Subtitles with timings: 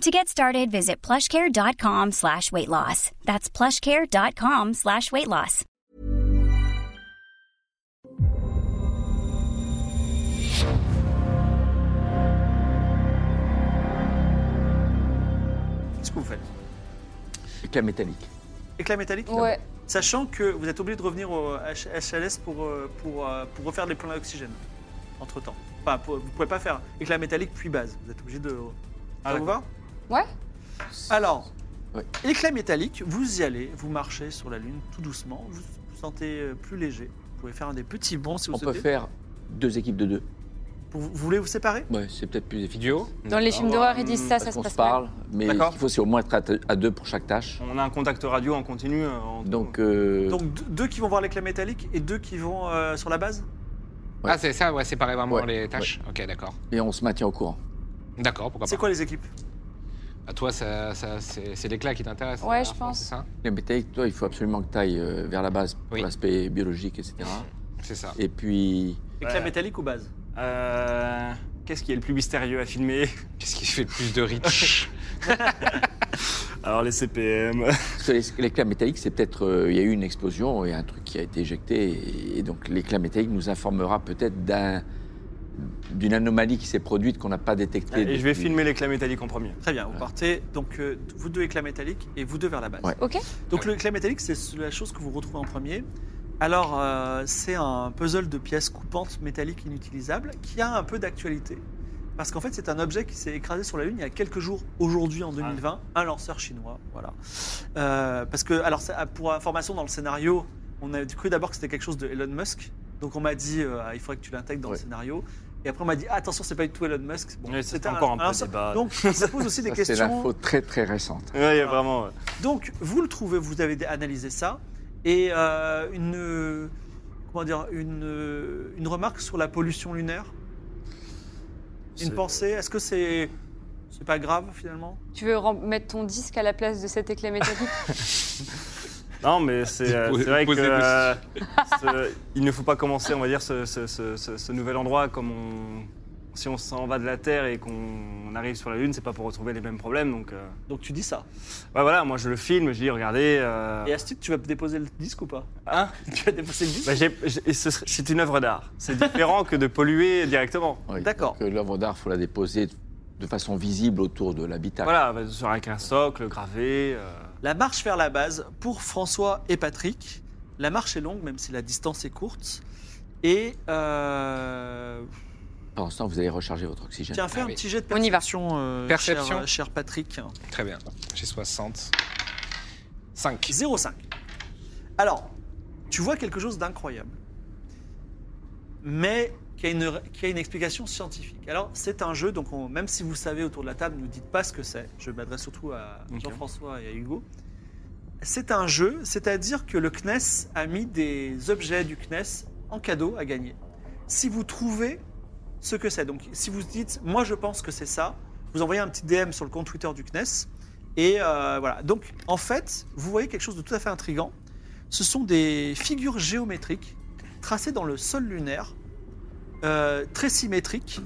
[0.00, 3.10] To get started, visit plushcare.com slash weight loss.
[3.24, 5.64] That's plushcare.com slash weight loss.
[15.98, 16.40] Qu'est-ce que vous faites
[17.64, 18.28] Éclat métallique.
[18.78, 19.58] Éclat métallique Ouais.
[19.86, 23.66] Sachant que vous êtes obligé de revenir au H- HLS pour, euh, pour, euh, pour
[23.66, 24.50] refaire les plans d'oxygène
[25.20, 25.54] entre temps.
[25.82, 27.96] Enfin, pour- vous pouvez pas faire éclat métallique puis base.
[28.04, 28.56] Vous êtes obligé de.
[29.24, 29.62] Ah, Ça vous va
[30.10, 30.24] Ouais.
[31.10, 31.50] Alors,
[31.94, 32.04] Ouais.
[32.24, 36.40] éclat métallique, vous y allez, vous marchez sur la Lune tout doucement, vous vous sentez
[36.40, 37.06] euh, plus léger.
[37.34, 39.08] Vous pouvez faire un des petits bonds si vous On peut faire
[39.50, 40.22] deux équipes de deux.
[40.90, 41.84] Vous, vous voulez vous séparer?
[41.90, 42.80] Ouais, c'est peut-être plus efficace.
[42.80, 45.08] Duo Dans les films d'horreur, ils disent ça, ça Parce se qu'on passe se parle,
[45.32, 45.70] mais D'accord.
[45.74, 47.60] il faut c'est au moins être à, à deux pour chaque tâche.
[47.62, 49.02] On a un contact radio en continu.
[49.04, 52.36] euh, en- Donc, euh, Donc deux, deux qui vont voir l'éclat métallique et deux qui
[52.38, 53.44] vont euh, sur la base?
[54.24, 54.30] Ouais.
[54.32, 56.00] Ah, c'est ça, ouais, séparer vraiment Ouais, les tâches.
[56.08, 56.54] Ok, d'accord.
[56.72, 57.56] et on se maintient au courant.
[58.18, 58.80] D'accord, pourquoi C'est pas.
[58.80, 59.24] quoi les équipes?
[60.26, 62.98] À toi, ça, ça- c'est l'éclat qui t'intéresse Ouais, je pense.
[63.00, 66.02] Ça Les métalliques, toi, il faut absolument que tu ailles vers la base pour Oui.
[66.02, 67.14] l'aspect biologique, etc.
[67.82, 68.12] C'est ça.
[68.18, 69.44] Et puis, Éclat Ouais.
[69.44, 70.10] métallique ou base?
[70.38, 71.30] Euh,
[71.66, 73.08] Qu'est-ce qui est le plus mystérieux à filmer?
[73.38, 74.90] Qu'est-ce qui fait le plus de reach
[76.62, 77.64] Alors les CPM.
[78.38, 81.18] l'éclat métallique, c'est peut-être, euh, il y a eu une explosion et un truc qui
[81.18, 81.90] a été éjecté.
[81.90, 84.82] Et, et donc, l'éclat métallique nous informera peut-être d'un
[85.90, 88.00] d'une anomalie qui s'est produite qu'on n'a pas détectée.
[88.02, 89.52] Et je vais filmer l'éclat métallique en premier.
[89.62, 92.68] Très bien, vous partez donc euh, vous deux éclat métallique et vous deux vers la
[92.68, 92.82] base.
[92.82, 92.96] Ouais.
[93.00, 93.16] Ok.
[93.50, 95.84] Donc l'éclat métallique, c'est la chose que vous retrouvez en premier.
[96.40, 101.56] Alors, euh, c'est un puzzle de pièces coupantes métalliques inutilisables qui a un peu d'actualité.
[102.16, 104.10] Parce qu'en fait, c'est un objet qui s'est écrasé sur la Lune il y a
[104.10, 106.78] quelques jours, aujourd'hui en 2020, un lanceur chinois.
[106.92, 107.12] Voilà.
[107.76, 110.44] Euh, parce que, alors, ça- pour information, dans le scénario,
[110.80, 112.70] on a cru d'abord que c'était quelque chose de Elon Musk.
[113.00, 115.24] Donc, on m'a dit, euh, il faudrait que tu l'intègres dans le scénario.
[115.64, 117.38] Et après, on m'a dit, ah, attention, c'est pas du tout Elon Musk.
[117.40, 118.74] Bon, Oui, c'était encore un peu débat.
[118.74, 120.08] Donc, ça pose aussi des Ça, C'est questions.
[120.16, 121.22] l'info très très récente.
[121.34, 122.04] A vraiment.
[122.04, 122.10] ouais.
[122.42, 124.60] Donc, vous le trouvez, vous avez analysé ça,
[125.06, 126.68] et euh, une,
[127.32, 130.26] comment dire, une, une remarque sur la pollution lunaire?
[132.02, 132.48] Une pensée?
[132.50, 133.30] Est-ce que c'est
[133.90, 134.98] c'est pas grave finalement?
[135.14, 137.60] Tu veux mettre ton disque à la place de cet éclat métallique?
[139.24, 141.14] Non, mais c'est euh, c'est vrai que posez euh,
[141.80, 144.76] ce- il ne faut pas commencer, on va dire, ce, ce- ce- ce- ce nouvel
[144.76, 145.82] endroit comme on.
[146.36, 149.12] Si on s'en va de la Terre et qu'on arrive sur la Lune, c'est pas
[149.12, 150.10] pour retrouver les mêmes problèmes.
[150.10, 151.18] Donc, euh, Donc tu dis ça.
[151.76, 153.38] ouais, voilà, moi je le filme, je dis, regardez.
[153.40, 155.44] euh, Et Astrid, tu vas déposer le disque ou pas?
[155.68, 155.90] Hein?
[156.12, 156.86] Tu vas déposer le disque?
[156.86, 158.72] Bah, j'ai- j'ai- ce serait- c'est une œuvre d'art.
[158.78, 160.76] C'est différent que de polluer directement.
[160.88, 161.34] Oui, D'accord.
[161.34, 162.66] donc, euh, L'œuvre d'art, il faut la déposer
[163.20, 164.90] de façon visible autour de l'habitacle.
[164.90, 166.94] Voilà, bah, sur- avec un socle gravé.
[166.96, 167.08] euh,
[167.44, 170.22] La marche vers la base, pour François et Patrick,
[170.58, 172.62] la marche est longue, même si la distance est courte.
[173.22, 175.02] Et euh,
[175.74, 177.14] Pendant ce temps, vous allez recharger votre oxygène.
[177.14, 177.54] tiens, fais Ah un oui.
[177.54, 178.16] petit jet de On y va.
[178.16, 179.26] perception, euh, Perception.
[179.40, 180.18] cher, cher Patrick.
[180.50, 180.78] Très bien.
[181.14, 181.90] J'ai 60.
[183.12, 183.40] 5.
[183.50, 183.92] 0,5.
[184.96, 185.28] Alors,
[185.90, 187.10] tu vois quelque chose d'incroyable,
[188.82, 191.48] mais qui a, une, qui a une explication scientifique.
[191.48, 194.02] Alors, c'est un jeu, donc on- même si vous savez autour de la table, ne
[194.02, 194.88] nous dites pas ce que c'est.
[194.98, 196.04] Je m'adresse surtout à.
[196.22, 197.22] Jean-François et à Hugo.
[198.20, 203.14] C'est un jeu, c'est-à-dire que le CNES a mis des objets du CNES en cadeau
[203.16, 203.54] à gagner.
[204.06, 205.00] Si vous trouvez
[205.60, 208.16] ce que c'est, donc si vous dites, moi je pense que c'est ça,
[208.52, 210.46] vous envoyez un petit DM sur le compte Twitter du CNES,
[210.98, 211.82] et euh, voilà.
[211.82, 214.30] Donc, en fait, vous voyez quelque chose de tout à fait intrigant.
[214.90, 216.96] Ce sont des figures géométriques
[217.40, 218.74] tracées dans le sol lunaire,
[219.64, 221.00] euh, très symétriques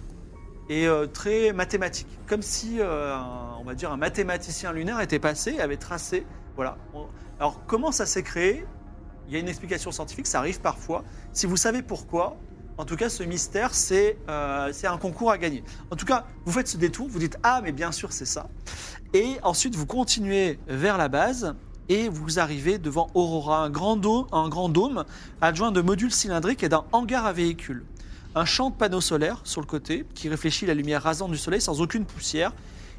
[0.69, 2.09] et euh, très mathématiques.
[2.27, 6.27] Comme si, euh, un- on va dire, un mathématicien lunaire était passé et avait tracé.
[6.57, 6.77] Voilà.
[7.39, 8.67] Alors, comment ça s'est créé?
[9.29, 11.05] Il y a une explication scientifique, ça arrive parfois.
[11.33, 12.37] Si vous savez pourquoi,
[12.79, 15.63] en tout cas, ce mystère, c'est euh, c'est un concours à gagner.
[15.91, 18.49] En tout cas, vous faites ce détour, vous dites Ah, mais bien sûr, c'est ça.
[19.15, 21.55] Et ensuite, vous continuez vers la base
[21.89, 25.05] et vous arrivez devant Aurora, un grand dôme, un grand dôme
[25.41, 27.85] adjoint de modules cylindriques et d'un hangar à véhicules.
[28.39, 31.61] Un champ de panneaux solaires sur le côté qui réfléchit la lumière rasante du soleil
[31.61, 32.53] sans aucune poussière.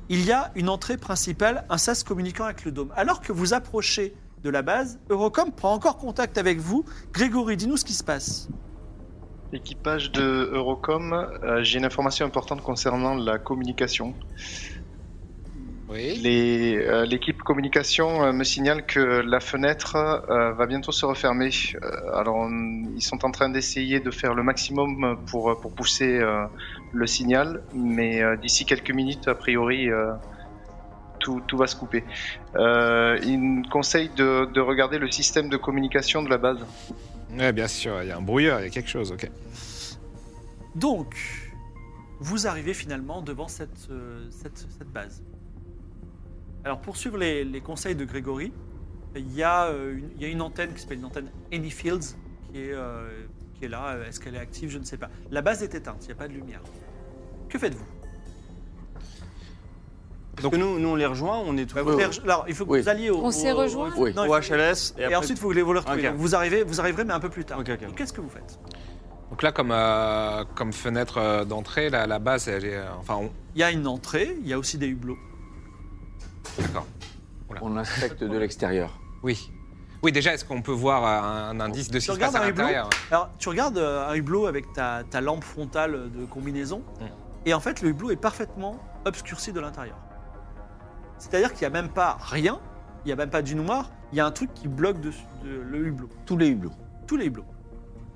[0.09, 2.91] Il y a une entrée principale, un sas communiquant avec le dôme.
[2.97, 4.13] Alors que vous approchez
[4.43, 6.83] de la base, Eurocom prend encore contact avec vous.
[7.13, 8.49] Grégory, dis-nous ce qui se passe.
[9.53, 14.15] Équipage de Eurocom, euh, j'ai une information importante concernant la communication.
[15.89, 16.21] Oui.
[16.23, 21.49] Euh, L'équipe communication euh, me signale que la fenêtre euh, va bientôt se refermer.
[21.81, 26.19] Euh, alors, on- ils sont en train d'essayer de faire le maximum pour, pour pousser
[26.19, 26.45] euh,
[26.93, 30.11] le signal, mais euh, d'ici quelques minutes, a priori, euh,
[31.19, 32.03] tout, tout va se couper.
[32.55, 36.59] Euh, ils me conseillent de, de regarder le système de communication de la base.
[37.37, 39.27] Ouais, bien sûr, il y a un brouilleur, il y a quelque chose, ok.
[40.75, 41.15] Donc,
[42.19, 45.23] vous arrivez finalement devant cette, euh, cette, cette base.
[46.65, 48.51] Alors, pour suivre les, les conseils de Grégory,
[49.15, 52.15] il y, a, euh, une, il y a une antenne qui s'appelle une antenne Anyfields
[52.51, 53.07] qui est, euh,
[53.55, 53.97] qui est là.
[54.07, 54.69] Est-ce qu'elle est active?
[54.69, 55.09] Je ne sais pas.
[55.31, 56.61] La base est éteinte, il n'y a pas de lumière.
[57.47, 57.85] Que faites-vous?
[60.41, 62.71] Donc nous, nous, on les rejoint, on est tout Vous allez- Alors, il faut que
[62.71, 62.81] Oui.
[62.81, 64.13] vous alliez au, On s'est au- rejoints Oui.
[64.15, 66.01] Non, il au faut- HLS et, Et, après- ensuite, vous voulez vous le retrouver.
[66.07, 66.11] Ok.
[66.13, 67.59] Donc, vous, arrivez, vous arriverez, mais un peu plus tard.
[67.59, 67.85] Ok, ok.
[67.87, 68.57] Donc, Qu'est-ce que vous faites?
[69.31, 72.77] Donc là, comme, euh, comme fenêtre euh, d'entrée, la, la base, elle est.
[72.77, 73.31] euh, enfin, on...
[73.55, 75.17] Il y a une entrée, il y a aussi des hublots.
[76.57, 76.85] D'accord.
[77.61, 78.99] On inspecte de l'extérieur.
[79.23, 79.51] Oui.
[80.01, 82.29] Oui, déjà, est-ce qu'on peut voir euh, un indice de ce Tu qui se passe
[82.29, 85.43] regardes à un hublot l'intérieur Alors, tu regardes euh, un hublot avec ta, ta lampe
[85.43, 87.05] frontale de combinaison, Mm.
[87.47, 89.97] et en fait, le hublot est parfaitement obscurci de l'intérieur.
[91.17, 92.59] C'est-à-dire qu'il n'y a même pas rien,
[93.03, 95.11] il n'y a même pas du noir, il y a un truc qui bloque de-
[95.43, 96.07] le hublot.
[96.25, 96.71] Tous les hublots.
[97.07, 97.45] Tous les hublots.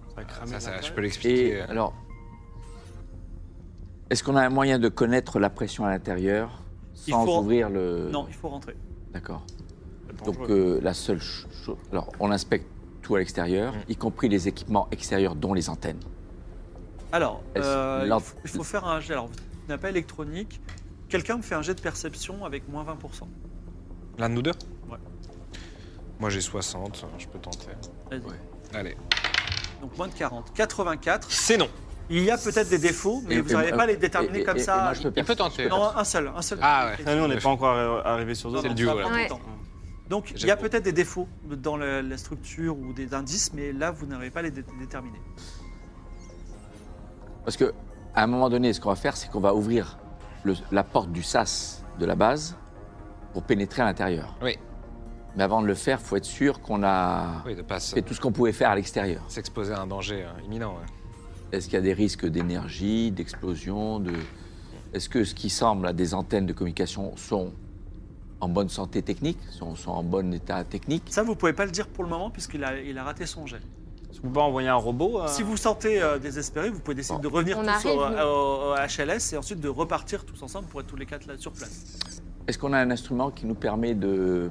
[0.09, 1.47] Ça va cramer Ça, ça, je peux l'expliquer.
[1.49, 1.93] Et alors,
[4.09, 6.62] est-ce qu'on a un moyen de connaître la pression à l'intérieur?
[7.11, 8.09] Sans faut- ouvrir le.
[8.11, 8.75] Non, il faut rentrer.
[9.13, 9.45] D'accord.
[10.25, 11.77] Donc euh, la seule ch- chose.
[11.91, 12.65] Alors, on inspecte
[13.01, 13.79] tout à l'extérieur, Mm.
[13.89, 15.99] y compris les équipements extérieurs, dont les antennes.
[17.11, 19.13] Alors, Est-ce- euh, il, faut, il faut faire un jet.
[19.13, 19.33] Alors, vous
[19.67, 20.61] n'avez pas électronique.
[21.09, 23.27] Quelqu'un me fait un jet de perception avec moins 20%.
[24.17, 24.53] L'un de nous deux?
[24.89, 24.97] Ouais.
[26.19, 27.67] Moi, j'ai 60, je peux tenter.
[28.11, 28.19] Ouais.
[28.73, 28.95] Allez.
[29.81, 30.53] Donc, moins de 40.
[30.53, 31.29] 84.
[31.31, 31.67] C'est non.
[32.09, 34.43] Il y a peut-être des défauts, mais Et- vous n'arrivez pas à les déterminer et-
[34.43, 34.83] comme et- et ça.
[34.83, 35.69] moi, je peux Il peut tenter.
[35.69, 36.59] Non, un seul, un seul.
[36.61, 37.03] Ah ouais.
[37.05, 38.53] Ah, nous, on n'est pas encore arri- arrivé sur eux.
[38.55, 39.07] non, le duo, ça là.
[39.09, 39.29] Ouais.
[40.09, 43.89] Donc il y a peut-être des défauts dans la structure ou des indices, mais là
[43.89, 45.19] vous n'arrivez pas à les dé- déterminer.
[47.45, 47.73] Parce que
[48.13, 49.97] à un moment donné, ce qu'on va faire, c'est qu'on va ouvrir
[50.43, 52.55] le- la porte du sas de la base
[53.33, 54.35] pour pénétrer à l'intérieur.
[54.41, 54.57] Oui.
[55.35, 58.13] Mais avant de le faire, il faut être sûr qu'on a Oui, de fait tout
[58.13, 59.23] ce qu'on pouvait faire à l'extérieur.
[59.29, 60.73] s'exposer à un danger euh, imminent.
[60.75, 60.85] ouais.
[61.53, 64.11] Est-ce qu'il y a des risques d'énergie, d'explosion de...
[64.93, 67.51] Est-ce que ce qui semble à des antennes de communication sont
[68.41, 71.03] en bonne santé technique, sont, sont en bon état technique?
[71.09, 73.45] Ça vous pouvez pas le dire pour le moment puisqu'il a, il a raté son
[73.45, 73.61] jet.
[74.11, 76.95] Est-ce qu'on peut envoyer un robot euh, Si vous vous sentez euh, désespéré, vous pouvez
[76.95, 78.17] décider de revenir On tous arrive, au, nous.
[78.17, 81.35] au- au HLS et ensuite de repartir tous ensemble pour être tous les quatre là
[81.37, 81.99] sur place.
[82.47, 84.49] Est-ce qu'on a un instrument qui nous permet de,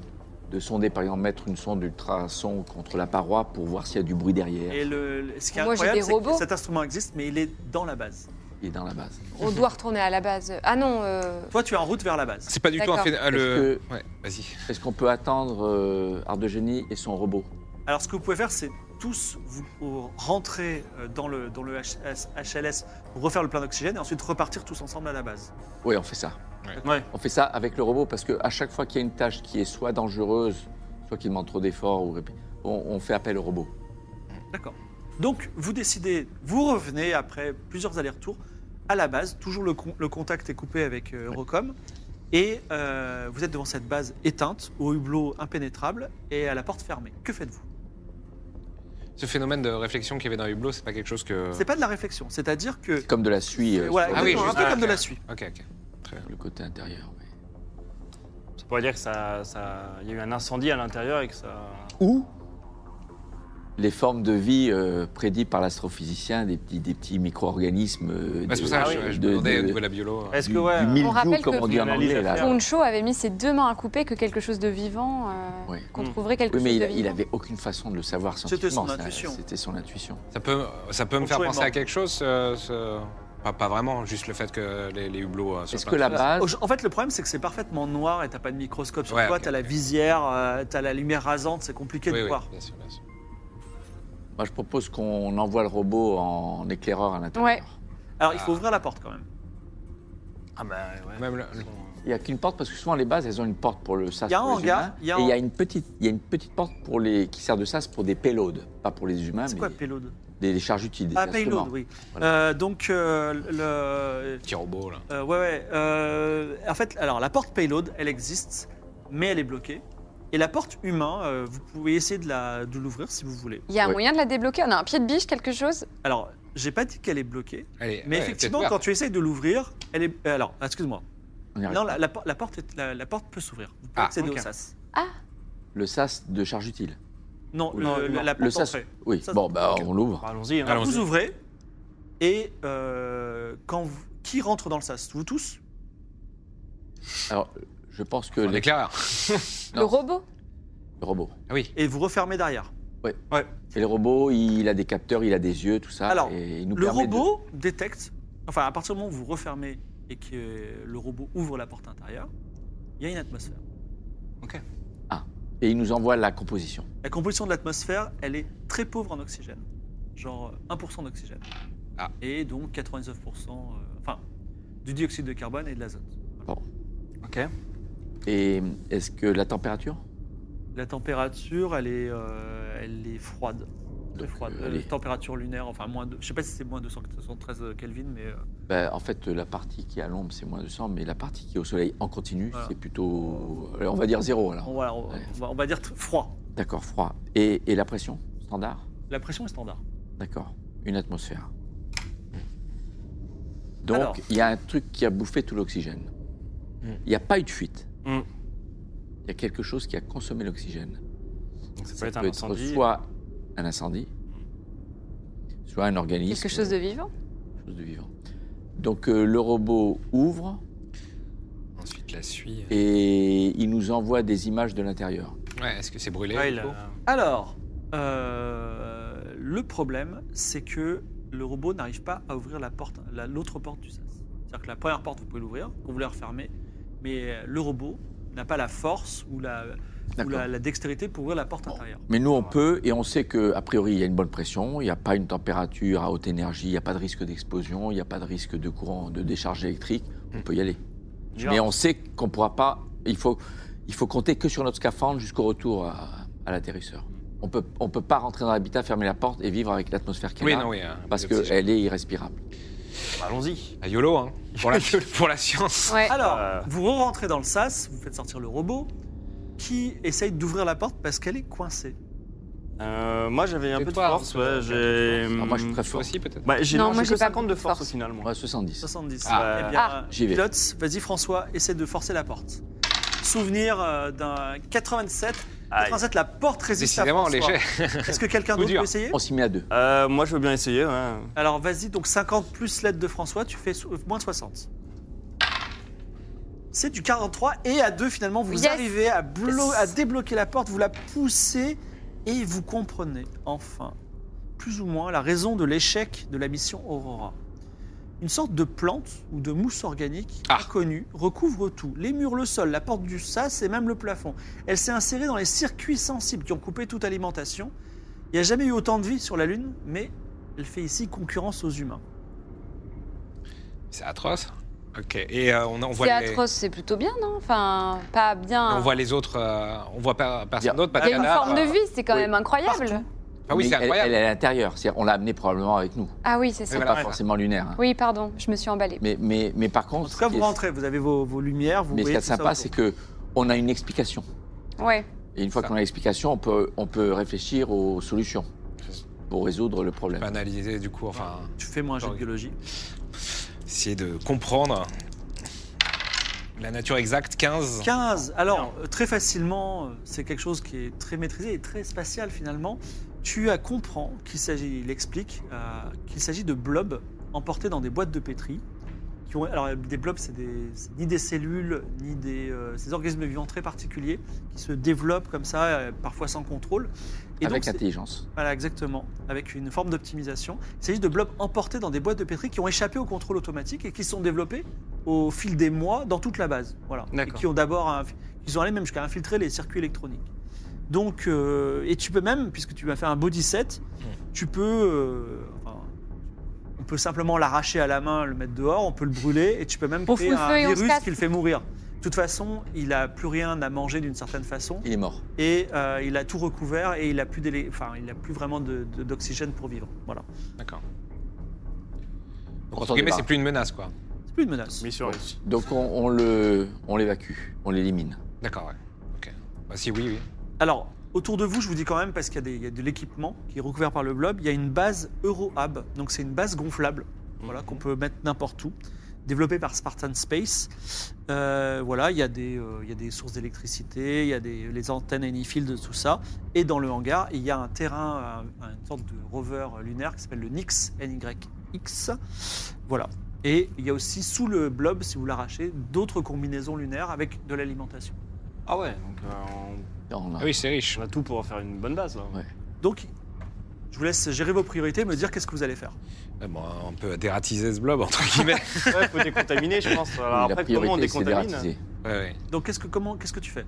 [0.53, 4.01] de sonder, par exemple, mettre une sonde ultrason contre la paroi pour voir s'il y
[4.01, 6.53] a du bruit derrière Et le, ce qui est Moi, j'ai incroyable, c'est que cet
[6.53, 8.29] instrument existe, mais il est dans la base.
[8.61, 10.53] qui est dans la base On doit retourner à la base.
[10.63, 12.45] Ah non, euh, Toi, tu es en route vers la base.
[12.49, 13.19] C'est pas du tout un D'accord.
[13.23, 13.81] ah, le...
[13.91, 14.45] Est-ce Ouais, vas-y.
[14.69, 17.45] Est-ce qu'on peut attendre euh, Ardegenie et son robot?
[17.87, 18.71] Alors, ce que vous pouvez faire, c'est
[19.01, 22.85] tous vous vous rentrer euh, dans le, dans le HS HLS
[23.15, 25.53] pour refaire le plein d'oxygène et ensuite repartir tous ensemble à la base.
[25.85, 26.33] Oui, on fait ça.
[26.85, 27.03] Ouais.
[27.12, 29.43] On fait ça avec le robot parce qu'à chaque fois qu'il y a une tâche
[29.43, 30.56] qui est soit dangereuse,
[31.09, 32.17] soit qui demande trop d'efforts, ou...
[32.64, 33.69] on, on fait appel au robot.
[34.53, 34.75] D'accord.
[35.20, 38.37] Donc, vous décidez, vous revenez après plusieurs allers-retours
[38.88, 39.37] à la base.
[39.38, 41.75] Toujours le, con- le contact est coupé avec euh, Eurocom.
[42.32, 46.81] Et euh, vous êtes devant cette base éteinte, au hublot impénétrable et à la porte
[46.81, 47.12] fermée.
[47.25, 47.61] Que faites-vous?
[49.17, 51.51] Ce phénomène de réflexion qu'il y avait dans Hublot, c'est pas quelque chose que.
[51.53, 52.96] C'est pas de la réflexion, c'est-à-dire que.
[53.01, 54.87] C'est comme de la suie euh, Voilà, sur Ah oui, un peu ah, comme de
[54.87, 55.19] la suie.
[55.31, 55.65] Ok, ok.
[56.29, 57.11] Le côté intérieur.
[57.19, 57.27] oui.
[58.57, 61.29] Ça pourrait dire que ça, ça, il y a eu un incendie à l'intérieur et
[61.29, 61.49] que ça.
[62.01, 62.25] Ou
[63.79, 68.11] les formes de vie euh, prédites par l'astrophysicien, des petits, des petits micro-organismes.
[68.11, 69.13] euh, Bah, c'est pour ça que Ah je, oui.
[69.13, 70.25] je de- me demandais de- de la biolo.
[70.33, 72.21] Est-ce du, que ouais du euh, mildiou, rappelle comme que- on dit en anglais.
[72.23, 72.35] Là.
[72.35, 75.33] Poncho avait mis ses deux mains à couper que quelque chose de vivant, euh,
[75.71, 75.79] Oui.
[75.93, 76.11] qu'on Mm.
[76.11, 77.11] trouverait quelque Oui, mais chose il, de a- il vivant.
[77.11, 79.33] avait aucune façon de le savoir C'était scientifiquement.
[79.37, 80.19] C'était son intuition.
[80.35, 82.99] Ça peut, ça peut me faire penser à quelque chose ce-
[83.43, 85.56] Pas, pas vraiment, juste le fait que les, les hublots.
[85.56, 88.22] euh, soient Est-ce que la base, En fait, le problème, c'est que c'est parfaitement noir
[88.22, 91.22] et t'as pas de microscope sur Ouais, toi, t'as la visière, euh, t'as la lumière
[91.25, 92.46] rasante, c'est compliqué Oui, de oui, voir.
[92.51, 93.03] bien sûr, bien sûr.
[94.37, 97.44] moi je propose qu'on envoie le robot en éclaireur à l'intérieur.
[97.44, 97.63] Ouais.
[98.20, 98.56] Alors, il faut Ah.
[98.56, 99.25] ouvrir la porte quand même.
[100.56, 100.77] Ah bah
[101.08, 101.19] ouais.
[101.20, 101.44] Même le-
[102.05, 103.96] Il n'y a qu'une porte parce que souvent les bases elles ont une porte pour
[103.96, 104.29] le sas.
[104.29, 105.51] Il y a un hangar, humains, il y a et il y a un- une
[105.51, 108.15] petite, il y a une petite porte pour les qui sert de sas pour des
[108.17, 110.11] payloads, pas pour les humains, C'est mais quoi payload?
[110.43, 111.87] Des, des charges utiles, des Ah, payload, oui.
[112.13, 112.27] Voilà.
[112.27, 114.99] Euh, donc, euh, le, petit robot, là.
[115.13, 115.69] Euh, ouais, ouais.
[115.72, 118.69] euh, en fait, alors la porte payload, elle existe,
[119.11, 119.81] mais elle est bloquée.
[120.32, 123.63] Et la porte humain, euh, vous pouvez essayer de la- de l'ouvrir si vous voulez.
[123.69, 123.93] Il y a un Ouais.
[123.93, 124.63] moyen de la débloquer?
[124.67, 125.87] On a un pied de biche, quelque chose?
[126.05, 129.20] Alors, j'ai pas dit qu'elle est bloquée, Allez, mais ouais, effectivement, quand tu essayes de
[129.20, 130.15] l'ouvrir, elle est.
[130.27, 131.03] euh, Alors, excuse-moi.
[131.56, 133.69] Non, la, la por- la porte, est- la, la porte peut s'ouvrir.
[133.82, 134.75] Vous pouvez Ah, accéder au sas.
[135.75, 136.96] Le sas de charge utile.
[137.53, 137.81] Non, Oui.
[137.81, 138.23] le- Non, le- non.
[138.23, 138.73] la Le porte sas.
[138.73, 138.87] d'entrée.
[139.06, 139.82] Oui, bon, bah, ok.
[139.87, 140.21] on l'ouvre.
[140.23, 140.61] Bah, Allons-y.
[140.61, 140.67] hein.
[140.69, 140.87] Allons-y.
[140.93, 141.35] Vous ouvrez
[142.21, 145.11] et euh, quand vous- qui rentre dans le sas?
[145.13, 145.61] Vous tous?
[147.31, 147.53] Alors,
[147.91, 148.61] je pense que Un les-.
[149.75, 151.31] Le robot Ah le robot.
[151.51, 151.73] Oui.
[151.77, 152.73] et vous refermez derrière.
[153.75, 156.06] Et le robot, il a des capteurs, il a des yeux, tout ça.
[156.09, 158.13] Alors, et il nous Le permet de- robot détecte,
[158.47, 161.89] enfin à partir du moment où vous refermez et que le robot ouvre la porte
[161.89, 162.29] intérieure,
[163.01, 163.56] il y a une atmosphère.
[165.63, 166.85] Et il nous envoie la composition.
[167.05, 169.61] La composition de l'atmosphère, elle est très pauvre en oxygène,
[170.17, 171.39] genre euh, 1% d'oxygène.
[171.97, 172.11] Ah.
[172.21, 173.53] Et donc 99%, euh,
[174.01, 174.19] enfin,
[174.85, 176.19] du dioxyde de carbone et de l'azote.
[177.25, 177.39] Ok.
[178.27, 179.97] Et est-ce que la température?
[180.75, 183.67] La température, elle est, euh, elle est froide.
[184.19, 184.53] Très froide.
[184.59, 184.83] euh, Euh, allez.
[184.83, 188.35] température lunaire, enfin moins de, je sais pas si c'est moins 273 Kelvin, mais euh,
[188.69, 191.47] Ben, En fait, la partie qui est à l'ombre, c'est moins 200, mais la partie
[191.47, 192.67] qui est au soleil en continu, Voilà.
[192.69, 193.71] c'est plutôt.
[193.81, 194.69] euh, On va dire zéro alors.
[194.69, 195.21] on, voilà, on, Ouais.
[195.35, 196.37] on va, on va dire froid.
[196.57, 197.15] D'accord, froid.
[197.35, 198.87] Et, et la pression Standard?
[199.11, 199.81] La pression est standard.
[200.19, 200.55] D'accord.
[200.85, 201.49] Une atmosphère.
[203.85, 204.17] Donc, Alors.
[204.31, 206.11] il y a un truc qui a bouffé tout l'oxygène.
[206.83, 206.89] Mm.
[207.05, 207.89] Il n'y a pas eu de fuite.
[208.05, 208.21] Mm.
[209.25, 211.01] Il y a quelque chose qui a consommé l'oxygène.
[211.77, 212.73] Donc, ça, Ça peut être un être incendie.
[212.73, 213.01] soit
[213.56, 214.09] un incendie,
[215.67, 216.41] soit un organisme.
[216.43, 217.11] Quelque chose de vivant
[217.55, 218.09] quelque chose de vivant.
[218.79, 220.61] Donc, euh, le robot ouvre
[221.81, 222.65] Ensuite, la suie.
[222.71, 225.37] et il nous envoie des images de l'intérieur.
[225.61, 227.56] Ouais, est-ce que c'est brûlé Ouais, a- Alors,
[227.94, 233.59] euh, le problème, c'est que le robot n'arrive pas à ouvrir la porte, la- l'autre
[233.59, 234.01] porte du sas.
[234.47, 236.51] C'est-à-dire que la première porte, vous pouvez l'ouvrir, vous la refermez,
[237.03, 237.99] mais le robot
[238.35, 239.65] n'a pas la force ou la,
[240.25, 241.99] ou la, la dextérité pour ouvrir la porte intérieure.
[242.09, 244.81] Mais nous, on peut, et on sait qu'a priori, il y a une bonne pression,
[244.81, 247.23] il n'y a pas une température à haute énergie, il n'y a pas de risque
[247.25, 250.05] d'explosion, il n'y a pas de risque de courant, de décharge électrique,
[250.35, 250.77] on peut y aller.
[251.49, 253.39] Mais on sait qu'on ne pourra pas, il faut,
[253.89, 256.09] il faut compter que sur notre scaphandre jusqu'au retour à,
[256.47, 257.05] à l'atterrisseur.
[257.45, 260.33] On peut, on peut pas rentrer dans l'habitat, fermer la porte et vivre avec l'atmosphère
[260.35, 260.81] qui est Oui, là, non, oui.
[260.81, 262.35] hein, parce qu'elle est irrespirable.
[263.19, 263.79] Bah, Allons-y.
[263.83, 264.31] Ah, YOLO, hein.
[264.61, 264.79] Pour la,
[265.17, 265.91] pour la science.
[265.93, 266.09] Ouais.
[266.09, 266.61] Alors, Euh.
[266.69, 268.87] vous rentrez dans le sas, vous faites sortir le robot,
[269.63, 271.95] qui essaye d'ouvrir la porte parce qu'elle est coincée.
[272.81, 274.35] Euh, moi, j'avais un peu de toi, force.
[274.35, 275.25] hein, Ouais, c'est- j'ai.
[275.35, 276.01] Alors moi, je suis très fort.
[276.01, 277.91] aussi, peut-être Bah, j'ai Non, non, moi, j'ai que pas 50 de force, force.
[277.91, 278.25] finalement.
[278.25, 278.75] Ouais, 70.
[278.75, 279.25] 70.
[279.31, 279.59] Ah.
[279.67, 280.05] Eh bien, Ah.
[280.11, 280.35] J'y vais.
[280.35, 282.61] Pilote, vas-y François, essaie de forcer la porte.
[283.23, 285.35] Souvenir euh, d'un 87.
[285.71, 285.85] Aïe.
[285.85, 287.53] 87, la porte résiste à Décidément, François.
[287.53, 288.01] léger.
[288.09, 289.11] Est-ce que quelqu'un d'autre peut essayer?
[289.13, 289.65] On s'y met à deux.
[289.73, 290.85] Euh, moi, je veux bien essayer.
[290.85, 291.13] ouais.
[291.37, 294.69] Alors vas-y, donc 50 plus l'aide de François, tu fais so- moins de 60.
[296.72, 298.67] C'est du 43 et à deux finalement vous Yes.
[298.67, 299.74] arrivez à, blo- Yes.
[299.76, 301.76] à débloquer la porte, vous la poussez
[302.26, 303.94] et vous comprenez enfin
[304.58, 307.34] plus ou moins la raison de l'échec de la mission Aurora.
[308.22, 310.60] Une sorte de plante ou de mousse organique Ah.
[310.62, 314.34] inconnue recouvre tout, les murs, le sol, la porte du sas et même le plafond.
[314.69, 317.72] Elle s'est insérée dans les circuits sensibles qui ont coupé toute alimentation.
[318.32, 320.10] Il n'y a jamais eu autant de vie sur la Lune, mais
[320.56, 322.00] elle fait ici concurrence aux humains.
[323.91, 324.52] C'est atroce.
[324.99, 325.17] Ok.
[325.17, 326.29] Et euh, on, on voit C'est les...
[326.31, 327.34] atroce, c'est plutôt bien, non?
[327.37, 328.77] Enfin, pas bien.
[328.77, 329.37] On voit les autres.
[329.39, 330.93] euh, on voit pas personne d'autre.
[330.93, 332.20] Pas de Il y a une forme de vie, c'est quand Oui.
[332.20, 332.79] même incroyable.
[332.87, 333.05] Partout.
[333.49, 334.08] Ah oui, c'est elle- incroyable.
[334.11, 334.77] Elle, est à l'intérieur.
[334.79, 336.08] C'est-à-dire, on l'a amenée probablement avec nous.
[336.25, 336.72] Ah oui, c'est ça.
[336.72, 337.03] C'est voilà, pas ouais.
[337.05, 337.67] forcément lunaire.
[337.70, 337.75] hein.
[337.79, 338.99] Oui, pardon, je me suis emballée.
[339.03, 341.84] Mais, mais, mais par contre, En tout cas, vous rentrez, vous avez vos, vos lumières,
[341.84, 342.94] vous mais ce qui est sympa, c'est que
[343.34, 344.22] on a une explication.
[344.79, 345.05] Ouais.
[345.37, 348.44] Et une fois qu'on a l'explication, on peut, on peut réfléchir aux solutions
[349.31, 350.20] pour résoudre le On problème.
[350.20, 352.51] peut analyser du coup, enfin, Tu fais moins un de biologie.
[353.72, 354.86] Essayer de comprendre
[356.60, 357.36] la nature exacte.
[357.36, 357.81] 15.
[357.82, 358.34] 15.
[358.36, 362.79] Alors, très facilement, euh, c'est quelque chose qui est très maîtrisé et très spatial finalement.
[363.22, 367.00] Tu as comprends qu'il s'agit, il explique, euh, qu'il s'agit de blobs
[367.32, 368.60] emportés dans des boîtes de pétri.
[369.29, 370.34] Qui ont, alors, des blobs, c'est
[370.98, 374.20] ni des cellules, ni des, euh, des organismes vivants très particuliers
[374.55, 376.91] qui se développent comme ça, parfois sans contrôle.
[377.43, 378.29] Et avec donc, intelligence.
[378.34, 380.58] Voilà, exactement, avec une forme d'optimisation.
[380.81, 383.37] Il s'agit de blobs emportés dans des boîtes de pétri qui ont échappé au contrôle
[383.37, 384.65] automatique et qui sont développés
[385.06, 386.77] au fil des mois dans toute la base.
[386.89, 387.05] Voilà.
[387.13, 387.39] Et D'accord.
[387.39, 388.05] qui ont d'abord, un-
[388.46, 390.20] ils sont allés même jusqu'à infiltrer les circuits électroniques.
[390.91, 393.81] Donc, euh, et tu peux même, puisque tu vas faire un body set,
[394.32, 395.77] tu peux, euh, enfin,
[396.79, 399.67] on peut simplement l'arracher à la main, le mettre dehors, on peut le brûler et
[399.67, 401.63] tu peux même On créer un virus qui le fait mourir.
[402.03, 405.23] De toute façon, il n'a plus rien à manger d'une certaine façon Il est mort.
[405.39, 408.32] et euh, il a tout recouvert et il a plus d'élé- enfin il a plus
[408.35, 409.87] vraiment de- de- d'oxygène pour vivre.
[410.06, 410.25] Voilà.
[410.59, 410.82] D'accord.
[410.82, 413.21] On Donc, entre s'en guillemets, débarrasse.
[413.21, 413.89] c'est plus une menace, quoi.
[414.27, 414.82] C'est plus une menace.
[414.82, 415.39] Mission réussie.
[415.47, 418.19] Donc on, on le, on l'évacue, on l'élimine.
[418.43, 418.75] D'accord, ouais.
[419.19, 419.32] Ok.
[419.69, 420.19] Bah, si, oui, oui.
[420.59, 422.82] Alors autour de vous, je vous dis quand même parce qu'il y a, y de
[422.82, 424.39] l'équipement qui est recouvert par le blob.
[424.41, 427.05] Il y a une base EuroHub, donc c'est une base gonflable,
[427.43, 428.73] voilà qu'on peut mettre n'importe où.
[429.26, 430.69] Développé par Spartan Space.
[431.31, 434.34] Euh, voilà, il y, a des, euh, il y a des sources d'électricité, il y
[434.34, 436.20] a des, les antennes Anyfield, tout ça.
[436.55, 440.14] Et dans le hangar, il y a un terrain, un- une sorte de rover lunaire
[440.17, 442.10] qui s'appelle le NYX, NYX.
[442.88, 443.08] Voilà.
[443.44, 447.44] Et il y a aussi sous le blob, si vous l'arrachez, d'autres combinaisons lunaires avec
[447.46, 448.14] de l'alimentation.
[448.67, 449.34] Ah ouais, donc euh,
[450.12, 450.98] on, On a- Ah oui, c'est riche.
[451.00, 452.17] on a tout pour faire une bonne base.
[452.17, 452.22] Là.
[452.34, 452.44] Ouais.
[452.82, 453.06] Donc,
[453.93, 455.93] je vous laisse gérer vos priorités, me dire qu'est-ce que vous allez faire.
[456.43, 458.55] Euh, bon, on peut dératiser ce blob, entre guillemets.
[458.87, 460.19] Ouais, faut décontaminer, je pense.
[460.19, 461.55] Alors après, comment on décontamine.
[462.05, 462.32] Ouais, ouais.
[462.51, 463.65] Donc, qu'est-ce que, comment, qu'est-ce que tu fais?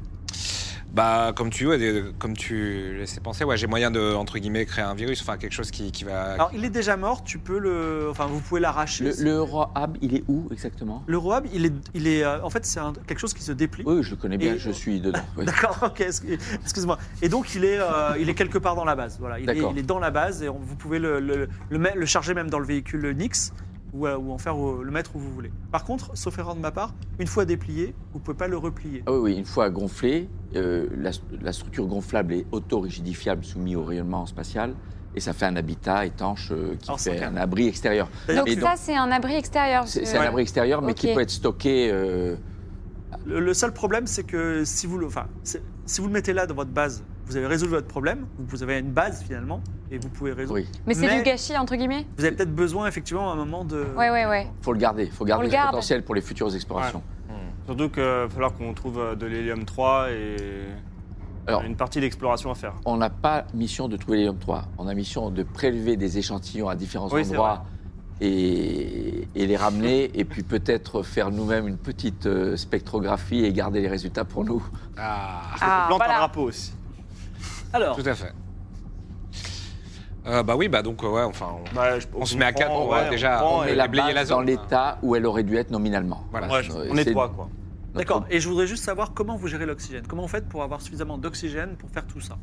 [0.95, 4.85] Bah, comme tu ouais, comme tu laissais penser, ouais, j'ai moyen de, entre guillemets, créer
[4.85, 6.35] un virus, enfin quelque chose qui, qui va.
[6.35, 8.07] Alors, il est déjà mort, tu peux le.
[8.11, 9.05] Enfin, vous pouvez l'arracher.
[9.05, 11.03] Le, le Rohab, il est où exactement?
[11.09, 13.51] Le Roab, il est, il est, euh, en fait, c'est un- quelque chose qui se
[13.51, 13.83] déplie.
[13.85, 15.19] Oui, je le connais bien, Et- je suis dedans.
[15.37, 15.45] oui.
[15.47, 16.99] D'accord, ok, excu- excuse-moi.
[17.23, 19.17] Et donc, il est, euh, il est quelque part dans la base.
[19.19, 19.73] Voilà, il, est, D'accord.
[19.75, 22.51] il est dans la base et on- vous pouvez le, le, le, le charger même
[22.51, 23.53] dans le véhicule Nix
[23.95, 25.51] ou, ou en faire le mettre où vous voulez.
[25.71, 29.03] Par contre, sauf erreur de ma part, une fois déplié, vous pouvez pas le replier.
[29.07, 31.11] Ah oui, oui, une fois gonflé, euh, la,
[31.41, 34.75] la structure gonflable est auto-rigidifiable, soumise au rayonnement spatial,
[35.15, 38.09] et ça fait un habitat étanche euh, qui Alors, fait un abri extérieur.
[38.29, 39.87] Donc ça, c'est un abri extérieur.
[39.87, 41.89] C'est c'est un abri extérieur, mais qui peut être stocké.
[41.93, 42.35] euh,
[43.25, 46.47] le, le seul problème, c'est que si vous, le, enfin, si vous le mettez là
[46.47, 48.27] dans votre base, vous avez résolu votre problème.
[48.39, 50.55] Vous avez une base finalement et vous pouvez résoudre.
[50.61, 53.65] oui, Mais c'est du gâchis, entre guillemets Vous avez peut-être besoin effectivement à un moment
[53.65, 53.85] de.
[53.97, 54.47] Ouais, ouais, ouais.
[54.63, 55.07] faut le garder.
[55.07, 55.71] faut garder le garde.
[55.71, 57.03] potentiel pour les futures explorations.
[57.67, 60.37] Surtout qu'il va falloir qu'on trouve euh, de l'hélium 3 et
[61.47, 62.75] Alors- une partie d'exploration à faire.
[62.85, 64.65] On n'a pas mission de trouver l'hélium 3.
[64.77, 67.65] On a mission de prélever des échantillons à différents Oui, endroits
[68.21, 73.81] et, et les ramener, et puis peut-être faire nous-mêmes une petite euh, spectrographie et garder
[73.81, 74.63] les résultats pour nous.
[74.99, 76.19] Ah, Ah, Plante un voilà.
[76.19, 76.73] drapeau aussi.
[77.75, 78.33] Alors, tout à fait.
[80.27, 81.49] Euh, bah oui, bah donc, euh, ouais, enfin.
[81.61, 83.67] on- Bah, je- On se met à quatre pour, ouais, euh, déjà, prend on et-
[83.67, 86.25] met Et la balayer base la dans l'état où elle aurait dû être nominalement.
[86.31, 86.47] Voilà.
[86.49, 87.49] Ouais, Euh, on c'est nettoie quoi.
[87.89, 88.25] notre- d'accord.
[88.31, 90.05] Et je voudrais juste savoir comment vous gérez l'oxygène.
[90.09, 92.39] Comment vous faites pour avoir suffisamment d'oxygène pour faire tout ça?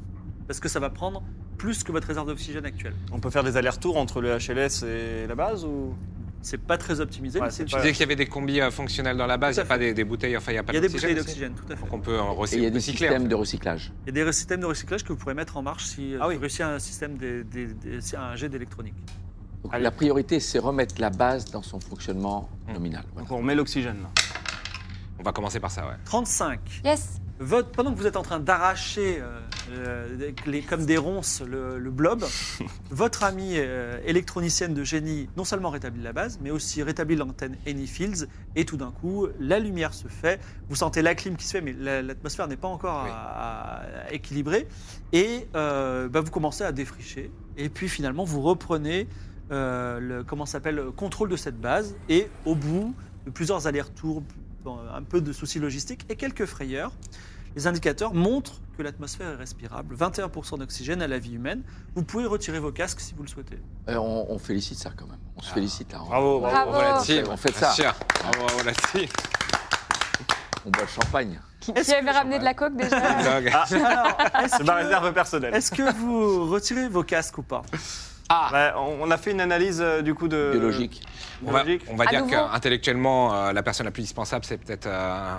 [0.48, 1.24] Parce que ça va prendre
[1.58, 2.94] plus que votre réserve d'oxygène actuelle.
[3.12, 5.96] On peut faire des allers-retours entre le HLS et la base ou?
[6.44, 8.72] C'est pas très optimisé, Ouais, mais c'est Tu disais qu'il y avait des combis euh,
[8.72, 10.64] fonctionnels dans la base, il n'y a pas des, des bouteilles, enfin il n'y a
[10.64, 11.82] pas Il y a des bouteilles d'oxygène, tout à fait.
[11.84, 13.08] Donc on peut en Et recy- il y a des recycler.
[13.08, 13.28] en systèmes fait.
[13.30, 13.92] de recyclage.
[14.08, 16.24] Il y a des systèmes de recyclage que vous pourrez mettre en marche si Ah
[16.26, 16.38] vous oui.
[16.38, 18.96] réussissez un système des, des- des- si un jet d'électronique.
[19.80, 22.74] La priorité, c'est remettre la base dans son fonctionnement Hmm.
[22.74, 23.04] nominal.
[23.14, 23.28] Voilà.
[23.28, 24.10] Donc on remet l'oxygène là.
[25.20, 25.94] On va commencer par ça, ouais.
[26.06, 26.60] 35.
[26.84, 27.20] Yes.
[27.40, 29.40] Votre, pendant que vous êtes en train d'arracher euh,
[29.72, 32.24] euh, les- comme des ronces le, le blob,
[32.92, 37.56] votre amie euh, électronicienne de génie non seulement rétablit la base, mais aussi rétablit l'antenne
[37.68, 38.28] Anyfields.
[38.56, 40.40] Et tout d'un coup, la lumière se fait.
[40.70, 43.10] Vous sentez la clim qui se fait, mais la- l'atmosphère n'est pas encore Oui.
[43.14, 44.68] à- à équilibrée.
[45.14, 47.32] Et euh, bah, vous commencez à défricher.
[47.58, 49.08] Et puis finalement, vous reprenez
[49.50, 51.96] le comment s'appelle le contrôle de cette base.
[52.10, 52.96] Et au bout
[53.26, 54.24] de plusieurs allers-retours,
[54.66, 56.92] un peu de soucis logistiques et quelques frayeurs,
[57.56, 61.64] les indicateurs montrent que l'atmosphère est respirable, 21% d'oxygène à la vie humaine.
[61.96, 63.60] Vous pouvez retirer vos casques si vous le souhaitez.
[63.90, 65.20] Euh, on, on félicite ça quand même.
[65.38, 66.00] On se félicite là.
[66.04, 66.56] On- Bravo, bravo.
[66.56, 66.72] Bravo.
[66.72, 67.26] Bravo la team.
[67.30, 67.72] On fait Bien ça.
[67.72, 67.94] sûr.
[68.24, 69.10] Bravo, bravo la team.
[70.66, 71.40] On boit le champagne.
[71.60, 72.98] Qui, Est-ce qui avait que- ramené de la coke déjà
[73.40, 75.54] est-ce C'est ma réserve personnelle.
[75.54, 77.62] est-ce que vous retirez vos casques ou pas?
[78.54, 81.02] Ouais, on on a fait une analyse euh, du coup de Biologique.
[81.46, 85.36] On va, on va dire qu'intellectuellement, euh, la personne la plus dispensable, c'est peut-être euh.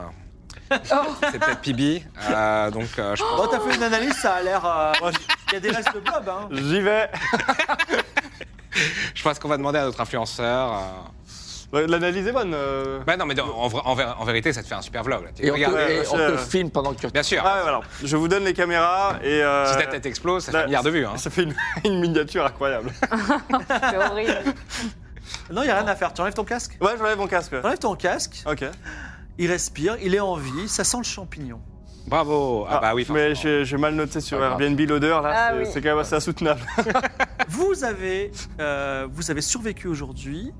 [1.30, 2.04] C'est peut-être Pibi.
[2.30, 3.36] Euh, donc, euh, je pense.
[3.36, 4.64] Bon, t'as fait une analyse, ça a l'air...
[4.64, 5.10] euh,
[5.48, 7.10] Il y a des restes de blob, hein J'y vais.
[9.14, 10.72] Je pense qu'on va demander à notre influenceur.
[11.74, 11.86] euh.
[11.86, 12.52] L'analyse est bonne.
[12.54, 13.00] euh.
[13.06, 15.24] Bah non, mais en, vrai- en ver- en vérité, ça te fait un super vlog.
[15.24, 15.30] Là.
[15.34, 17.42] Tu Et on, regardes, te, et ouais, on te filme pendant que tu Bien sûr.
[17.46, 17.80] Ah ouais, voilà.
[18.04, 19.42] Je vous donne les caméras et.
[19.42, 21.06] euh, Si ta tête explose, ça fait là, un milliard de vues.
[21.06, 21.16] Hein.
[21.16, 21.54] Ça fait une,
[21.84, 22.90] une miniature incroyable.
[23.90, 24.54] C'est horrible.
[25.50, 26.12] Non, il n'y a rien à faire.
[26.12, 26.76] Tu enlèves ton casque?
[26.80, 27.54] Ouais, j'enlève mon casque.
[27.62, 28.64] Enlève ton casque, Ok.
[29.38, 31.60] Il respire, il est en vie, ça sent le champignon.
[32.06, 32.66] Bravo.
[32.68, 33.34] Ah, bah oui, Mais forcément.
[33.42, 34.62] j'ai j'ai mal noté sur Pas grave.
[34.62, 35.30] Airbnb l'odeur là.
[35.34, 35.66] Ah c'est oui.
[35.72, 36.60] c'est quand même assez insoutenable.
[37.48, 40.52] Vous avez, euh, vous avez survécu aujourd'hui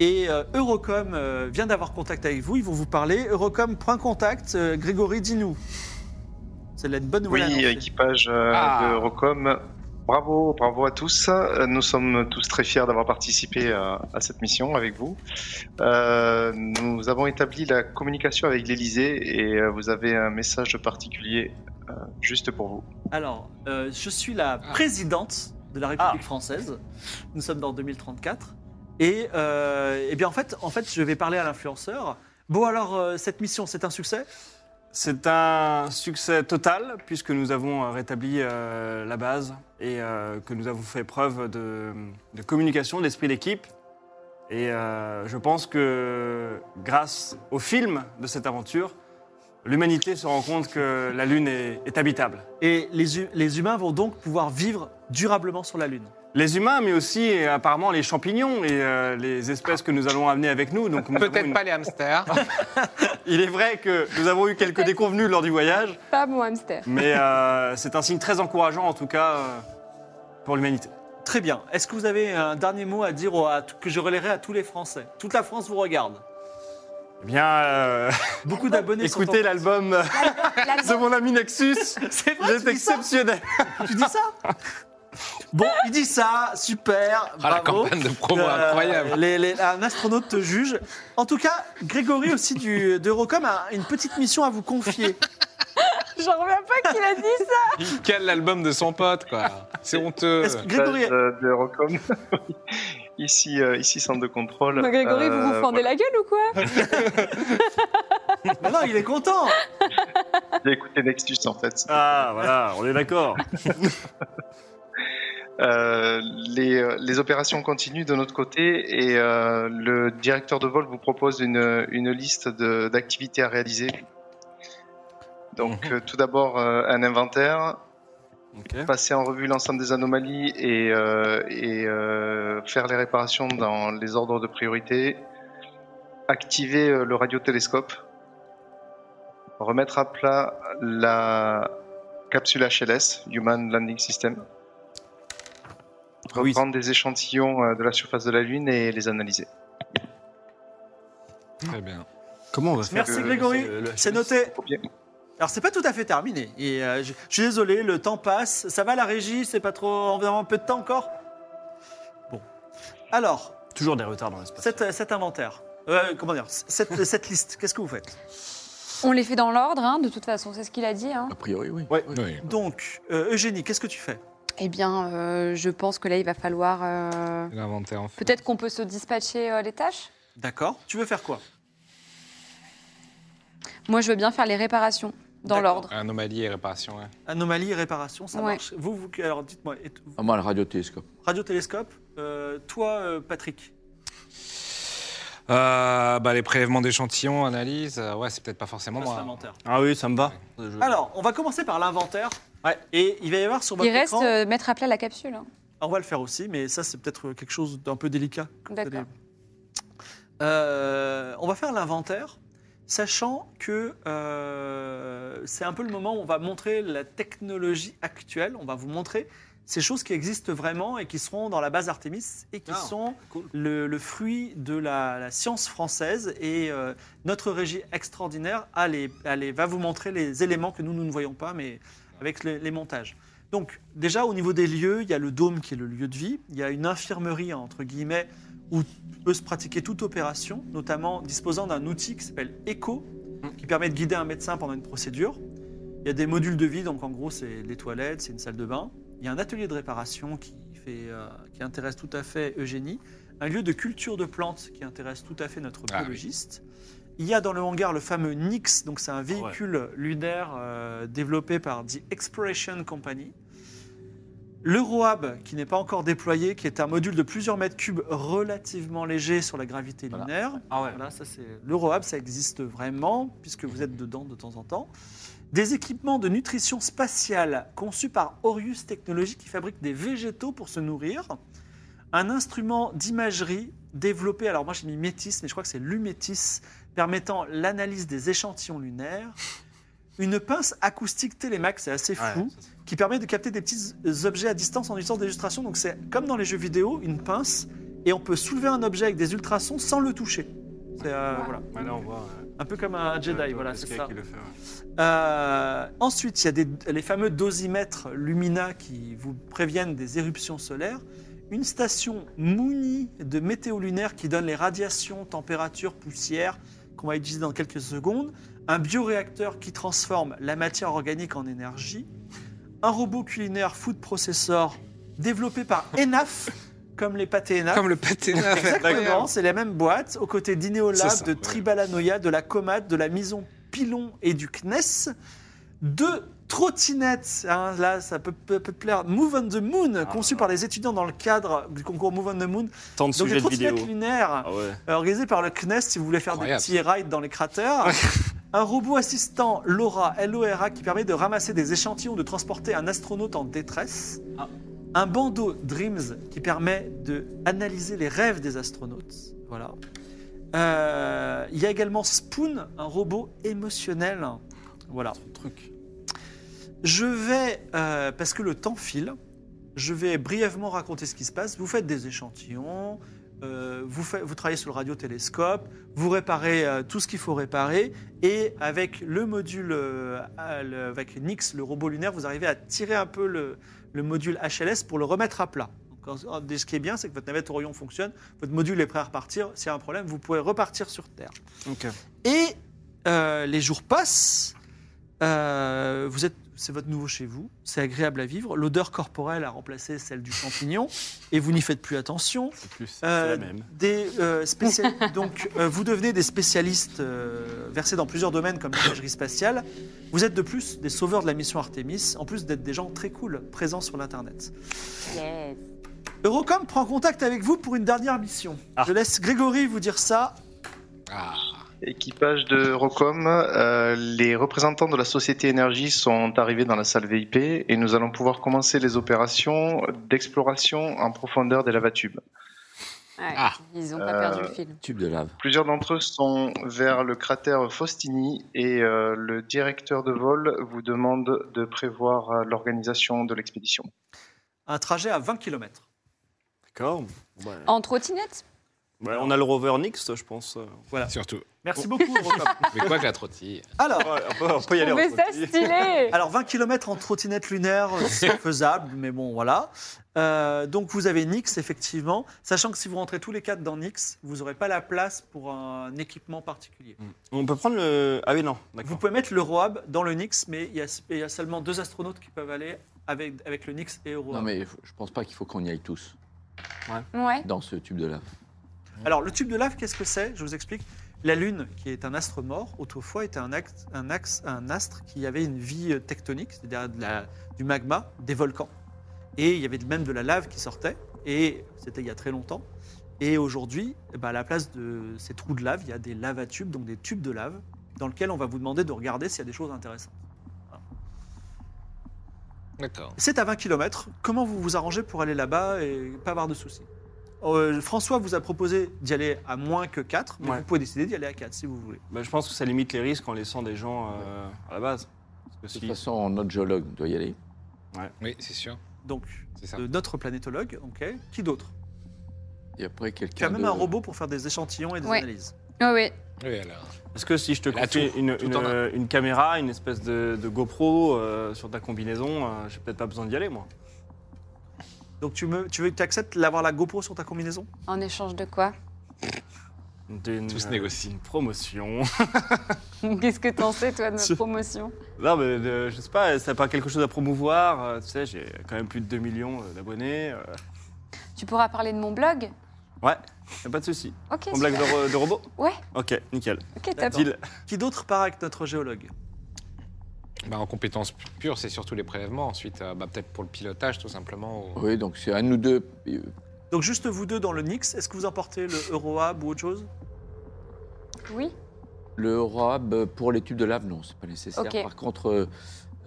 [0.00, 2.56] et euh, Eurocom euh, vient d'avoir contact avec vous.
[2.56, 3.26] Ils vont vous parler.
[3.28, 4.54] Eurocom, point contact.
[4.54, 5.56] euh, Grégory, dis-nous.
[6.76, 7.50] C'est la bonne nouvelle.
[7.54, 8.90] Oui, équipage euh, Ah.
[8.92, 9.58] de Rocom.
[10.12, 11.28] Bravo, bravo à tous.
[11.28, 15.18] Euh, Nous sommes tous très fiers d'avoir participé à, à cette mission avec vous.
[15.82, 21.52] Euh, nous avons établi la communication avec l'Elysée et euh, vous avez un message particulier
[21.90, 21.92] euh,
[22.22, 22.84] juste pour vous.
[23.10, 26.24] Alors, euh, je suis la présidente de la République Ah.
[26.24, 26.78] française.
[27.34, 28.54] Nous sommes dans 2034.
[29.00, 32.16] Et, euh, eh bien, en fait, en fait, je vais parler à l'influenceur.
[32.48, 34.24] Bon, alors, euh, cette mission, c'est un succès?
[35.00, 40.54] C'est un succès total puisque nous avons euh, rétabli euh, la base et euh, que
[40.54, 41.92] nous avons fait preuve de,
[42.48, 43.64] communication, d'esprit d'équipe
[44.50, 48.96] Et je pense que grâce au film de cette aventure,
[49.64, 52.42] l'humanité se rend compte que la Lune est, habitable.
[52.60, 56.08] Et les humains vont donc pouvoir vivre durablement sur la Lune.
[56.34, 60.48] Les humains, mais aussi apparemment les champignons et euh, les espèces que nous allons amener
[60.48, 60.88] avec nous.
[60.88, 62.24] Donc, Peut-être une- pas les hamsters.
[63.26, 66.82] Il est vrai que nous avons eu quelques déconvenus lors du voyage, Pas mon hamster.
[66.86, 69.58] mais euh, c'est un signe très encourageant en tout cas euh,
[70.44, 70.90] pour l'humanité.
[71.24, 71.60] Très bien.
[71.72, 74.52] Est-ce que vous avez un dernier mot à dire à- que je relayerai à tous
[74.52, 75.06] les Français?
[75.18, 76.14] Toute la France vous regarde.
[77.22, 78.10] Eh bien, euh,
[78.44, 79.90] Beaucoup d'abonnés écoutez l'album
[80.88, 81.74] de mon ami Nexus.
[82.10, 83.40] C'est vrai, exceptionnel.
[83.86, 84.20] Tu dis ça?
[85.52, 87.84] Bon, il dit ça, super, Ah, la bravo.
[87.84, 89.10] campagne de promo Euh, incroyable.
[89.16, 90.78] les- les- un astronaute te juge.
[91.16, 95.16] En tout cas, Grégory aussi du, d'Eurocom a une petite mission à vous confier.
[96.18, 97.76] J'en reviens pas qu'il a dit ça.
[97.78, 99.68] Il cale l'album de son pote, quoi.
[99.82, 100.44] C'est honteux.
[100.44, 101.96] Est-ce que Grégory, de Eurocom.
[103.18, 104.82] ici, euh, ici, centre de contrôle.
[104.82, 106.40] Mais Grégory, vous vous Euh, fendez la gueule ou quoi
[108.44, 109.46] Mais non, il est content.
[110.64, 111.86] J'ai écouté Nexus en fait.
[111.88, 113.36] Ah, voilà, on est d'accord.
[115.60, 116.20] Euh,
[116.54, 120.98] les, euh, les opérations continuent de notre côté et euh, le directeur de vol vous
[120.98, 123.88] propose une, une liste d'activités à réaliser.
[125.56, 127.78] Donc euh, tout d'abord un inventaire,
[128.86, 131.84] passer en revue l'ensemble des anomalies et, et
[132.64, 135.16] faire les réparations dans les ordres de priorité,
[136.28, 137.92] activer le radiotélescope,
[139.58, 141.70] remettre à plat la
[142.30, 144.36] capsule HLS, Human Landing System,
[146.34, 146.50] Ah oui.
[146.50, 149.46] reprendre des échantillons euh, de la surface de la Lune et les analyser.
[151.58, 152.06] Très bien.
[152.52, 154.44] Comment on va faire Merci Grégory, c'est noté.
[155.38, 156.50] Alors c'est pas tout à fait terminé.
[156.58, 158.68] Et euh, je, je suis désolé, le temps passe.
[158.68, 159.44] Ça va la régie?
[159.44, 161.08] C'est pas trop environ un peu de temps encore?
[162.30, 162.40] Bon.
[163.12, 164.64] Alors, Toujours des retards dans l'espace.
[164.64, 165.62] cet, cet inventaire.
[165.88, 166.44] Euh, comment dire?
[166.48, 168.16] Cette, cette liste, qu'est-ce que vous faites?
[169.04, 171.12] On les fait dans l'ordre, hein, de toute façon, c'est ce qu'il a dit.
[171.12, 171.28] Hein.
[171.30, 171.86] A priori, oui.
[171.88, 172.04] Ouais.
[172.08, 172.40] Oui.
[172.42, 174.18] Donc, euh, Eugénie, qu'est-ce que tu fais?
[174.60, 176.80] Eh bien, euh, je pense que là, il va falloir.
[176.82, 178.24] euh, L'inventaire en fait.
[178.24, 180.78] Peut-être qu'on peut se dispatcher euh, les tâches D'accord.
[180.86, 181.40] Tu veux faire quoi?
[183.88, 185.12] Moi, je veux bien faire les réparations
[185.44, 185.62] dans D'accord.
[185.74, 185.88] l'ordre.
[185.92, 187.04] Anomalie et réparation, ouais.
[187.26, 188.52] Anomalie et réparation, ça Ouais.
[188.52, 188.74] marche.
[188.76, 189.76] Vous, vous, alors dites-moi,
[190.16, 191.04] Ah, moi, le radiotélescope.
[191.24, 193.72] radiotélescope, euh, toi, euh, Patrick?
[195.50, 199.16] Euh, bah, les prélèvements d'échantillons, analyse, euh, ouais, c'est peut-être pas forcément passe moi.
[199.18, 199.54] l'inventaire.
[199.64, 200.32] Ah oui, ça me va.
[200.82, 202.28] Alors, on va commencer par l'inventaire.
[202.64, 202.78] Ouais.
[202.92, 204.24] Et il va y avoir sur votre Il reste écran...
[204.24, 205.34] euh, mettre à plat la capsule.
[205.34, 205.46] hein.
[205.80, 208.48] On va le faire aussi, mais ça, c'est peut-être quelque chose d'un peu délicat.
[208.64, 208.92] que vous D'accord.
[208.94, 209.04] allez-
[210.42, 212.38] Euh, on va faire l'inventaire,
[212.86, 218.54] sachant que euh, c'est un peu le moment où on va montrer la technologie actuelle.
[218.60, 219.28] On va vous montrer
[219.66, 222.76] ces choses qui existent vraiment et qui seront dans la base Artemis et qui Ah,
[222.76, 223.44] sont cool.
[223.52, 226.34] le, le fruit de la, la science française.
[226.40, 226.94] Et euh,
[227.24, 231.04] notre régie extraordinaire a les- a les- va vous montrer les éléments que nous, nous
[231.04, 231.80] ne voyons pas, mais
[232.20, 233.16] avec les, les montages.
[233.50, 236.06] Donc, déjà, au niveau des lieux, il y a le dôme qui est le lieu
[236.06, 236.38] de vie.
[236.50, 238.28] Il y a une infirmerie, entre guillemets,
[238.70, 238.82] où
[239.24, 243.06] peut se pratiquer toute opération, notamment disposant d'un outil qui s'appelle ECHO,
[243.56, 245.38] qui permet de guider un médecin pendant une procédure.
[246.02, 248.38] Il y a des modules de vie, donc en gros, c'est des toilettes, c'est une
[248.38, 248.90] salle de bain.
[249.20, 250.54] Il y a un atelier de réparation qui,
[250.84, 253.00] fait, euh, qui intéresse tout à fait Eugénie.
[253.40, 256.34] Un lieu de culture de plantes qui intéresse tout à fait notre Ah oui.
[257.18, 261.06] Il y a dans le hangar le fameux Nix, donc c'est un véhicule lunaire euh,
[261.08, 263.32] développé par The Exploration Company.
[264.62, 269.04] L'Eurohab, qui n'est pas encore déployé, qui est un module de plusieurs mètres cubes relativement
[269.04, 270.24] léger sur la gravité Voilà.
[270.24, 270.52] lunaire.
[270.70, 270.90] Ah ouais.
[270.90, 274.88] Voilà, ça c'est l'Eurohab, ça existe vraiment puisque vous êtes dedans de temps en temps.
[275.52, 280.80] Des équipements de nutrition spatiale conçus par Orius Technologies qui fabrique des végétaux pour se
[280.80, 281.26] nourrir.
[282.12, 286.60] Un instrument d'imagerie développé, alors moi j'ai mis Métis, mais je crois que c'est l'Umétis,
[287.02, 289.30] permettant l'analyse des échantillons lunaires.
[290.18, 292.46] Une pince acoustique Télémac, c'est assez fou, Ouais,
[292.86, 295.62] qui permet de capter des petits objets à distance en utilisant des illustrations.
[295.62, 297.68] Donc c'est comme dans les jeux vidéo, une pince,
[298.04, 300.48] et on peut soulever un objet avec des ultrasons sans le toucher.
[301.00, 301.60] C'est euh, voilà.
[301.76, 302.26] Ouais, là, on voit.
[302.40, 304.06] euh, un peu comme un Jedi, le- voilà, c'est ça.
[304.08, 304.94] qui le fait, ouais.
[304.98, 310.58] Euh, ensuite, il y a des- les fameux dosimètres Lumina qui vous préviennent des éruptions
[310.58, 310.98] solaires.
[311.52, 316.58] Une station Mooney de météo lunaire qui donne les radiations, température, poussière
[316.98, 318.32] qu'on va utiliser dans quelques secondes.
[318.66, 322.06] Un bioréacteur qui transforme la matière organique en énergie.
[322.82, 324.76] Un robot culinaire food processor
[325.18, 326.50] développé par Enaf,
[326.96, 327.76] comme les pâtés Enaf.
[327.76, 331.32] Comme le pâté neuf, Exactement, c'est les mêmes boîtes, aux côtés d'Ineolab, de.
[331.32, 335.14] Tribalanoia, de la Comate, de la Maison Pilon et du CNES.
[335.80, 340.04] Deux trottinette, hein, là ça peut, peut- plaire, Move on the Moon, Ah.
[340.06, 342.68] conçue par les étudiants dans le cadre du concours Move on the Moon.
[342.96, 343.86] Tant de Donc des sujets de trottinettes vidéo.
[343.86, 344.72] lunaires Ah ouais.
[344.88, 346.60] euh, organisées par le CNES si vous voulez faire Incroyable.
[346.60, 347.86] des petits rides dans les cratères.
[348.54, 353.36] Un robot assistant LoRa, LORA, qui permet de ramasser des échantillons, de transporter un astronaute
[353.36, 354.20] en détresse.
[354.38, 354.48] Ah.
[354.94, 359.14] Un bandeau Dreams qui permet de analyser les rêves des astronautes.
[359.50, 359.72] Voilà.
[360.56, 364.26] Euh, Il y a également Spoon, un robot émotionnel.
[364.88, 365.12] Voilà.
[365.34, 365.72] Truc.
[366.84, 369.14] Je vais, euh, parce que le temps file,
[369.76, 371.58] je vais brièvement raconter ce qui se passe.
[371.58, 372.98] Vous faites des échantillons,
[373.42, 378.54] euh, vous, travaillez sur le radiotélescope, vous réparez euh, tout ce qu'il faut réparer, et
[378.60, 380.20] avec le module, euh,
[380.64, 383.58] le- avec Nix, le robot lunaire, vous arrivez à tirer un peu le,
[383.92, 385.70] le module HLS pour le remettre à plat.
[385.90, 388.80] Donc, en- en- ce qui est bien, c'est que votre navette Orion fonctionne, votre module
[388.80, 389.50] est prêt à repartir.
[389.54, 391.30] S'il y a un problème, vous pouvez repartir sur Terre.
[391.70, 391.86] Ok.
[392.24, 392.46] Et
[393.46, 394.54] les jours passent.
[395.20, 397.48] vous êtes, c'est votre nouveau chez vous.
[397.64, 398.56] C'est agréable à vivre.
[398.56, 400.88] L'odeur corporelle a remplacé celle du champignon
[401.32, 402.50] et vous n'y faites plus attention.
[402.54, 402.86] C'est plus.
[402.88, 403.64] C'est Euh, la même.
[403.78, 408.72] Des euh, spécial- donc euh, vous devenez des spécialistes euh, versés dans plusieurs domaines comme
[408.72, 409.64] l'imagerie spatiale.
[410.12, 412.90] Vous êtes de plus des sauveurs de la mission Artemis, en plus d'être des gens
[412.90, 414.52] très cool présents sur l'internet.
[415.14, 415.56] Yes.
[416.24, 418.58] Eurocom prend contact avec vous pour une dernière mission.
[418.76, 418.84] Ah.
[418.88, 420.34] Je laisse Grégory vous dire ça.
[421.12, 421.34] Ah,
[421.82, 427.06] Équipage de Rocom, euh, les représentants de la société énergie sont arrivés dans la salle
[427.06, 432.18] VIP et nous allons pouvoir commencer les opérations d'exploration en profondeur des lavatubes.
[433.18, 433.52] Ouais, Ah.
[433.74, 434.76] Ils ont pas Euh, perdu le fil.
[434.82, 435.28] Tube de lave.
[435.38, 440.82] Plusieurs d'entre eux sont vers le cratère Faustini et euh, le directeur de vol vous
[440.82, 443.84] demande de prévoir euh, l'organisation de l'expédition.
[444.66, 445.88] Un trajet à 20 km.
[446.64, 447.02] D'accord.
[447.44, 447.54] Ouais.
[447.68, 448.44] En trottinette?
[449.00, 450.58] Ouais, on a le rover Nix, je pense.
[451.08, 451.38] surtout.
[451.68, 452.16] Merci beaucoup.
[452.74, 454.00] Mais quoi que la trottille Alors,
[454.30, 454.92] on, peut, on peut y aller.
[454.92, 459.70] en Mais ça stylé Alors 20 km en trottinette lunaire, c'est faisable, mais bon, voilà.
[460.16, 463.76] Euh, donc vous avez Nix, effectivement, sachant que si vous rentrez tous les quatre dans
[463.76, 466.96] Nix, vous n'aurez pas la place pour un équipement particulier.
[467.30, 468.20] On peut prendre le.
[468.26, 468.56] Ah oui, non.
[468.74, 471.28] Vous pouvez mettre le Roab dans le Nix, mais il y, a, il y a
[471.28, 474.36] seulement deux astronautes qui peuvent aller avec, avec le Nix et le Roab.
[474.36, 476.14] Non, mais je pense pas qu'il faut qu'on y aille tous
[477.14, 477.42] Ouais.
[477.44, 478.22] dans ce tube de lave.
[479.04, 480.32] Alors le tube de lave, qu'est-ce que c'est?
[480.34, 480.82] Je vous explique.
[481.24, 485.04] La Lune, qui est un astre mort, autrefois était un, axe, un, axe, un astre
[485.04, 486.88] qui avait une vie euh, tectonique, c'est-à-dire
[487.56, 488.68] du magma, des volcans.
[489.36, 492.14] Et il y avait même de la lave qui sortait, et c'était il y a
[492.14, 492.62] très longtemps.
[493.20, 495.98] Et aujourd'hui, eh ben, à la place de ces trous de lave, il y a
[495.98, 497.60] des lavatubes, donc des tubes de lave,
[497.98, 500.12] dans lesquels on va vous demander de regarder s'il y a des choses intéressantes.
[502.78, 503.12] D'accord.
[503.16, 504.08] C'est à 20 km.
[504.22, 506.82] Comment vous vous arrangez pour aller là-bas et pas avoir de soucis?
[507.44, 510.58] Euh, François vous a proposé d'y aller à moins que 4, mais Ouais.
[510.58, 512.00] vous pouvez décider d'y aller à 4 si vous voulez.
[512.10, 514.80] Bah, je pense que ça limite les risques en laissant des gens euh, à la
[514.80, 515.08] base.
[515.60, 517.34] Parce que De si- toute façon, notre géologue doit y aller.
[518.22, 518.76] Oui, c'est sûr.
[519.04, 519.22] Donc,
[519.60, 519.76] C'est ça.
[519.76, 521.14] de notre planétologue, ok.
[521.32, 521.72] Qui d'autre?
[522.78, 523.50] Et après, Tu as quelqu'un.
[523.50, 525.18] même de- un robot pour faire des échantillons et des Ouais.
[525.18, 525.54] analyses.
[525.80, 526.10] Oui.
[526.44, 526.86] Oui, alors.
[527.16, 528.90] Est-ce que si je te confie tout, une, tout une- en un.
[528.90, 533.06] une caméra, une espèce de, de GoPro euh, sur ta combinaison, euh, j'ai peut-être pas
[533.06, 533.66] besoin d'y aller, moi.
[535.20, 537.66] Donc, tu, me, tu veux que tu acceptes d'avoir la GoPro sur ta combinaison?
[537.86, 538.72] En échange de quoi?
[540.08, 541.10] D'une, Tout se euh, négocie.
[541.10, 542.02] Une promotion.
[543.20, 544.90] Qu'est-ce que t'en sais, toi, de notre promotion?
[545.18, 547.82] Non, mais de- je sais pas, ça pas quelque chose à promouvoir.
[547.82, 550.30] euh, tu sais, j'ai quand même plus de 2 millions euh, d'abonnés.
[550.30, 550.42] euh.
[551.36, 552.50] Tu pourras parler de mon blog?
[553.02, 553.16] Ouais,
[553.64, 554.12] y a pas de souci.
[554.32, 554.96] Ok, En blague de, super.
[555.02, 555.42] ro- de robot?
[555.58, 556.58] Ouais, Ok, nickel.
[556.76, 557.10] ok, top.
[557.12, 557.38] Deal.
[557.66, 559.08] Qui d'autre part avec notre géologue?
[560.48, 562.48] Bah, en compétences pu- pures, c'est surtout les prélèvements.
[562.48, 564.64] Ensuite, euh, bah, peut-être pour le pilotage, tout simplement.
[564.76, 565.86] ou- Oui, donc c'est de nous deux.
[566.06, 566.20] Euh,
[566.72, 567.94] Donc, juste vous deux dans le Nix.
[567.94, 569.84] Est-ce que vous emportez le Eurohab ou autre chose?
[571.34, 571.50] Oui
[572.16, 574.64] Le ROAB, pour les tubes de lave, non, c'est pas nécessaire.
[574.82, 575.46] Par contre, euh,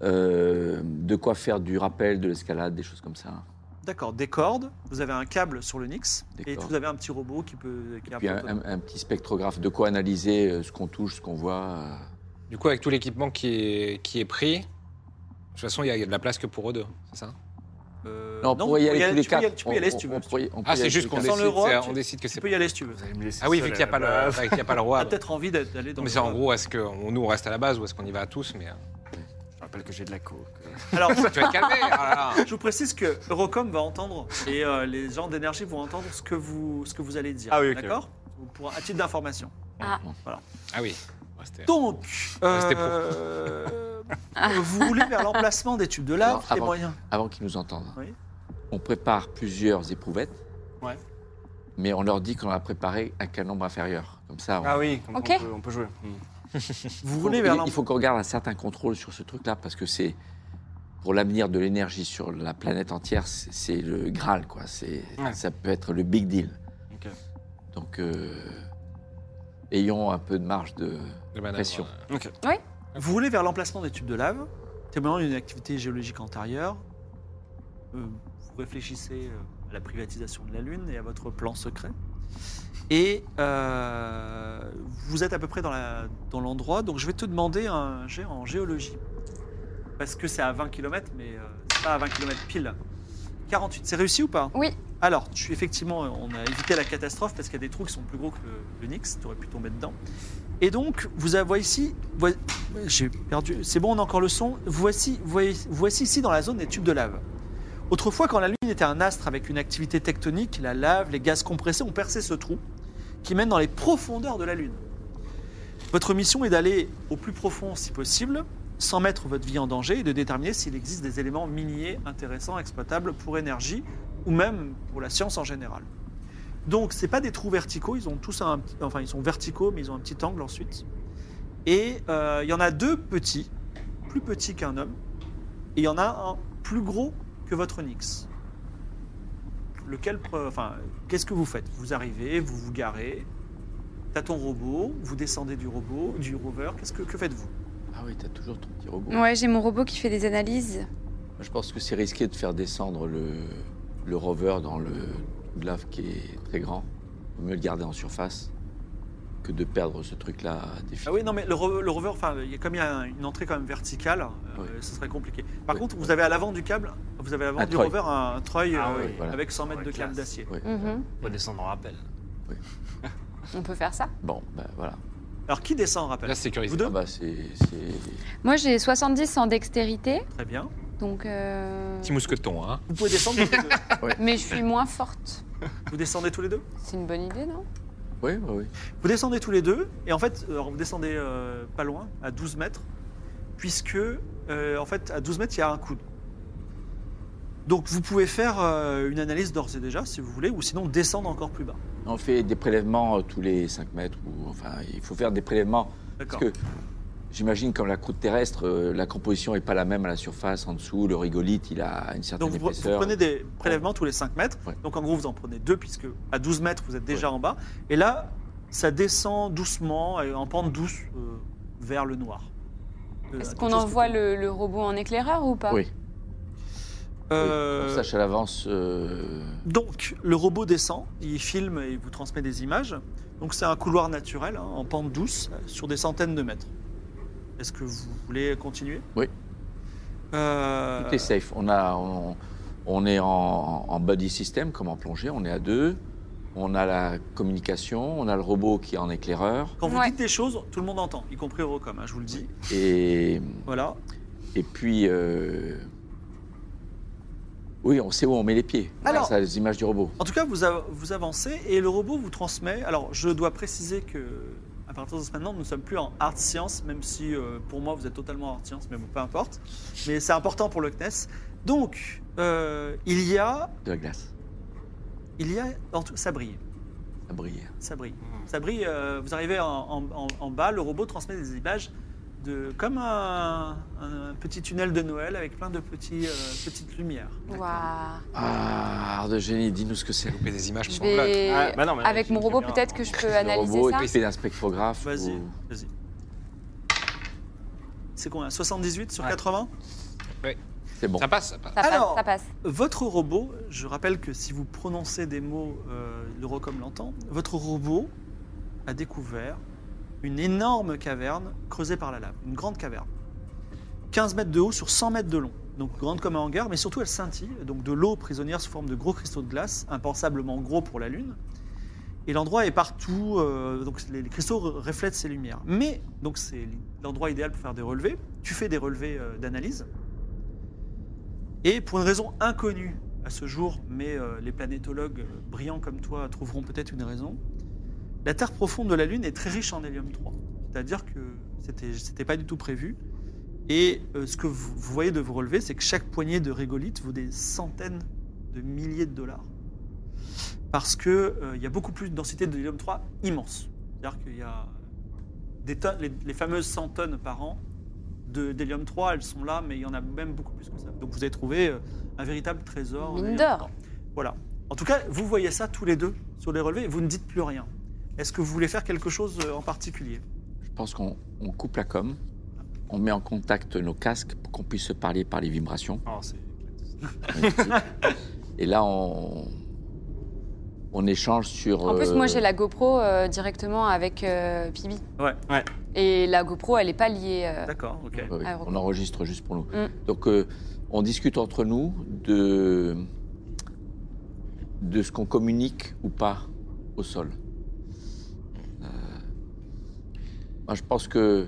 [0.03, 3.43] euh, de quoi faire du rappel, de l'escalade, des choses comme ça.
[3.83, 4.71] D'accord, des cordes.
[4.89, 6.25] Vous avez un câble sur le Nix.
[6.45, 7.99] Et vous avez un petit robot qui peut.
[8.05, 8.61] Qui un Puis un, autonome.
[8.65, 11.97] un- un petit spectrographe, de quoi analyser euh, ce qu'on touche, ce qu'on voit.
[12.51, 14.65] Du coup, avec tout l'équipement qui est, qui est pris, de
[15.53, 17.33] toute façon, il y a de la place que pour eux deux, c'est ça?
[18.05, 19.45] Euh, Non, on pourrait y tu aller peux tous les tu peux y quatre.
[19.45, 20.15] aller- Tu peux y aller si tu veux.
[20.65, 22.33] Ah, c'est aller juste qu'on Sans décide, le roi, c'est- tu- on décide que Tu
[22.33, 22.41] c'est.
[22.41, 22.93] peux y aller si tu veux.
[22.93, 24.25] Vous allez me laisser Ah oui, seul vu qu'il n'y a, à pas la le-
[24.31, 24.41] base.
[24.41, 24.99] vu qu'il y a pas le roi.
[24.99, 27.21] Tu as peut-être envie d'être- d'aller dans Mais le c'est en gros, est-ce qu'on nous
[27.23, 28.71] on reste à la base ou est-ce qu'on y va à tous mais, euh,
[29.57, 30.39] Je rappelle que j'ai de la coke.
[30.91, 32.43] Alors, Tu vas te calmer oh là là.
[32.45, 36.21] Je vous précise que Eurocom va entendre et euh, les gens d'énergie vont entendre ce
[36.21, 37.51] que vous, ce que vous allez dire.
[37.53, 37.81] Ah oui, ok.
[37.83, 38.09] D'accord?
[38.55, 39.49] Pour à titre d'information.
[39.79, 39.99] Ah
[40.81, 40.95] oui.
[41.45, 42.01] C'était- Donc,
[42.41, 42.83] Restez pour.
[42.83, 43.67] euh,
[44.63, 46.91] vous voulez vers l'emplacement des tubes de lave, Alors, les avant- moyens.
[47.11, 47.91] Avant qu'ils nous entendent.
[47.97, 48.13] Oui.
[48.71, 50.31] On prépare plusieurs éprouvettes.
[50.81, 50.97] Ouais.
[51.77, 54.19] Mais on leur dit qu'on a préparé un qu'un nombre inférieur.
[54.27, 55.87] Comme ça, on- Ah oui, comme on, peut, on peut jouer.
[56.03, 56.53] Hmm.
[57.03, 59.85] Vous roulez vers il, faut qu'on garde un certain contrôle sur ce truc-là parce que
[59.85, 60.15] c'est
[61.01, 64.63] pour l'avenir de l'énergie sur la planète entière, c'est le Graal, quoi.
[64.67, 65.33] C'est Ouais.
[65.33, 66.49] ça peut être le big deal.
[66.93, 67.07] Ok.
[67.73, 68.33] Donc euh,
[69.71, 70.97] ayons un peu de marge de
[71.35, 71.85] manœuvre, pression.
[72.11, 72.31] euh, Ok.
[72.95, 74.45] Vous roulez vers l'emplacement des tubes de lave,
[74.91, 76.75] témoignant d'une activité géologique antérieure.
[77.95, 81.91] Euh, vous réfléchissez euh, à la privatisation de la Lune et à votre plan secret.
[82.89, 84.59] Et euh,
[85.07, 88.05] vous êtes à peu près dans la- dans l'endroit, donc je vais te demander un
[88.07, 88.97] jet en géologie.
[89.97, 92.73] Parce que c'est à 20 km, mais euh, c'est pas à 20 km pile.
[93.51, 94.69] 48, c'est réussi ou pas Oui.
[95.01, 97.93] Alors, tu, effectivement, on a évité la catastrophe parce qu'il y a des trous qui
[97.93, 99.91] sont plus gros que le, le Nix, tu aurais pu tomber dedans.
[100.61, 101.93] Et donc, vous avez ici,
[102.85, 104.57] j'ai perdu, c'est bon, on a encore le son.
[104.65, 107.19] Voici, voici, voici ici dans la zone des tubes de lave.
[107.89, 111.43] Autrefois, quand la Lune était un astre avec une activité tectonique, la lave, les gaz
[111.43, 112.57] compressés ont percé ce trou
[113.23, 114.71] qui mène dans les profondeurs de la Lune.
[115.91, 118.45] Votre mission est d'aller au plus profond si possible,
[118.81, 122.57] sans mettre votre vie en danger et de déterminer s'il existe des éléments miniers intéressants,
[122.57, 123.83] exploitables pour énergie
[124.25, 125.83] ou même pour la science en général.
[126.67, 129.81] Donc, c'est pas des trous verticaux, ils ont tous un, enfin ils sont verticaux, mais
[129.81, 130.85] ils ont un petit angle ensuite.
[131.67, 133.51] Et euh, il y en a deux petits,
[134.09, 134.93] plus petits qu'un homme,
[135.75, 137.13] et il y en a un plus gros
[137.45, 138.27] que votre Nix.
[139.87, 140.73] Lequel, enfin,
[141.07, 141.69] qu'est-ce que vous faites?
[141.73, 143.25] Vous arrivez, vous vous garez,
[144.13, 146.71] t'as ton robot, vous descendez du robot, du rover.
[146.77, 147.60] Qu'est-ce que, que faites-vous?
[148.01, 149.11] Ah oui, t'as toujours ton petit robot.
[149.11, 150.87] Ouais, j'ai mon robot qui fait des analyses.
[151.39, 153.23] Je pense que c'est risqué de faire descendre le,
[154.05, 154.91] le rover dans le
[155.57, 156.83] de lave qui est très grand.
[157.37, 158.51] Il vaut mieux le garder en surface
[159.43, 160.61] que de perdre ce truc-là.
[161.05, 162.81] Ah oui, non, mais le, ro- le rover, enfin, il y a comme il y
[162.81, 164.25] a un- une entrée quand même verticale, euh,
[164.61, 164.67] Oui.
[164.81, 165.43] ce serait compliqué.
[165.65, 165.81] Par Oui.
[165.81, 167.87] contre, vous avez à l'avant du câble, vous avez à l'avant Un du treuil.
[167.87, 169.33] rover un, un treuil Ah euh, oui, voilà.
[169.33, 170.47] avec 100 mètres de câble d'acier.
[170.51, 170.59] Oui.
[170.63, 171.03] Mhm.
[171.19, 171.95] On va descendre en rappel.
[173.55, 174.07] On peut faire ça.
[174.23, 174.93] Bon, ben voilà.
[175.51, 176.71] Alors, qui descend, rappelle Là, c'est sécurisé.
[176.71, 177.35] Vous deux Ah bah c'est...
[177.55, 180.69] c'est- Moi, j'ai 70 en dextérité, Très bien.
[180.97, 181.25] donc.
[181.25, 182.79] euh, Petit mousqueton, hein.
[182.87, 184.15] Vous pouvez descendre tous les deux.
[184.23, 185.43] Mais je suis moins forte.
[185.91, 187.65] Vous descendez tous les deux C'est une bonne idée, non?
[188.23, 188.63] Oui, oui, oui.
[189.01, 192.31] Vous descendez tous les deux, et en fait, alors, vous descendez euh, pas loin, à
[192.31, 192.79] 12 mètres,
[193.57, 195.99] puisque, euh, en fait, à 12 mètres, il y a un coude.
[197.67, 200.87] Donc, vous pouvez faire euh, une analyse d'ores et déjà, si vous voulez, ou sinon
[200.87, 201.75] descendre encore plus bas.
[202.05, 204.17] On fait des prélèvements euh, tous les 5 mètres.
[204.25, 205.89] Ou, enfin, il faut faire des prélèvements.
[206.17, 206.51] Parce que
[207.31, 210.67] j'imagine comme la croûte terrestre, euh, la composition n'est pas la même à la surface,
[210.67, 211.07] en dessous.
[211.07, 214.57] Le rigolithe, il a une certaine Donc, vous, prenez des prélèvements tous les 5 mètres.
[214.67, 214.75] Ouais.
[214.83, 217.39] Donc, en gros, vous en prenez deux, puisque à 12 mètres, vous êtes déjà en
[217.39, 217.55] bas.
[217.89, 218.31] Et là,
[218.69, 221.37] ça descend doucement, et en pente douce, euh,
[221.81, 222.43] vers le noir.
[223.39, 225.73] Est-ce qu'on envoie que- le, le robot en éclaireur ou pas?
[225.73, 225.87] Oui,
[227.31, 228.65] Euh, on sache à l'avance.
[228.67, 229.23] euh,
[229.65, 232.95] Donc, le robot descend, il filme et vous transmet des images.
[233.39, 236.67] Donc, c'est un couloir naturel, hein, en pente douce, euh, sur des centaines de mètres.
[237.59, 237.93] Est-ce que vous
[238.27, 239.01] voulez continuer?
[239.15, 239.27] Oui.
[240.33, 241.53] Euh, Tout est safe.
[241.55, 242.35] On, a, on,
[242.85, 245.29] on est en, en buddy system, comme en plongée.
[245.29, 245.95] On est à deux.
[246.55, 248.19] On a la communication.
[248.19, 249.75] On a le robot qui est en éclaireur.
[249.79, 250.07] Quand vous Ouais.
[250.09, 252.45] dites des choses, tout le monde entend, y compris Eurocom, hein, je vous le dis.
[252.73, 253.95] Et, Voilà.
[254.55, 255.07] et puis.
[255.07, 255.77] euh,
[257.83, 258.91] oui, on sait où on met les pieds.
[259.05, 260.11] Alors- grâce à les images du robot.
[260.19, 262.83] En tout cas, vous, av- vous avancez et le robot vous transmet.
[262.83, 264.19] Alors, je dois préciser que
[264.87, 267.59] à partir de ce maintenant, nous ne sommes plus en hard science, même si euh,
[267.69, 269.61] pour moi vous êtes totalement en hard science, mais bon, peu importe.
[270.05, 271.27] Mais c'est important pour le CNES.
[271.65, 274.33] Donc, euh, il y a, De la glace.
[275.39, 276.57] il y a, en tout- ça brille,
[277.27, 277.61] Ça brille.
[277.79, 278.13] ça brille,
[278.47, 278.83] ça brille.
[278.85, 281.89] euh, vous arrivez en, en- en- en bas, le robot transmet des images
[282.43, 286.31] de comme un, un petit tunnel de Noël avec plein de petits, euh,
[286.65, 287.29] petites lumières.
[287.49, 287.61] Waouh.
[288.33, 290.31] Ah, art de génie, dis-nous ce que c'est.
[290.31, 290.99] Couper des images place.
[291.01, 291.51] vais...
[291.51, 293.99] Ah, bah non, mais Avec mon robot, peut-être que je peux analyser robot ça.
[293.99, 295.03] est équipé d'un spectrographe.
[295.05, 295.87] Vas-y, ou- vas-y.
[298.15, 298.49] C'est combien?
[298.49, 299.29] 78 sur Ouais.
[299.31, 299.67] 80
[300.99, 301.17] C'est bon.
[301.17, 301.73] Ça passe, ça passe.
[301.73, 302.43] Ça passe, Alors- ça passe.
[302.63, 308.07] Votre robot, je rappelle que si vous prononcez des mots, euh, l'Eurocom l'entend, votre robot
[308.85, 309.57] a découvert
[310.23, 313.07] une énorme caverne creusée par la lave, une grande caverne.
[314.11, 315.51] 15 mètres de haut sur 100 mètres de long.
[315.77, 318.87] Donc grande comme un hangar, mais surtout elle scintille, donc de l'eau prisonnière sous forme
[318.89, 321.35] de gros cristaux de glace, impensablement gros pour la Lune.
[322.27, 325.59] Et l'endroit est partout, euh, donc les, cristaux re- reflètent ces lumières.
[325.65, 326.67] Mais, donc c'est
[327.03, 328.17] l'endroit idéal pour faire des relevés.
[328.43, 329.87] Tu fais des relevés euh, d'analyse.
[331.63, 332.95] Et pour une raison inconnue
[333.25, 337.37] à ce jour, mais euh, les planétologues brillants comme toi trouveront peut-être une raison,
[338.25, 340.33] la Terre profonde de la Lune est très riche en hélium 3.
[340.71, 341.19] C'est-à-dire que
[341.63, 342.95] c'était c'était pas du tout prévu.
[343.69, 346.51] Et euh, ce que vous, vous voyez de vous relever, c'est que chaque poignée de
[346.51, 347.99] régolithe vaut des centaines
[348.53, 349.43] de milliers de dollars.
[350.71, 353.69] Parce qu'il il y a beaucoup plus de densité de hélium 3 immense.
[353.99, 354.65] C'est-à-dire qu'il y a
[355.65, 357.59] des tonnes, les, les fameuses 100 tonnes par an
[358.29, 360.77] de- d'hélium 3, elles sont là, mais il y en a même beaucoup plus que
[360.79, 360.87] ça.
[360.99, 361.77] Donc vous avez trouvé euh,
[362.17, 363.15] un véritable trésor.
[363.15, 363.57] Mine d'or.
[363.57, 363.71] 3.
[364.15, 364.35] Voilà.
[364.69, 367.07] En tout cas, vous voyez ça tous les deux sur les relevés et vous ne
[367.07, 367.65] dites plus rien.
[368.17, 370.19] Est-ce que vous voulez faire quelque chose euh, en particulier?
[370.63, 372.15] Je pense qu'on on coupe la com,
[372.89, 375.99] on met en contact nos casques pour qu'on puisse se parler par les vibrations.
[376.05, 376.35] Oh, c'est-
[378.59, 379.47] Et là, on,
[380.93, 381.83] on échange sur.
[381.85, 384.97] En plus, euh, moi, j'ai la GoPro euh, directement avec euh, Pibi.
[385.19, 385.33] Ouais.
[385.49, 385.63] Ouais.
[385.95, 387.43] Et la GoPro, elle n'est pas liée.
[387.45, 388.23] euh, D'accord, ok.
[388.29, 389.63] Oui, on enregistre juste pour nous.
[389.63, 389.89] Mm.
[390.07, 390.47] Donc, euh,
[390.91, 391.93] on discute entre nous
[392.23, 392.95] de,
[394.81, 396.39] de ce qu'on communique ou pas
[396.97, 397.31] au sol.
[398.83, 398.87] Euh,
[400.67, 401.47] moi, je pense que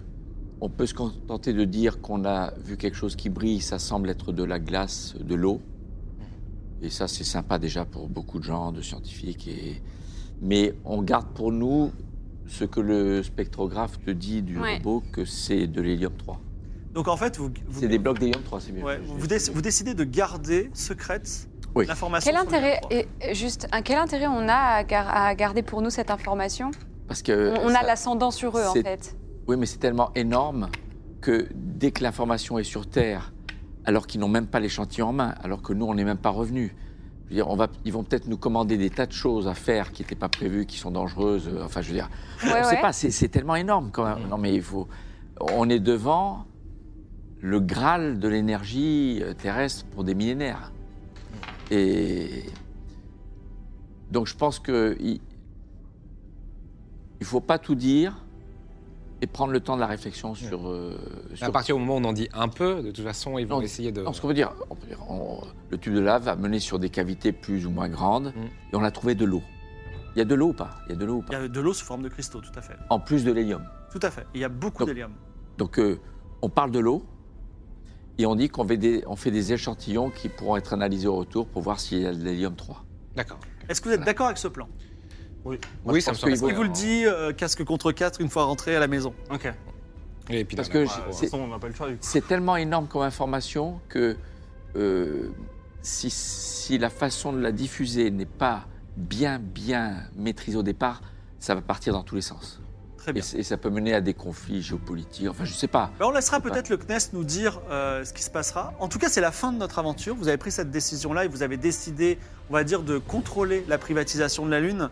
[0.61, 4.09] on peut se contenter de dire qu'on a vu quelque chose qui brille, ça semble
[4.09, 5.59] être de la glace, de l'eau.
[6.81, 9.47] Et ça, c'est sympa déjà pour beaucoup de gens, de scientifiques.
[9.47, 9.81] Et...
[10.41, 11.91] Mais on garde pour nous
[12.45, 14.77] ce que le spectrographe te dit du Ouais.
[14.77, 16.39] robot, que c'est de l'hélium 3.
[16.93, 18.83] Donc en fait, vous, vous, C'est des blocs d'hélium 3, c'est bien.
[18.83, 21.85] ouais, vous, déc- vous décidez de garder secrète Oui.
[21.87, 22.29] l'information.
[22.31, 22.93] Quel intérêt, 3.
[22.93, 26.11] et, et juste, un- quel intérêt on a à, gar- à garder pour nous cette
[26.11, 26.71] information?
[27.13, 29.15] Parce que On, on a l'ascendant sur eux, en fait.
[29.47, 30.69] Oui, mais c'est tellement énorme
[31.21, 33.33] que dès que l'information est sur Terre,
[33.85, 36.31] alors qu'ils n'ont même pas l'échantillon en main, alors que nous, on n'est même pas
[36.31, 36.71] revenus,
[37.25, 39.53] je veux dire, on va, ils vont peut-être nous commander des tas de choses à
[39.53, 41.47] faire qui n'étaient pas prévues, qui sont dangereuses.
[41.53, 42.09] euh, Enfin, je veux dire,
[42.43, 42.81] Ouais, on ne sait ouais.
[42.81, 44.27] pas, c'est c'est tellement énorme quand même.
[44.27, 44.87] Non, mais il faut.
[45.39, 46.45] On est devant
[47.41, 50.71] le Graal de l'énergie euh, terrestre pour des millénaires.
[51.69, 52.43] Et
[54.09, 54.97] donc, je pense que
[57.23, 58.17] il ne faut pas tout dire
[59.21, 60.67] et prendre le temps de la réflexion sur.
[60.67, 60.97] euh,
[61.31, 63.47] À sur- partir du moment où on en dit un peu, de toute façon, ils
[63.47, 64.01] vont Non, essayer de.
[64.01, 66.59] non, ce qu'on veut dire, on peut dire, on- le tube de lave va mener
[66.59, 68.41] sur des cavités plus ou moins grandes Mm.
[68.73, 69.41] et on a trouvé de l'eau.
[70.15, 70.71] Il y a de l'eau ou pas?
[70.87, 72.09] Il y a de l'eau ou Il y pas a de l'eau sous forme de
[72.09, 72.75] cristaux, tout à fait.
[72.89, 73.63] En plus de l'hélium.
[73.93, 74.25] Tout à fait.
[74.33, 75.13] Il y a beaucoup Donc- d'hélium.
[75.57, 76.01] Donc, euh,
[76.41, 77.05] on parle de l'eau
[78.17, 81.15] et on dit qu'on fait, des, on fait des échantillons qui pourront être analysés au
[81.15, 82.83] retour pour voir s'il y a de l'hélium 3.
[83.15, 83.39] D'accord.
[83.69, 84.67] Est-ce que vous êtes d'accord avec ce plan?
[85.45, 86.33] Oui, je ça me semble.
[86.33, 89.13] Est-ce qu'il vous le dit euh, casque contre 4 une fois rentré à la maison
[89.31, 89.51] Ok.
[90.29, 91.99] Et puis, Parce que c'est- façon, on n'a pas le choix du coup.
[92.01, 94.15] C'est tellement énorme comme information que
[94.77, 95.29] euh,
[95.81, 98.65] si, si la façon de la diffuser n'est pas
[98.95, 101.01] bien, bien maîtrisée au départ,
[101.39, 102.61] ça va partir dans tous les sens.
[102.97, 103.23] Très Et, bien.
[103.35, 105.27] et ça peut mener à des conflits géopolitiques.
[105.27, 105.91] Enfin, je sais pas.
[105.99, 108.73] Ben, on laissera peut-être le CNES nous dire euh, ce qui se passera.
[108.79, 110.15] En tout cas, c'est la fin de notre aventure.
[110.15, 112.17] Vous avez pris cette décision-là et vous avez décidé,
[112.49, 114.89] on va dire, de contrôler la privatisation de la Lune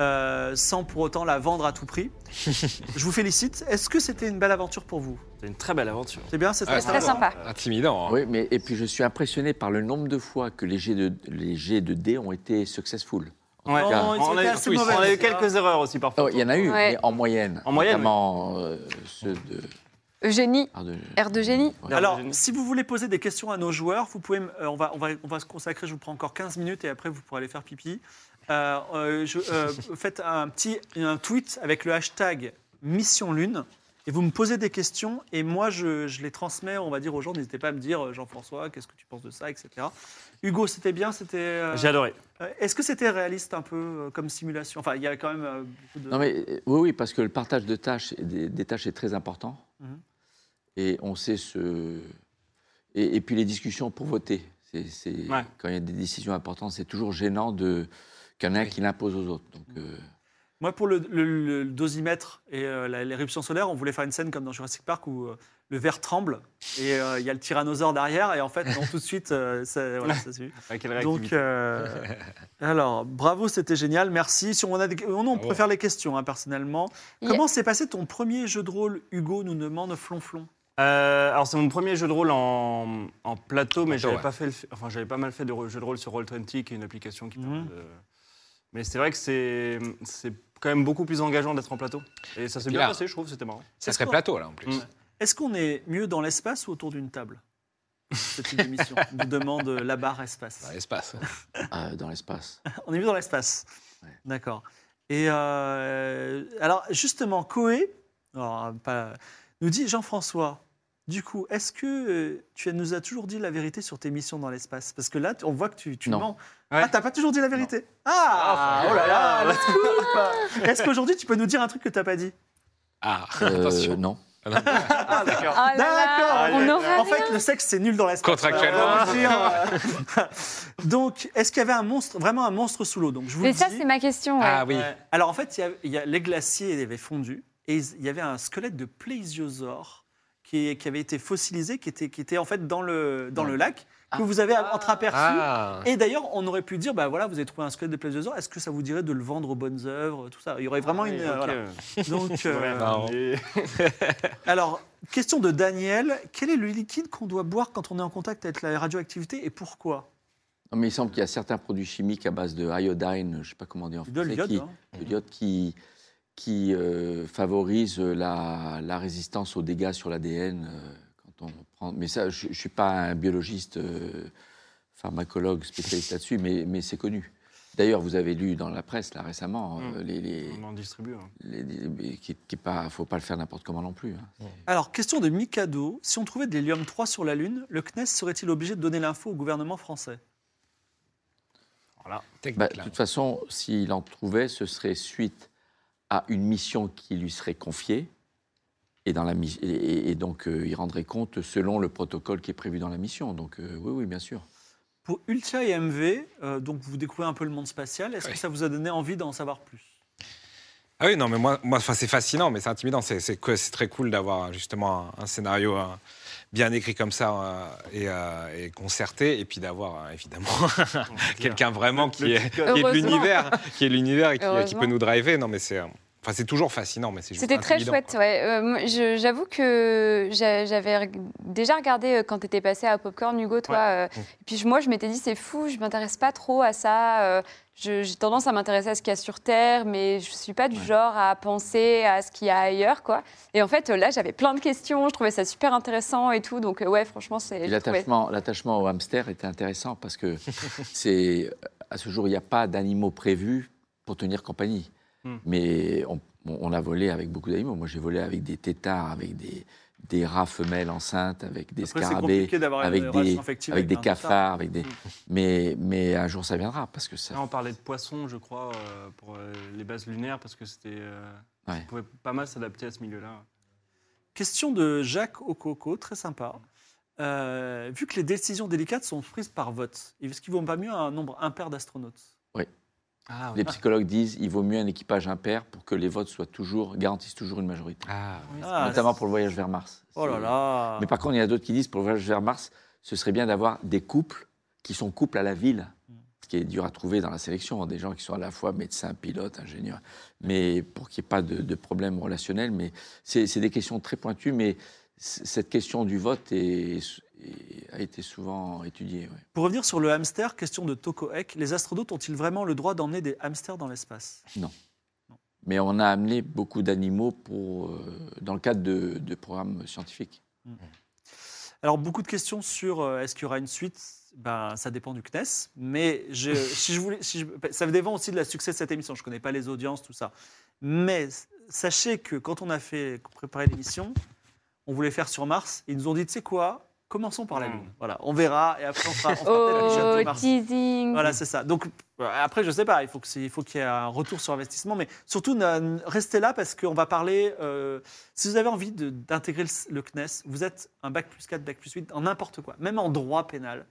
[0.00, 2.10] euh, sans pour autant la vendre à tout prix.
[2.30, 3.64] Je vous félicite.
[3.68, 5.18] Est-ce que c'était une belle aventure pour vous?
[5.40, 6.22] C'est une très belle aventure.
[6.30, 7.32] C'est bien, c'est très Très sympa.
[7.46, 8.06] Intimidant.
[8.06, 8.10] hein.
[8.12, 10.94] Oui, mais et puis je suis impressionné par le nombre de fois que les jets
[10.94, 13.30] de, les jets de dés ont été successful.
[13.66, 13.80] Ouais.
[13.82, 15.80] Non, cas, ils on, a eu, assez oui, mauvais, on a eu c'est quelques erreurs
[15.80, 16.24] aussi parfois.
[16.24, 16.92] Oh, il y en a eu, Ouais.
[16.92, 17.62] mais en moyenne.
[17.64, 18.76] En moyenne, Notamment euh,
[19.06, 19.62] ceux de.
[20.22, 21.74] Eugénie, ah, de- air de génie.
[21.82, 21.92] Ouais.
[21.92, 24.76] Alors, si vous voulez poser des questions à nos joueurs, vous pouvez, me- euh, on,
[24.76, 27.10] va, on, va, on va se consacrer, je vous prends encore 15 minutes et après
[27.10, 28.00] vous pourrez aller faire pipi.
[28.50, 33.64] Euh, euh, je- euh, faites un petit un tweet avec le hashtag Mission Lune
[34.06, 37.14] et vous me posez des questions et moi je, je les transmets, on va dire
[37.14, 39.48] aux gens, n'hésitez pas à me dire euh, Jean-François, qu'est-ce que tu penses de ça,
[39.50, 39.68] etc.
[40.42, 41.38] Hugo, c'était bien, c'était.
[41.38, 42.12] euh, J'ai adoré.
[42.42, 44.80] euh, Est-ce que c'était réaliste un peu euh, comme simulation?
[44.80, 46.10] Enfin, il y a quand même euh, beaucoup de.
[46.10, 49.14] Non, mais oui, oui, parce que le partage de tâches, des, des tâches est très
[49.14, 49.58] important.
[49.80, 49.98] Mhm.
[50.76, 51.98] Et on sait ce.
[52.94, 54.44] Et, et puis les discussions pour voter.
[54.70, 55.44] C'est, c'est- Ouais.
[55.56, 57.86] Quand il y a des décisions importantes, c'est toujours gênant de,
[58.38, 59.44] qu'il y en a un qui l'impose aux autres.
[59.52, 59.96] Donc, euh,
[60.60, 64.30] Moi, pour le, le- le dosimètre et euh, l'éruption solaire, on voulait faire une scène
[64.30, 65.36] comme dans Jurassic Park où euh,
[65.70, 66.40] le verre tremble
[66.78, 69.32] et euh, il y a le tyrannosaure derrière et en fait, non, tout de suite,
[69.32, 70.52] euh, ça, voilà, ça s'est vu.
[70.70, 71.86] Avec quelle Donc, euh,
[72.60, 74.54] alors, bravo, c'était génial, merci.
[74.54, 75.48] Si on, a des- oh non, on Bravo.
[75.48, 76.88] préfère les questions, hein, personnellement.
[77.26, 80.46] Comment s'est passé ton premier jeu de rôle, Hugo nous demande Flonflon
[80.80, 84.22] Euh, alors c'est mon premier jeu de rôle en, en plateau, mais j'avais ouais.
[84.22, 86.58] pas fait, le, enfin j'avais pas mal fait de jeux de rôle sur Roll20, qui
[86.58, 87.44] est une application qui Mhm.
[87.44, 87.84] permet de.
[88.74, 92.02] Mais c'est vrai que c'est c'est quand même beaucoup plus engageant d'être en plateau.
[92.36, 93.62] Et ça s'est bien là- passé, je trouve, c'était marrant.
[93.78, 94.76] Ça serait plateau, là, en plus.
[94.76, 94.86] Mm.
[95.20, 97.40] Est-ce qu'on est mieux dans l'espace ou autour d'une table
[98.12, 98.96] C'est une émission.
[99.12, 100.62] nous demande la barre espace.
[100.62, 101.14] Dans l'espace.
[101.70, 102.62] ah, dans l'espace.
[102.86, 103.64] On est mieux dans l'espace.
[104.02, 104.08] Ouais.
[104.24, 104.62] D'accord.
[105.08, 107.94] Et euh, alors, justement, Coé
[108.34, 109.12] alors, pas-
[109.60, 110.64] nous dit Jean-François,
[111.08, 114.38] du coup, est-ce que euh, tu nous as toujours dit la vérité sur tes missions
[114.38, 114.92] dans l'espace?
[114.94, 116.18] Parce que là, on voit que tu, tu Non.
[116.18, 116.36] mens.
[116.72, 116.80] Ouais.
[116.82, 117.86] Ah, t'as pas toujours dit la vérité?
[118.04, 119.44] Ah, Ah, Oh là là, ah.
[120.62, 122.32] la Est-ce qu'aujourd'hui, tu peux nous dire un truc que t'as pas dit?
[123.02, 123.96] Ah, Euh, attention.
[123.96, 124.16] non.
[124.46, 125.54] Ah, d'accord.
[125.54, 126.48] Là, D'accord.
[126.60, 128.30] on aurait En fait, le sexe, c'est nul dans l'espace.
[128.30, 128.98] Contractuellement.
[129.14, 130.24] Euh,
[130.84, 133.10] Donc, est-ce qu'il y avait un monstre, vraiment un monstre sous l'eau?
[133.12, 133.78] Donc, je vous Mais le ça, dis.
[133.78, 134.38] c'est ma question.
[134.40, 134.46] ouais.
[134.46, 134.74] Ah oui.
[134.76, 134.96] Ouais.
[135.12, 138.02] Alors en fait, il y a- il y a- les glaciers avaient fondu et il
[138.02, 140.03] y avait un squelette de plésiosaure
[140.54, 143.50] qui, qui avait été fossilisé, qui était, qui était en fait dans le, dans Ouais.
[143.50, 143.86] le lac,
[144.16, 145.16] que vous avez entreaperçu.
[145.18, 145.80] Ah.
[145.86, 148.36] Et d'ailleurs, on aurait pu dire, bah voilà, vous avez trouvé un squelette de plésiosaure,
[148.36, 150.54] est-ce que ça vous dirait de le vendre aux bonnes œuvres, tout ça?
[150.60, 151.14] Il y aurait vraiment une...
[151.16, 151.64] Oui, euh, voilà.
[152.08, 153.34] Donc, euh, mais-
[154.46, 154.80] alors,
[155.10, 158.44] question de Daniel, quel est le liquide qu'on doit boire quand on est en contact
[158.44, 160.12] avec la radioactivité et pourquoi?
[160.70, 163.38] Non, mais il semble qu'il y a certains produits chimiques à base de iodine, je
[163.38, 164.68] ne sais pas comment dire en De français, l'iode, qui, hein.
[164.98, 165.74] de l'iode qui,
[166.36, 170.68] qui euh, favorise la, la résistance aux dégâts sur l'ADN.
[170.70, 170.94] euh,
[171.38, 171.92] quand on prend.
[171.92, 174.28] Mais ça, je ne suis pas un biologiste euh,
[174.94, 177.32] pharmacologue spécialiste là-dessus, mais, mais c'est connu.
[177.76, 180.06] D'ailleurs, vous avez lu dans la presse là récemment euh, Mm.
[180.06, 181.14] les, les, On en distribue.
[181.14, 181.28] hein.
[181.40, 184.14] les- les- qui, pas, faut pas le faire n'importe comment non plus.
[184.14, 184.46] hein.
[184.68, 188.06] Alors, question de Mikado, si on trouvait de l'hélium 3 sur la Lune, le CNES
[188.06, 190.18] serait-il obligé de donner l'info au gouvernement français?
[192.04, 192.22] Voilà.
[192.42, 195.50] Technique, Bah, de toute façon, s'il en trouvait, ce serait suite
[196.10, 198.08] à une mission qui lui serait confiée.
[199.06, 202.50] Et, dans la, mi- et, et donc, euh, il rendrait compte selon le protocole qui
[202.50, 203.34] est prévu dans la mission.
[203.34, 204.42] Donc, euh, oui, oui, bien sûr.
[205.02, 208.32] Pour Ultia et MV, euh, donc vous découvrez un peu le monde spatial, est-ce Oui.
[208.32, 209.82] que ça vous a donné envie d'en savoir plus?
[210.98, 213.02] Ah oui, non, mais moi, moi enfin, c'est fascinant, mais c'est intimidant.
[213.02, 213.18] C'est,
[213.70, 215.84] très cool d'avoir justement un, un scénario euh,
[216.54, 220.46] bien écrit comme ça euh, et, euh, et concerté, et puis d'avoir euh, évidemment
[221.40, 222.90] quelqu'un vraiment qui est, qui est de Heureusement.
[222.92, 225.36] l'univers, qui est l'univers et qui, peut nous driver.
[225.36, 225.82] Non, mais c'est,
[226.24, 228.20] enfin, c'est toujours fascinant, mais c'est juste C'était très chouette, quoi.
[228.20, 228.40] ouais.
[228.42, 231.10] Euh, J'avoue que j'a- j'avais
[231.44, 233.76] déjà regardé euh, quand tu étais passé à Popcorn, Hugo, toi.
[233.78, 237.22] euh, et puis moi, je m'étais dit, c'est fou, je m'intéresse pas trop à ça.
[237.22, 237.42] euh,
[237.76, 240.68] J'ai tendance à m'intéresser à ce qu'il y a sur Terre, mais je suis pas
[240.68, 243.22] du genre à penser à ce qu'il y a ailleurs, quoi.
[243.52, 246.60] Et en fait, là, j'avais plein de questions, je trouvais ça super intéressant et tout.
[246.60, 247.66] Donc, ouais, franchement, c'est.
[247.66, 250.36] L'attachement au hamster était intéressant parce que
[250.92, 251.50] c'est
[251.90, 253.70] à ce jour, il n'y a pas d'animaux prévus
[254.06, 254.90] pour tenir compagnie.
[255.24, 255.38] Hmm.
[255.44, 257.74] Mais on, on a volé avec beaucoup d'animaux.
[257.74, 259.64] Moi, j'ai volé avec des têtards, avec des,
[260.08, 263.38] des rats femelles enceintes, avec des Après, scarabées, compliqué d'avoir avec des,
[263.72, 264.82] avec des cafards, avec des.
[264.82, 265.08] Hmm.
[265.28, 267.34] Mais, mais un jour, ça viendra parce que ça.
[267.34, 270.64] Là, on parlait de poissons, je crois, euh, pour euh, les bases lunaires, parce que
[270.66, 270.90] c'était.
[270.98, 271.32] euh,
[271.66, 271.76] Ouais.
[271.78, 273.42] ça pouvait pas mal s'adapter à ce milieu-là.
[274.34, 276.60] Question de Jacques Okoko, très sympa.
[277.20, 280.92] Euh, vu que les décisions délicates sont prises par vote, est-ce qu'il vaut pas mieux
[280.92, 282.20] un nombre impair d'astronautes?
[283.28, 286.44] Ah, Les psychologues disent il vaut mieux un équipage impair pour que les votes soient
[286.46, 290.04] toujours garantissent toujours une majorité, Ah, Ah, notamment pour le voyage vers Mars.
[290.14, 292.04] Oh là là Mais par contre, il y en a d'autres qui disent pour le
[292.04, 292.70] voyage vers Mars,
[293.02, 294.46] ce serait bien d'avoir des couples
[294.82, 295.86] qui sont couples à la ville,
[296.42, 298.50] ce qui est dur à trouver dans la sélection, des gens qui sont à la
[298.50, 300.00] fois médecins, pilotes, ingénieurs,
[300.42, 302.70] mais pour qu'il n'y ait pas de, de problème relationnel.
[302.72, 302.92] Mais
[303.24, 304.76] c'est des questions très pointues, mais
[305.16, 307.22] cette question du vote est-
[307.92, 309.28] a été souvent étudiée.
[309.28, 309.38] ouais.
[309.52, 313.20] Pour revenir sur le hamster, question de Toko les astronautes ont-ils vraiment le droit d'emmener
[313.20, 314.42] des hamsters dans l'espace?
[315.66, 320.42] Mais on a amené beaucoup d'animaux pour, euh, dans le cadre de, de programmes scientifiques.
[321.82, 323.98] Alors, beaucoup de questions sur euh, est-ce qu'il y aura une suite?
[324.36, 325.68] Ben, Ça dépend du CNES.
[325.76, 328.90] Mais je, si je voulais, si je- ça dépend aussi de la succès de cette
[328.90, 329.14] émission.
[329.14, 330.32] Je ne connais pas les audiences, tout ça.
[330.80, 331.28] Mais
[331.68, 334.12] sachez que quand on a fait préparer l'émission,
[334.86, 335.82] on voulait faire sur Mars.
[335.88, 336.90] Ils nous ont dit, tu sais quoi?
[337.14, 337.72] Commençons par la Mm.
[337.74, 337.90] Lune.
[338.00, 338.76] Voilà, on verra.
[338.80, 340.40] Et après, on fera, on Oh, de Mars.
[340.40, 341.12] teasing.
[341.12, 341.62] Voilà, c'est ça.
[341.62, 341.86] Donc,
[342.20, 344.08] euh, après, je sais pas, il faut que c'est- il faut qu'il y ait un
[344.08, 345.56] retour sur investissement, mais surtout,
[346.06, 347.54] restez là parce qu'on va parler.
[347.60, 348.00] euh,
[348.34, 351.76] si vous avez envie d'intégrer le, le CNES, vous êtes un bac plus 4, bac
[351.78, 353.86] plus 8, en n'importe quoi, même en droit pénal.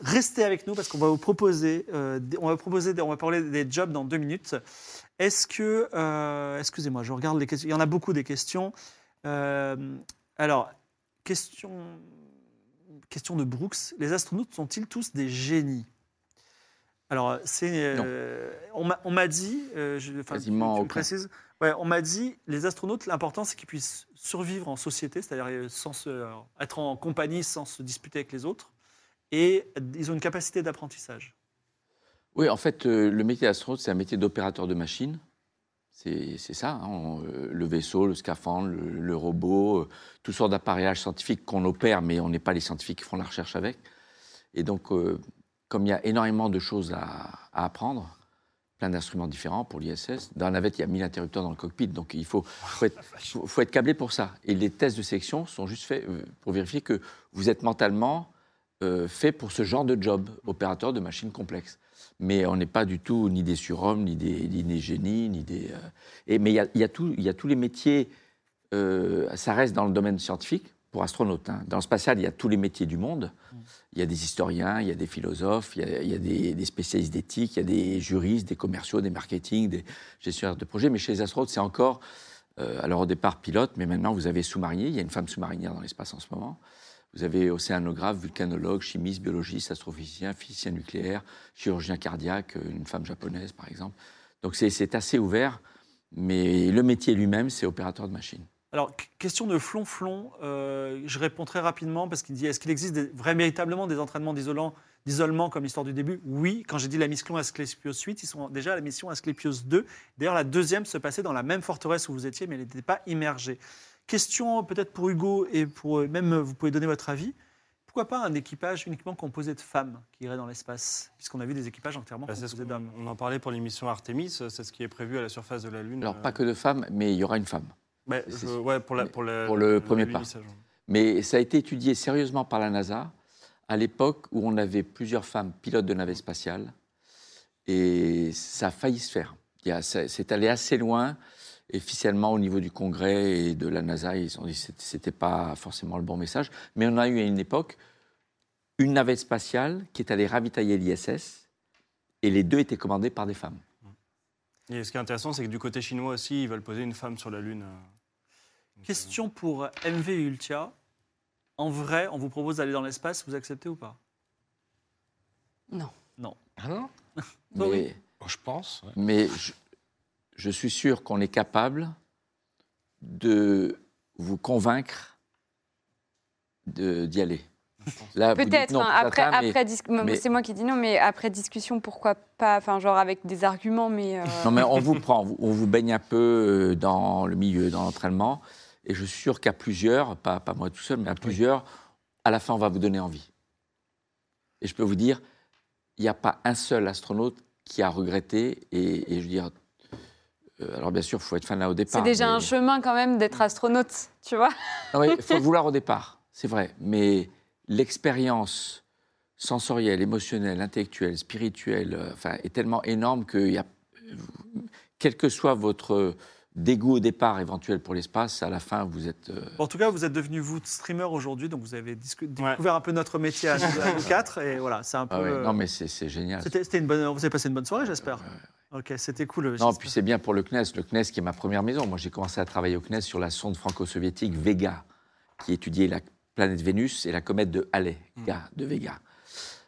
[0.00, 3.18] Restez avec nous parce qu'on va vous proposer, euh, des- on va proposer, on va
[3.18, 4.56] parler des jobs dans deux minutes.
[5.18, 7.68] Est-ce que, euh, excusez-moi, je regarde les questions.
[7.68, 8.72] Il y en a beaucoup des questions.
[9.26, 9.76] Euh,
[10.38, 10.70] alors,
[11.22, 11.70] question,
[13.08, 13.94] question de Brooks.
[13.98, 15.86] Les astronautes sont-ils tous des génies?
[17.08, 21.28] Alors, c'est, euh, on m'a- dit, euh, je, Quasiment tu, tu précises,
[21.60, 25.68] ouais, on m'a dit, les astronautes, l'important c'est qu'ils puissent survivre en société, c'est-à-dire euh,
[25.68, 26.26] sans se,
[26.58, 28.72] être en compagnie sans se disputer avec les autres,
[29.30, 31.36] et ils ont une capacité d'apprentissage.
[32.34, 35.18] Oui, en fait, euh, le métier d'astronaute, c'est un métier d'opérateur de machine.
[35.98, 39.88] C'est ça, hein, on, euh, le vaisseau, le scaphandre, le, le robot, euh,
[40.22, 43.24] toutes sortes d'appareillages scientifiques qu'on opère, mais on n'est pas les scientifiques qui font la
[43.24, 43.78] recherche avec.
[44.52, 45.18] Et donc, euh,
[45.68, 48.14] comme il y a énormément de choses à, à apprendre,
[48.78, 51.56] plein d'instruments différents pour l'ISS, dans la navette, il y a 1000 interrupteurs dans le
[51.56, 54.34] cockpit, donc il faut, faut, être, faut- faut être câblé pour ça.
[54.44, 57.00] Et les tests de sélection sont juste faits euh, pour vérifier que
[57.32, 58.30] vous êtes mentalement
[58.82, 61.78] euh, fait pour ce genre de job, opérateur de machines complexes.
[62.18, 65.42] Mais on n'est pas du tout ni des surhommes, ni des, ni des génies, ni
[65.42, 65.70] des.
[65.72, 65.78] euh,
[66.26, 66.88] et, mais il y a, y, a
[67.30, 68.08] y tous les métiers.
[68.74, 71.48] euh, ça reste dans le domaine scientifique pour astronautes.
[71.48, 71.62] hein.
[71.68, 73.32] Dans le spatial, il y a tous les métiers du monde.
[73.92, 76.14] Il y a des historiens, il y a des philosophes, il y a, il y
[76.14, 79.84] a des, des spécialistes d'éthique, il y a des juristes, des commerciaux, des marketing, des
[80.20, 80.90] gestionnaires de projets.
[80.90, 82.00] Mais chez les astronautes, c'est encore
[82.58, 84.86] Euh, alors au départ pilote, mais maintenant vous avez sous-marinier.
[84.88, 86.58] Il y a une femme sous-marinière dans l'espace en ce moment.
[87.16, 93.68] Vous avez océanographe, vulcanologue, chimiste, biologiste, astrophysicien, physicien nucléaire, chirurgien cardiaque, une femme japonaise par
[93.68, 93.96] exemple.
[94.42, 95.62] Donc c'est- assez ouvert,
[96.12, 98.44] mais le métier lui-même, c'est opérateur de machine.
[98.72, 102.70] Alors, qu- question de flonflon, euh, je réponds très rapidement parce qu'il dit est-ce qu'il
[102.70, 106.20] existe des- véritablement des entraînements d'isolement comme l'histoire du début?
[106.26, 109.62] Oui, quand j'ai dit la mission Asclepios 8, ils sont déjà à la mission Asclepios
[109.64, 109.86] 2.
[110.18, 112.82] D'ailleurs, la deuxième se passait dans la même forteresse où vous étiez, mais elle n'était
[112.82, 113.58] pas immergée.
[114.06, 117.34] Question peut-être pour Hugo et pour euh, même vous pouvez donner votre avis.
[117.86, 121.10] Pourquoi pas un équipage uniquement composé de femmes qui irait dans l'espace?
[121.16, 122.90] Puisqu'on a vu des équipages entièrement Bah, composés d'hommes.
[122.96, 125.70] on en parlait pour l'émission Artemis, c'est ce qui est prévu à la surface de
[125.70, 126.02] la Lune.
[126.02, 127.66] Alors euh, pas que de femmes, mais il y aura une femme.
[128.06, 130.22] bah, c'est- je- ouais, pour, la, pour, la- pour le premier pas.
[130.88, 133.10] Mais ça a été étudié sérieusement par la NASA
[133.68, 136.72] à l'époque où on avait plusieurs femmes pilotes de navettes spatiales.
[137.66, 139.34] Et ça a failli se faire.
[139.82, 141.16] C'est allé assez loin.
[141.70, 144.96] Et officiellement, au niveau du Congrès et de la NASA, ils ont dit que ce
[144.96, 146.50] n'était pas forcément le bon message.
[146.76, 147.76] Mais on a eu à une époque
[148.78, 151.48] une navette spatiale qui est allée ravitailler l'ISS.
[152.22, 153.58] Et les deux étaient commandés par des femmes.
[154.68, 156.94] Et ce qui est intéressant, c'est que du côté chinois aussi, ils veulent poser une
[156.94, 157.64] femme sur la Lune.
[158.84, 160.72] Question pour MV Ultia.
[161.56, 163.98] En vrai, on vous propose d'aller dans l'espace, vous acceptez ou pas?
[165.70, 165.90] Non.
[166.56, 166.88] Ah non?
[167.16, 167.22] Bah
[167.54, 167.94] Mais, oui.
[168.20, 168.82] Bon, Je pense.
[168.82, 168.92] ouais.
[168.96, 169.52] mais je,
[170.36, 171.90] je suis sûr qu'on est capable
[173.02, 173.78] de
[174.18, 175.18] vous convaincre
[176.66, 177.40] d'y aller.
[178.34, 178.72] Peut-être.
[178.80, 179.64] hein, après, après
[180.16, 183.88] c'est moi qui dis non, mais après discussion, pourquoi pas Enfin, genre avec des arguments,
[183.88, 184.18] mais.
[184.18, 187.70] euh, Non, mais on vous prend, on vous baigne un peu euh, dans le milieu,
[187.70, 188.40] dans l'entraînement,
[188.84, 191.64] et je suis sûr qu'à plusieurs, pas, pas moi tout seul, mais à plusieurs,
[192.24, 193.30] à la fin, on va vous donner envie.
[194.60, 195.22] Et je peux vous dire,
[195.98, 199.50] il n'y a pas un seul astronaute qui a regretté, et, et je veux dire,
[200.74, 201.92] alors bien sûr, il faut être fan là au départ.
[201.92, 204.48] C'est déjà mais- un chemin quand même d'être astronaute, tu vois.
[204.98, 206.74] Mais il faut le vouloir au départ, c'est vrai.
[206.80, 207.28] Mais
[207.68, 208.84] l'expérience
[209.36, 213.66] sensorielle, émotionnelle, intellectuelle, spirituelle, euh, enfin, est tellement énorme que y a,
[214.98, 216.14] quel que soit votre
[216.54, 219.28] dégoût au départ éventuel pour l'espace, à la fin, vous êtes...
[219.28, 222.26] euh, En tout cas, vous êtes devenu vous streamer aujourd'hui, donc vous avez Ouais.
[222.28, 225.16] découvert un peu notre métier à, nous- quatre, et voilà, c'est un peu.
[225.16, 226.42] ah ouais, euh, non, mais c'est génial.
[226.42, 227.04] C'était c'était une bonne.
[227.12, 228.20] Vous avez passé une bonne soirée, j'espère.
[228.72, 229.44] Ok, c'était cool.
[229.46, 229.78] Non, j'espère.
[229.78, 230.72] puis c'est bien pour le CNES.
[230.74, 231.86] Le CNES qui est ma première maison.
[231.86, 234.84] Moi, j'ai commencé à travailler au CNES sur la sonde franco-soviétique Vega,
[235.44, 236.00] qui étudiait la
[236.34, 237.96] planète Vénus et la comète de Halley,
[238.26, 238.98] Ga- de Vega.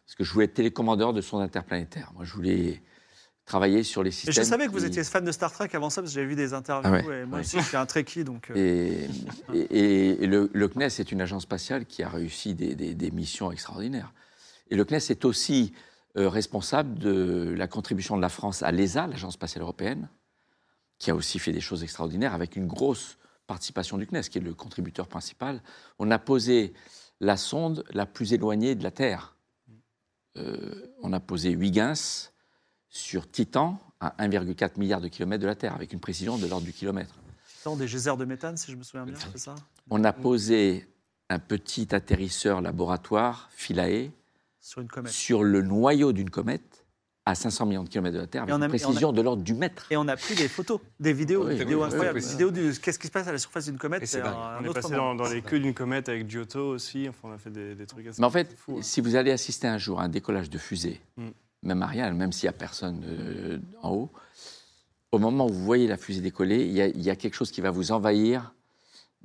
[0.04, 2.10] Parce que je voulais être télécommandeur de sondes interplanétaires.
[2.14, 2.82] Moi, je voulais
[3.46, 4.34] travailler sur les Et systèmes.
[4.34, 6.34] je savais que vous étiez fan de Star Trek avant ça, parce que j'avais vu
[6.36, 7.44] des interviews, Ah ouais, et moi ouais.
[7.44, 8.50] aussi, je suis un Trekkie, donc.
[8.50, 9.08] euh, Et,
[9.70, 13.10] et- et le, le CNES est une agence spatiale qui a réussi des, des- des
[13.10, 14.12] missions extraordinaires.
[14.70, 15.72] Et le CNES est aussi
[16.16, 20.08] euh, responsable de la contribution de la France à l'ESA, l'agence spatiale européenne,
[20.98, 24.42] qui a aussi fait des choses extraordinaires avec une grosse participation du CNES, qui est
[24.42, 25.62] le contributeur principal.
[25.98, 26.72] On a posé
[27.20, 29.36] la sonde la plus éloignée de la Terre.
[30.36, 32.32] Euh, on a posé Huygens
[32.88, 36.64] sur Titan, à 1,4 milliard de kilomètres de la Terre, avec une précision de l'ordre
[36.64, 37.14] du kilomètre.
[37.46, 39.54] Titan, des geysers de méthane, si je me souviens bien, c'est ça?
[39.90, 40.88] On a posé
[41.28, 44.10] un petit atterrisseur laboratoire, Philae,
[44.68, 45.12] Sur une comète.
[45.12, 46.84] sur le noyau d'une comète
[47.24, 48.76] à 500 millions de kilomètres de la Terre, avec Et on a- une et on
[48.76, 49.86] a- précision de l'ordre du mètre.
[49.90, 52.18] Et on a pris des photos, des vidéos, Oui, des vidéos oui, incroyables.
[52.18, 52.30] oui, oui.
[52.32, 54.94] Vidéos du qu'est-ce qui se passe à la surface d'une comète, c'est On est passé
[54.94, 57.06] dans, dans les queues d'une comète avec Giotto aussi.
[57.08, 58.74] Enfin, on a fait des, des trucs assez Mais en fait, hein.
[58.82, 61.28] si vous allez assister un jour à un décollage de fusée, Mm.
[61.62, 64.10] même Ariane, même s'il n'y a personne euh, en haut,
[65.12, 67.34] au moment où vous voyez la fusée décoller, il y, a, il y a quelque
[67.34, 68.52] chose qui va vous envahir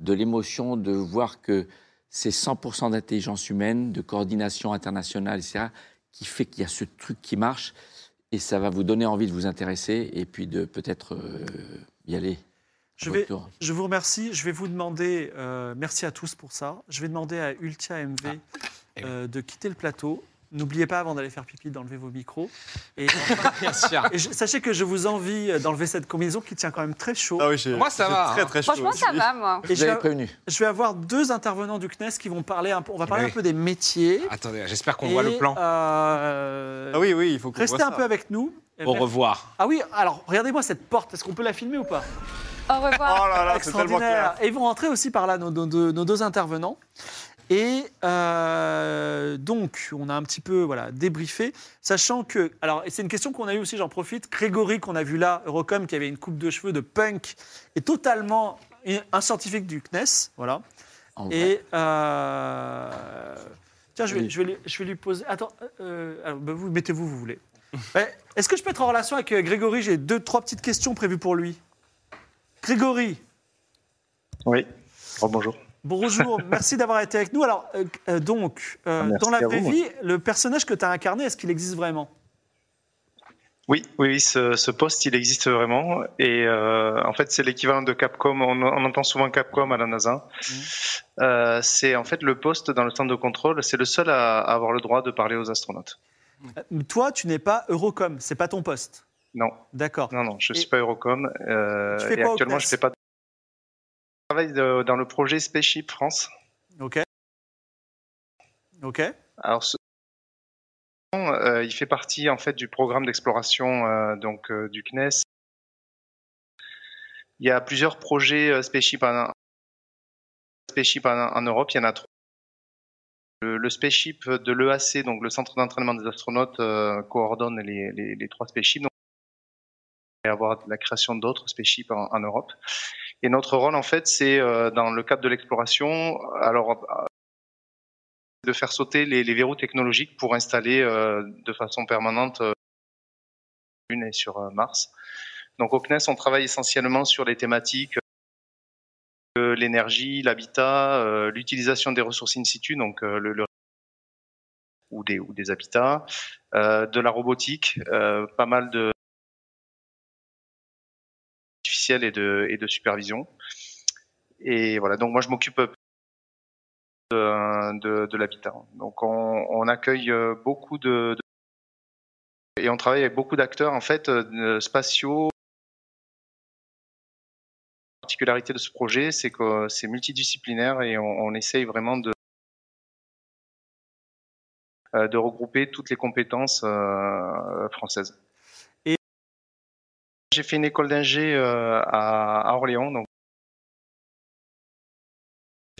[0.00, 1.66] de l'émotion de voir que
[2.14, 5.66] c'est 100% d'intelligence humaine, de coordination internationale, etc.,
[6.12, 7.74] qui fait qu'il y a ce truc qui marche
[8.30, 11.44] et ça va vous donner envie de vous intéresser et puis de peut-être euh,
[12.06, 12.38] y aller.
[12.94, 13.50] Je à vais, votre tour.
[13.60, 14.32] je vous remercie.
[14.32, 16.82] Je vais vous demander, euh, merci à tous pour ça.
[16.88, 18.40] Je vais demander à Ultia MV et oui.
[19.02, 20.22] euh, de quitter le plateau.
[20.54, 22.48] N'oubliez pas avant d'aller faire pipi d'enlever vos micros.
[22.96, 23.06] Et,
[23.60, 24.02] Bien sûr.
[24.12, 27.14] et je- sachez que je vous envie d'enlever cette combinaison qui tient quand même très
[27.14, 27.38] chaud.
[27.42, 28.46] Ah oui, j'ai- Moi, ça j'ai va, Très, hein.
[28.46, 28.72] très chaud.
[28.72, 29.18] Franchement, ça aussi.
[29.18, 29.60] va, moi.
[29.68, 30.30] Et Je l'avais vais, prévenu.
[30.46, 32.92] je vais avoir deux intervenants du CNES qui vont parler un peu.
[32.94, 33.30] On va parler Oui.
[33.30, 34.22] un peu des métiers.
[34.30, 35.56] Attendez, j'espère qu'on voit Et, le plan.
[35.58, 37.96] euh, Ah oui, oui, il faut qu'on Restez voit un ça.
[37.96, 38.54] peu avec nous.
[38.84, 39.54] Au revoir.
[39.58, 41.14] Ah oui, alors regardez-moi cette porte.
[41.14, 42.02] Est-ce qu'on peut la filmer ou pas?
[42.70, 43.22] Au revoir.
[43.24, 43.98] Oh là là, c'est tellement Extraordinaire.
[44.00, 44.34] clair.
[44.40, 46.76] Et ils vont rentrer aussi par là, nos, nos deux- nos deux intervenants.
[47.56, 52.50] Et euh, donc, on a un petit peu voilà, débriefé, sachant que.
[52.60, 54.28] Alors, et c'est une question qu'on a eue aussi, j'en profite.
[54.28, 57.36] Grégory, qu'on a vu là, Eurocom, qui avait une coupe de cheveux de punk,
[57.76, 58.58] est totalement
[59.12, 60.30] un scientifique du CNES.
[60.36, 60.62] Voilà.
[61.14, 61.30] En.
[61.30, 61.60] Et.
[61.74, 62.90] euh,
[63.94, 64.30] tiens, je vais, Oui.
[64.30, 65.24] je, vais lui, je vais lui poser.
[65.28, 67.38] Attends, euh, alors, bah, vous mettez-vous, vous voulez.
[67.94, 69.80] Ouais, Est-ce que je peux être en relation avec Grégory?
[69.82, 71.56] J'ai deux, trois petites questions prévues pour lui.
[72.64, 73.16] Grégory,
[74.44, 74.66] Oui.
[75.20, 75.54] Oh, bonjour.
[75.84, 77.42] Bonjour, merci d'avoir été avec nous.
[77.42, 80.90] Alors, euh, euh, donc, euh, Ah, dans la vraie vie, le personnage que tu as
[80.90, 82.10] incarné, est-ce qu'il existe vraiment?
[83.68, 86.02] Oui, oui, ce, ce poste, il existe vraiment.
[86.18, 88.38] Et euh, en fait, c'est l'équivalent de Capcom.
[88.42, 90.26] On, on entend souvent Capcom à la NASA.
[91.20, 93.62] Euh, c'est en fait le poste dans le centre de contrôle.
[93.62, 95.98] C'est le seul à, à avoir le droit de parler aux astronautes.
[96.88, 99.06] Toi, tu n'es pas Eurocom, c'est pas ton poste?
[99.32, 100.10] Non, D'accord.
[100.12, 101.30] non, non, je Et- suis pas Eurocom.
[101.48, 102.92] Euh, Tu fais et actuellement, je fais pas.
[104.34, 106.28] Travaille de- dans le projet Spaceship France.
[106.80, 106.98] Ok.
[108.82, 109.00] Ok.
[109.38, 109.76] Alors, ce...
[111.14, 115.22] euh, il fait partie en fait du programme d'exploration euh, donc euh, du CNES.
[117.38, 119.30] Il y a plusieurs projets euh, Spaceship en,
[120.68, 121.70] Spaceship en, en Europe.
[121.70, 122.08] Il y en a trois.
[123.42, 126.56] Le, le Spaceship de l'EAC, donc le centre d'entraînement des astronautes,
[127.08, 128.82] coordonne les, les, les trois Spaceships.
[128.82, 128.90] Donc,
[130.24, 132.50] et avoir la création d'autres Spaceships en, en Europe.
[133.22, 136.18] Et notre rôle, en fait, c'est euh, dans le cadre de l'exploration.
[136.40, 136.84] Alors,
[138.44, 142.52] de faire sauter les, les verrous technologiques pour installer euh, de façon permanente euh,
[143.90, 144.92] Lune et sur euh, Mars.
[145.58, 147.98] Donc au CNES, on travaille essentiellement sur les thématiques
[149.36, 153.46] de l'énergie, l'habitat, euh, l'utilisation des ressources in situ, donc euh, le, le-
[154.90, 156.04] ou des ou des habitats,
[156.54, 158.92] euh, de la robotique, euh, pas mal de
[161.90, 163.26] et de supervision.
[164.40, 165.60] Et voilà, donc moi je m'occupe
[167.10, 168.54] de, l'habitat.
[168.74, 171.16] Donc on, accueille euh, beaucoup de,
[172.56, 175.30] et on travaille avec beaucoup d'acteurs en fait euh, spatiaux.
[178.02, 182.12] La particularité de ce projet, c'est que c'est multidisciplinaire et on, essaye vraiment de
[184.94, 186.64] euh, de regrouper toutes les compétences
[187.72, 188.20] françaises.
[190.34, 193.06] J'ai fait une école d'ingé euh, à, Orléans, donc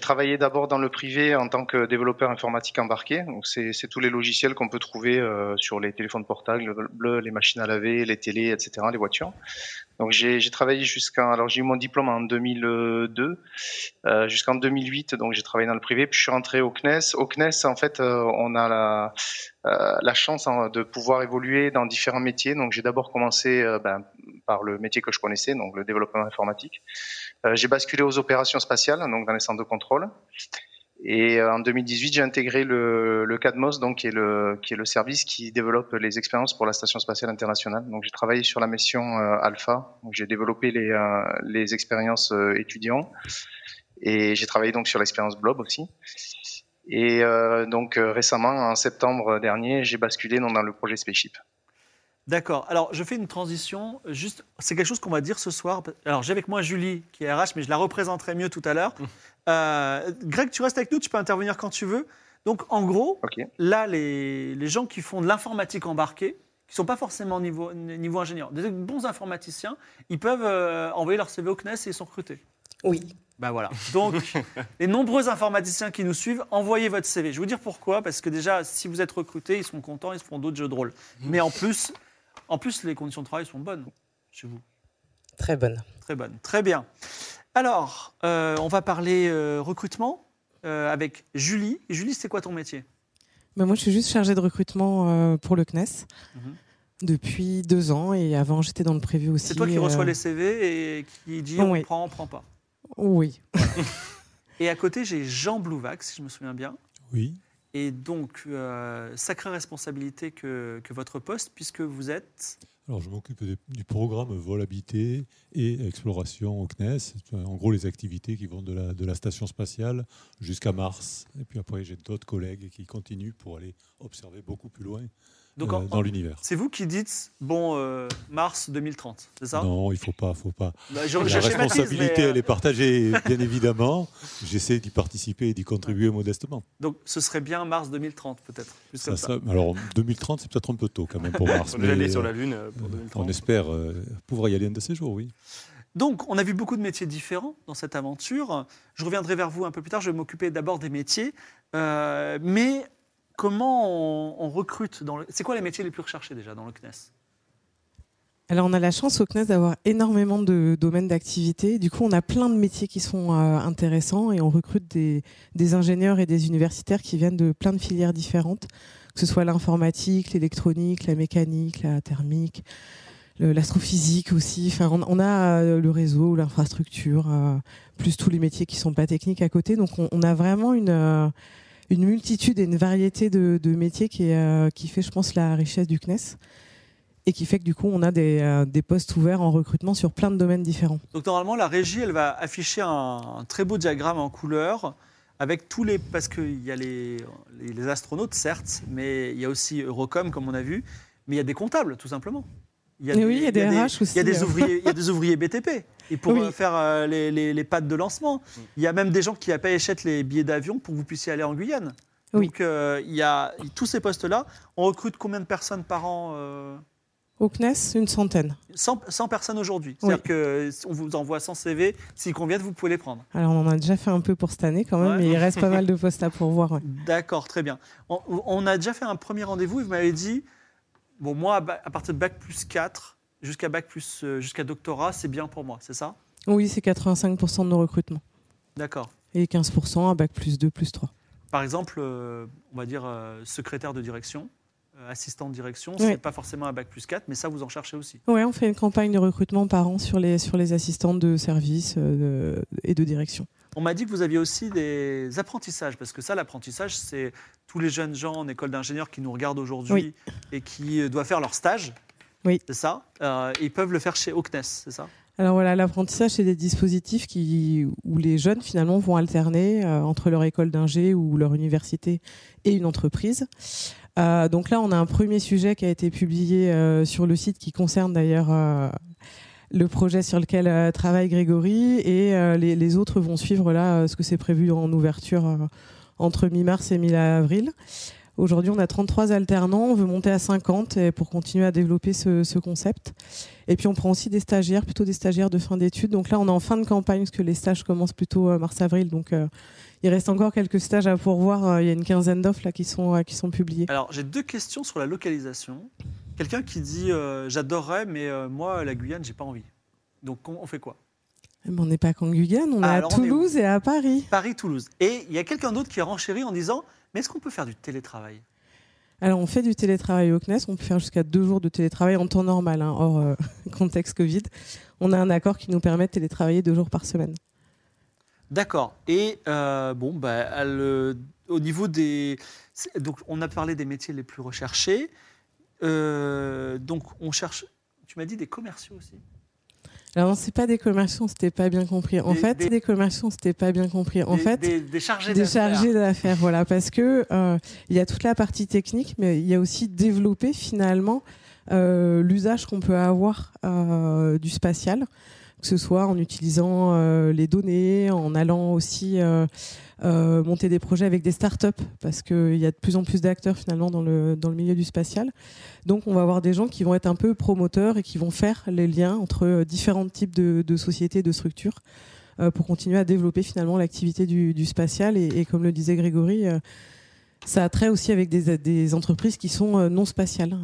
[0.04, 3.22] travaillé d'abord dans le privé en tant que développeur informatique embarqué.
[3.22, 6.62] Donc c'est tous les logiciels qu'on peut trouver euh, sur les téléphones portables,
[7.22, 9.32] les machines à laver, les télés, etc., les voitures.
[9.98, 13.40] Donc j'ai travaillé jusqu'à alors j'ai eu mon diplôme en 2002
[14.04, 15.14] euh, jusqu'en 2008.
[15.14, 17.14] Donc j'ai travaillé dans le privé puis je suis rentré au CNES.
[17.14, 19.12] Au CNES en fait euh, on a
[19.64, 22.54] la chance hein, de pouvoir évoluer dans différents métiers.
[22.54, 24.04] Donc j'ai d'abord commencé ben,
[24.46, 26.82] par le métier que je connaissais, donc le développement informatique.
[27.54, 29.93] J'ai basculé aux opérations spatiales, donc dans les centres de contrôle.
[31.06, 34.84] Et euh, en 2018, j'ai intégré le, CADMOS, donc qui est le qui est le
[34.84, 37.84] service qui développe les expériences pour la station spatiale internationale.
[37.90, 39.98] Donc j'ai travaillé sur la mission euh, Alpha.
[40.12, 43.10] J'ai développé les euh, les expériences étudiants
[44.00, 45.82] et j'ai travaillé donc sur l'expérience Blob aussi.
[46.88, 47.22] Et
[47.70, 51.32] donc récemment, en septembre dernier, j'ai basculé dans le projet Spaceship.
[52.26, 52.64] D'accord.
[52.68, 54.00] Alors, je fais une transition.
[54.06, 55.82] Juste, c'est quelque chose qu'on va dire ce soir.
[56.06, 58.72] Alors, j'ai avec moi Julie, qui est RH, mais je la représenterai mieux tout à
[58.72, 58.94] l'heure.
[59.48, 62.06] Euh, Greg, tu restes avec nous, tu peux intervenir quand tu veux.
[62.46, 63.20] Donc, en gros,
[63.58, 67.72] là, les, les gens qui font de l'informatique embarquée, qui ne sont pas forcément niveau,
[67.74, 69.76] niveau ingénieur, des bons informaticiens,
[70.08, 72.42] ils peuvent euh, envoyer leur CV au CNES et ils sont recrutés.
[72.84, 73.00] Oui.
[73.38, 73.70] Ben voilà.
[73.92, 74.14] Donc,
[74.80, 77.32] les nombreux informaticiens qui nous suivent, envoyez votre CV.
[77.32, 78.00] Je vais vous dire pourquoi.
[78.02, 80.68] Parce que déjà, si vous êtes recrutés, ils seront contents, ils se feront d'autres jeux
[80.68, 80.92] de rôle.
[81.20, 81.92] Mais en plus,
[82.48, 83.86] en plus, les conditions de travail sont bonnes
[84.30, 84.60] chez vous.
[85.38, 85.82] Très bonne.
[86.00, 86.36] Très bonnes.
[86.42, 86.84] Très bien.
[87.54, 90.26] Alors, euh, on va parler euh, recrutement
[90.64, 91.78] euh, avec Julie.
[91.88, 92.84] Julie, c'est quoi ton métier?
[93.56, 96.54] Bah, moi, je suis juste chargée de recrutement euh, pour le CNES Mhm.
[97.02, 99.46] depuis deux ans et avant, j'étais dans le prévu aussi.
[99.48, 101.80] C'est toi qui reçois euh, les CV et qui dit Oui.
[101.80, 102.42] on prend, on prend pas.
[102.96, 103.40] Oui.
[104.60, 106.76] Et à côté, j'ai Jean Blouvac, si je me souviens bien.
[107.12, 107.34] Oui.
[107.74, 112.60] Et donc, euh, sacrée responsabilité que, que votre poste, puisque vous êtes.
[112.86, 116.98] Alors, je m'occupe du programme vol habité et exploration au CNES.
[116.98, 120.06] C'est, En gros, les activités qui vont de la, de la station spatiale
[120.40, 121.26] jusqu'à Mars.
[121.40, 125.02] Et puis après, j'ai d'autres collègues qui continuent pour aller observer beaucoup plus loin
[125.56, 126.36] Donc, euh, en- dans l'univers.
[126.42, 129.62] C'est vous qui dites, bon, euh, mars 2030, c'est ça?
[129.62, 130.72] Non, il faut pas, faut pas.
[130.90, 134.08] Bah, je- La je responsabilité, mais, euh, elle est partagée, bien évidemment.
[134.44, 136.64] J'essaie d'y participer et d'y contribuer modestement.
[136.80, 138.74] Donc, ce serait bien mars 2030, peut-être.
[138.90, 139.26] Plus Ça, comme ça.
[139.28, 141.74] ça- alors, 2030, c'est peut-être un peu tôt quand même pour Mars.
[141.78, 143.24] On est déjà allé mais, sur la Lune pour 2030.
[143.24, 143.94] On espère euh,
[144.26, 145.28] pouvoir y aller un de ces jours, oui.
[145.94, 148.66] Donc, on a vu beaucoup de métiers différents dans cette aventure.
[148.96, 150.00] Je reviendrai vers vous un peu plus tard.
[150.00, 151.32] Je vais m'occuper d'abord des métiers.
[151.76, 152.84] Euh, mais
[153.36, 155.26] comment on, recrute dans le...
[155.28, 157.12] C'est quoi les métiers les plus recherchés déjà dans le CNES?
[158.50, 161.78] Alors, on a la chance au CNES d'avoir énormément de domaines d'activité.
[161.78, 165.74] Du coup, on a plein de métiers qui sont euh, intéressants et on recrute des,
[165.74, 168.66] ingénieurs et des universitaires qui viennent de plein de filières différentes,
[169.14, 172.64] que ce soit l'informatique, l'électronique, la mécanique, la thermique,
[173.38, 174.76] l'astrophysique aussi.
[174.78, 177.56] On, a euh, le réseau, l'infrastructure, euh,
[177.96, 179.74] plus tous les métiers qui sont pas techniques à côté.
[179.74, 181.32] Donc, on, a vraiment une,
[181.90, 185.98] une multitude et une variété de, métiers euh, qui fait, je pense, la richesse du
[185.98, 186.36] CNES.
[187.26, 189.94] Et qui fait que du coup, on a des, euh, des postes ouverts en recrutement
[189.94, 190.98] sur plein de domaines différents.
[191.14, 194.94] Donc normalement, la régie, elle va afficher un, très beau diagramme en couleur
[195.38, 195.98] avec tous les...
[195.98, 197.16] Parce qu'il y a les,
[197.60, 200.84] les astronautes, certes, mais il y a aussi Eurocom, comme on a vu,
[201.26, 202.44] mais il y a des comptables, tout simplement.
[203.00, 204.78] Il y Et oui, il y a des RH Il y a des aussi, ouvriers,
[204.78, 205.84] il y a des ouvriers BTP.
[206.10, 206.52] Et pour Oui.
[206.52, 208.40] faire euh, les, les, les pattes de lancement,
[208.76, 211.32] il y a même des gens qui achètent les billets d'avion pour que vous puissiez
[211.32, 211.92] aller en Guyane.
[212.32, 212.46] Oui.
[212.46, 214.46] Donc euh, il y a tous ces postes-là.
[214.76, 216.76] On recrute combien de personnes par an euh,
[217.40, 218.54] Au CNES, une centaine.
[218.74, 219.96] 100, 100 personnes aujourd'hui.
[220.00, 221.96] C'est-à-dire qu'on vous envoie 100 CV.
[222.14, 223.24] S'ils conviennent, vous pouvez les prendre.
[223.34, 225.18] Alors, on en a déjà fait un peu pour cette année quand même, Ouais.
[225.18, 226.72] mais il reste pas mal de postes à pourvoir.
[226.72, 226.80] ouais.
[227.06, 227.78] D'accord, très bien.
[228.08, 230.44] On, on a déjà fait un premier rendez-vous vous m'avez dit,
[231.20, 235.28] bon, moi, à partir de bac plus 4 jusqu'à bac plus, euh, jusqu'à doctorat, c'est
[235.28, 236.14] bien pour moi, c'est ça?
[236.46, 238.22] Oui, c'est 85% de nos recrutements.
[238.76, 239.10] D'accord.
[239.34, 241.10] Et 15% à bac plus 2, plus 3.
[241.50, 244.48] Par exemple, euh, on va dire euh, secrétaire de direction,
[244.98, 246.06] euh, assistant de direction, Oui.
[246.08, 248.20] c'est pas forcément un bac plus 4, mais ça, vous en cherchez aussi.
[248.26, 251.36] Ouais, on fait une campagne de recrutement par an sur les, sur les assistantes de
[251.36, 251.96] service
[252.82, 253.46] et de direction.
[253.76, 257.32] On m'a dit que vous aviez aussi des apprentissages, parce que ça, l'apprentissage, c'est
[257.66, 260.32] tous les jeunes gens en école d'ingénieur qui nous regardent aujourd'hui Oui.
[260.52, 261.92] et qui euh, doivent faire leur stage.
[262.44, 262.60] Oui.
[262.66, 265.08] C'est ça Euh, Ils peuvent le faire chez OCNES, c'est ça?
[265.36, 270.30] Alors voilà, l'apprentissage, c'est des dispositifs qui, où les jeunes finalement vont alterner euh, entre
[270.30, 272.20] leur école d'ingé ou leur université
[272.64, 273.48] et une entreprise.
[274.16, 277.34] Euh, donc là, on a un premier sujet qui a été publié euh, sur le
[277.34, 278.46] site qui concerne d'ailleurs
[279.74, 284.06] le projet sur lequel euh, travaille Grégory et euh, les, autres vont suivre là euh,
[284.06, 285.58] ce que c'est prévu en ouverture
[286.18, 287.72] entre mi-mars et mi-avril.
[288.36, 292.12] Aujourd'hui, on a 33 alternants, on veut monter à 50 et pour continuer à développer
[292.12, 293.14] ce, ce concept.
[293.68, 296.10] Et puis on prend aussi des stagiaires, plutôt des stagiaires de fin d'études.
[296.10, 299.08] Donc là, on est en fin de campagne parce que les stages commencent plutôt mars-avril.
[299.08, 299.32] Donc
[300.02, 301.80] il reste encore quelques stages à pourvoir.
[301.80, 303.86] Il y a une quinzaine d'offres là qui sont, qui sont publiées.
[303.88, 305.88] Alors, j'ai deux questions sur la localisation.
[306.36, 309.62] Quelqu'un qui dit euh, J'adorerais, mais euh, moi, la Guyane, j'ai pas envie.
[310.22, 310.96] Donc, on, on fait quoi?
[311.66, 313.80] Eh ben, on n'est pas qu'en Guyane, on est Ah, à est Toulouse et à
[313.80, 314.26] Paris.
[314.30, 314.88] Paris-Toulouse.
[315.00, 317.50] Et il y a quelqu'un d'autre qui est renchéri en disant Mais est-ce qu'on peut
[317.50, 318.42] faire du télétravail?
[319.20, 322.16] Alors on fait du télétravail au CNES, on peut faire jusqu'à deux jours de télétravail
[322.16, 323.34] en temps normal, hein, hors euh,
[323.72, 324.42] contexte Covid.
[325.00, 327.34] On a un accord qui nous permet de télétravailler deux jours par semaine.
[328.50, 328.94] D'accord.
[329.08, 330.64] Et euh, bon, bah,
[331.48, 332.38] au niveau des.
[332.98, 335.10] Donc, on a parlé des métiers les plus recherchés.
[335.82, 337.64] Euh, donc, on cherche.
[338.06, 339.12] Tu m'as dit des commerciaux aussi.
[340.16, 342.20] Alors non, c'est pas des commerciaux, c'était pas bien compris.
[342.20, 344.22] En Des- fait, des- des commerciaux, c'était pas bien compris.
[344.22, 345.74] En des, fait, des, des chargés des d'affaires.
[345.74, 347.58] chargés d'affaires, voilà, parce que euh,
[347.88, 351.24] il y a toute la partie technique, mais il y a aussi développer finalement
[351.72, 355.04] euh, l'usage qu'on peut avoir euh, du spatial,
[355.60, 356.94] que ce soit en utilisant
[357.32, 359.18] les données, en allant aussi
[360.02, 361.68] euh, monter des projets avec des startups,
[362.00, 364.74] parce qu'il y a de plus en plus d'acteurs finalement dans le, dans le milieu
[364.74, 365.30] du spatial.
[365.86, 368.30] Donc on va avoir des gens qui vont être un peu promoteurs et qui vont
[368.32, 371.78] faire les liens entre euh, différents types de, de sociétés, de structures,
[372.40, 375.16] euh, pour continuer à développer finalement l'activité du, du spatial.
[375.16, 376.44] Et, et comme le disait Grégory,
[377.46, 380.56] ça a trait aussi avec des, des entreprises qui sont non spatiales.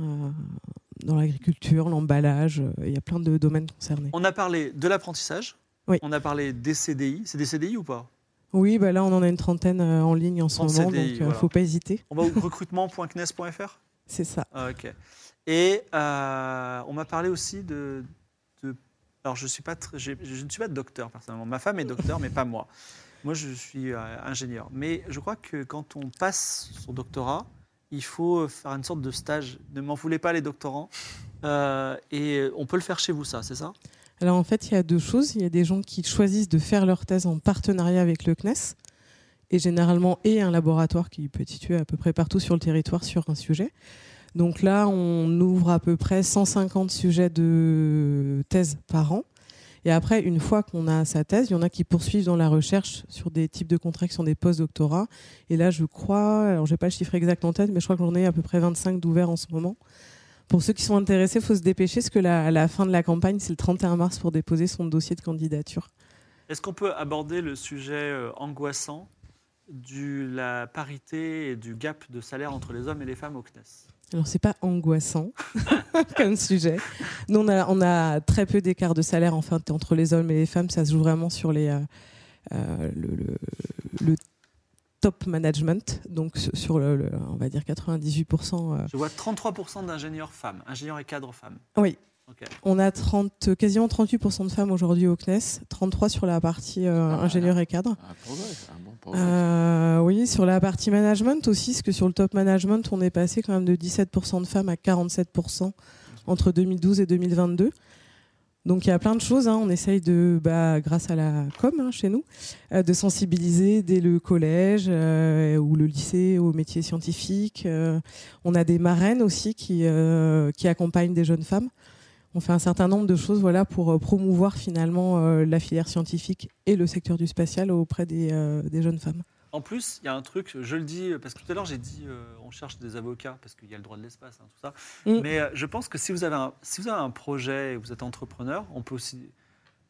[1.04, 4.10] dans l'agriculture, l'emballage, il y a plein de domaines concernés.
[4.12, 5.56] On a parlé de l'apprentissage.
[5.86, 5.98] Oui.
[6.02, 7.22] On a parlé des CDI.
[7.24, 8.10] C'est des CDI ou pas?
[8.52, 10.90] Oui, bah là on en a une trentaine euh, en ligne en ce En moment,
[10.90, 11.38] CDI, donc euh, voilà.
[11.38, 12.04] faut pas hésiter.
[12.10, 14.44] On va au recrutement.cnes.fr C'est ça.
[14.52, 14.92] Ah, ok.
[15.46, 18.04] Et euh, on m'a parlé aussi de,
[18.62, 18.74] de-
[19.24, 21.46] alors je suis pas, tr- j'ai- je ne suis pas docteur personnellement.
[21.46, 22.66] Ma femme est docteur, mais pas moi.
[23.22, 24.68] Moi, je suis euh, ingénieur.
[24.72, 27.46] Mais je crois que quand on passe son doctorat,
[27.92, 29.58] il faut faire une sorte de stage.
[29.74, 30.88] Ne m'en voulez pas les doctorants.
[31.44, 33.72] Et on peut le faire chez vous, ça, c'est ça?
[34.22, 35.34] Alors en fait, il y a deux choses.
[35.34, 38.34] Il y a des gens qui choisissent de faire leur thèse en partenariat avec le
[38.34, 38.76] CNES,
[39.50, 42.60] et généralement, et un laboratoire qui peut être situé à peu près partout sur le
[42.60, 43.72] territoire sur un sujet.
[44.34, 49.24] Donc là, on ouvre à peu près 150 sujets de thèse par an.
[49.86, 52.36] Et après, une fois qu'on a sa thèse, il y en a qui poursuivent dans
[52.36, 55.06] la recherche sur des types de contrats qui sont des post-doctorats.
[55.48, 57.86] Et là, je crois, alors je n'ai pas le chiffre exact en tête, mais je
[57.86, 59.76] crois que j'en ai à peu près 25 d'ouverts en ce moment.
[60.50, 62.90] Pour ceux qui sont intéressés, il faut se dépêcher, parce que la, la fin de
[62.90, 65.88] la campagne, c'est le 31 mars pour déposer son dossier de candidature.
[66.48, 69.08] Est-ce qu'on peut aborder le sujet euh, angoissant
[69.68, 73.42] de la parité et du gap de salaire entre les hommes et les femmes au
[73.42, 73.62] CNES?
[74.12, 75.30] Alors, c'est pas angoissant
[76.16, 76.78] comme sujet.
[77.28, 80.32] Nous, on a, on a très peu d'écart de salaire en fait, entre les hommes
[80.32, 80.68] et les femmes.
[80.68, 81.78] Ça se joue vraiment sur les, euh,
[82.52, 83.36] euh, le, le-
[84.00, 84.16] le
[85.00, 88.74] top management, donc sur- le, le- on va dire 98%.
[88.80, 91.58] euh, Je vois 33% d'ingénieurs femmes, ingénieurs et cadres femmes.
[91.76, 91.96] Oui.
[92.62, 97.10] On a 30, quasiment 38% de femmes aujourd'hui au CNES, 33% sur la partie euh,
[97.18, 97.90] Ah, ingénieur et cadre.
[98.08, 99.20] Un progrès, un bon progrès.
[99.20, 103.10] Euh, oui, sur la partie management aussi, parce que sur le top management, on est
[103.10, 105.72] passé quand même de 17% de femmes à 47%
[106.28, 107.70] entre 2012 et 2022.
[108.66, 109.48] Donc il y a plein de choses.
[109.48, 109.58] hein.
[109.62, 112.24] On essaye de, bah, grâce à la com hein, chez nous,
[112.72, 117.64] euh, de sensibiliser dès le collège euh, ou le lycée aux métiers scientifiques.
[117.64, 118.00] Euh,
[118.44, 119.84] on a des marraines aussi qui,
[120.56, 121.70] qui accompagnent des jeunes femmes.
[122.34, 126.76] On fait un certain nombre de choses voilà, pour promouvoir finalement la filière scientifique et
[126.76, 128.30] le secteur du spatial auprès des,
[128.70, 129.22] des jeunes femmes.
[129.52, 131.64] En plus, il y a un truc, je le dis, parce que tout à l'heure
[131.64, 132.04] j'ai dit
[132.50, 134.74] on cherche des avocats parce qu'il y a le droit de l'espace, hein, tout ça.
[135.06, 135.20] Mm.
[135.20, 137.76] Mais euh, je pense que si vous, avez un, si vous avez un projet et
[137.76, 139.30] vous êtes entrepreneur, on peut aussi.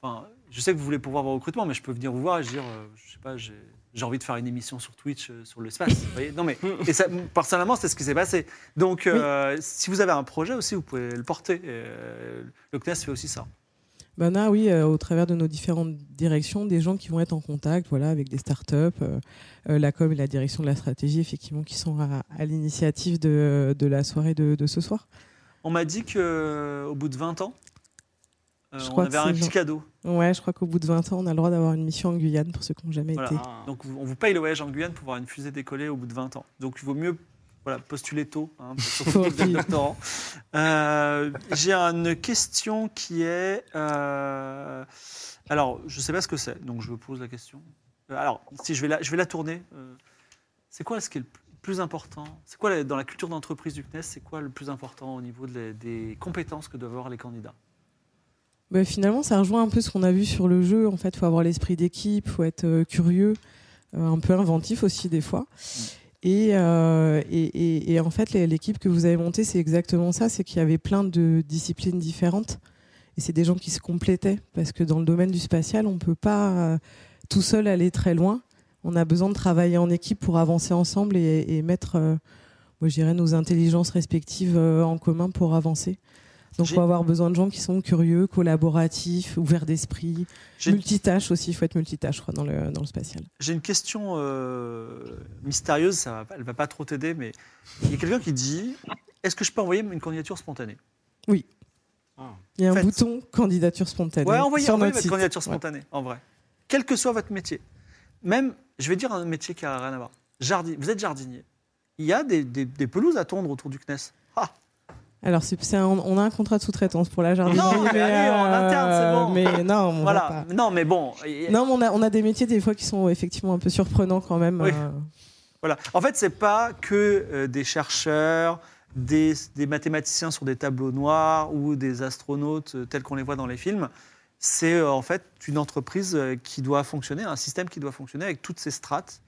[0.03, 2.41] Enfin, je sais que vous voulez pouvoir vos recrutements, mais je peux venir vous voir
[2.41, 5.45] et dire, euh, je sais pas, j'ai envie de faire une émission sur Twitch euh,
[5.45, 6.05] sur l'espace.
[6.35, 8.47] non mais et ça, personnellement, c'est ce qui s'est passé.
[8.77, 11.61] Donc, euh, si vous avez un projet aussi, vous pouvez le porter.
[11.65, 11.85] Et,
[12.73, 13.47] le CNES fait aussi ça.
[14.21, 17.33] Ben là, oui, euh, au travers de nos différentes directions, des gens qui vont être
[17.33, 19.19] en contact voilà, avec des startups, euh,
[19.71, 23.19] euh, la com et la direction de la stratégie, effectivement, qui sont à, à l'initiative
[23.19, 25.09] de, de la soirée de, de ce soir.
[25.65, 27.55] On m'a dit qu'au bout de 20 ans,
[28.75, 29.83] euh, Je on crois avait un petit genre- cadeau.
[30.05, 32.11] Ouais, je crois qu'au bout de 20 ans, on a le droit d'avoir une mission
[32.11, 33.31] en Guyane pour ceux qui n'ont jamais Voilà.
[33.33, 33.41] été.
[33.67, 36.07] Donc on vous paye le voyage en Guyane pour voir une fusée décoller au bout
[36.07, 36.45] de 20 ans.
[36.61, 37.17] Donc il vaut mieux
[37.65, 39.97] voilà, postuler tôt, hein, surtout doctorant.
[40.55, 43.65] Euh, J'ai une question qui est...
[43.75, 44.85] euh,
[45.49, 47.61] alors, je ne sais pas ce que c'est, donc je vous pose la question.
[48.11, 49.63] Euh, alors, si je vais la, je vais la tourner.
[49.75, 49.95] euh,
[50.69, 51.27] c'est quoi ce qui est le
[51.63, 52.25] plus important?
[52.45, 55.47] C'est quoi, dans la culture d'entreprise du CNES, c'est quoi le plus important au niveau
[55.47, 57.55] de des compétences que doivent avoir les candidats?
[58.71, 60.87] Ben, finalement, ça rejoint un peu ce qu'on a vu sur le jeu.
[60.89, 63.35] En fait, il faut avoir l'esprit d'équipe, il faut être euh, curieux,
[63.95, 65.47] euh, un peu inventif aussi des fois.
[66.23, 70.29] Et, euh, et, en fait, l'équipe que vous avez montée, c'est exactement ça.
[70.29, 72.59] C'est qu'il y avait plein de disciplines différentes.
[73.17, 74.39] Et c'est des gens qui se complétaient.
[74.53, 76.79] Parce que dans le domaine du spatial, on ne peut pas euh,
[77.29, 78.43] tout seul aller très loin.
[78.85, 82.17] On a besoin de travailler en équipe pour avancer ensemble et, et mettre, euh,
[82.81, 85.99] moi, nos intelligences respectives en commun pour avancer.
[86.59, 90.27] Donc, il J'ai- faut avoir besoin de gens qui sont curieux, collaboratifs, ouverts d'esprit,
[90.67, 91.51] multitâches aussi.
[91.51, 93.23] Il faut être multitâche, je crois, dans le, dans le spatial.
[93.39, 95.05] J'ai une question euh,
[95.43, 97.33] mystérieuse, ça va pas, elle va pas trop t'aider, mais
[97.85, 98.75] il y a quelqu'un qui dit
[99.23, 100.77] Est-ce que je peux envoyer une candidature spontanée?
[101.29, 101.45] Il
[102.59, 102.85] y a un Faites.
[102.85, 104.27] bouton candidature spontanée.
[104.29, 105.11] Ouais, envoyez, sur envoyez notre votre site.
[105.11, 105.45] candidature Ouais.
[105.53, 106.19] spontanée, en vrai.
[106.69, 107.61] Quel que soit votre métier.
[108.23, 110.11] Même, je vais dire un métier qui a rien à voir.
[110.41, 111.45] Jardi- vous êtes jardinier.
[111.99, 114.13] Il y a des, des- des pelouses à tondre autour du CNES.
[114.37, 114.51] Ah,
[115.23, 115.43] Alors,
[115.75, 117.77] un- on a un contrat de sous-traitance pour la jardinerie.
[117.77, 119.29] Non, mais allez, en interne, c'est bon.
[119.57, 120.21] Mais non, on va voilà.
[120.21, 120.45] pas.
[120.55, 121.13] Non, mais bon.
[121.51, 123.69] Non, mais on a, on a des métiers des fois qui sont effectivement un peu
[123.69, 124.61] surprenants quand même.
[124.61, 124.71] Oui.
[124.73, 124.91] euh.
[125.63, 125.77] Voilà.
[125.93, 128.61] En fait, c'est pas que euh, des chercheurs,
[128.97, 133.37] des, des mathématiciens sur des tableaux noirs ou des astronautes euh, tels qu'on les voit
[133.37, 133.91] dans les films.
[134.39, 138.25] C'est euh, en fait une entreprise euh, qui doit fonctionner, un système qui doit fonctionner
[138.25, 139.21] avec toutes ces strates.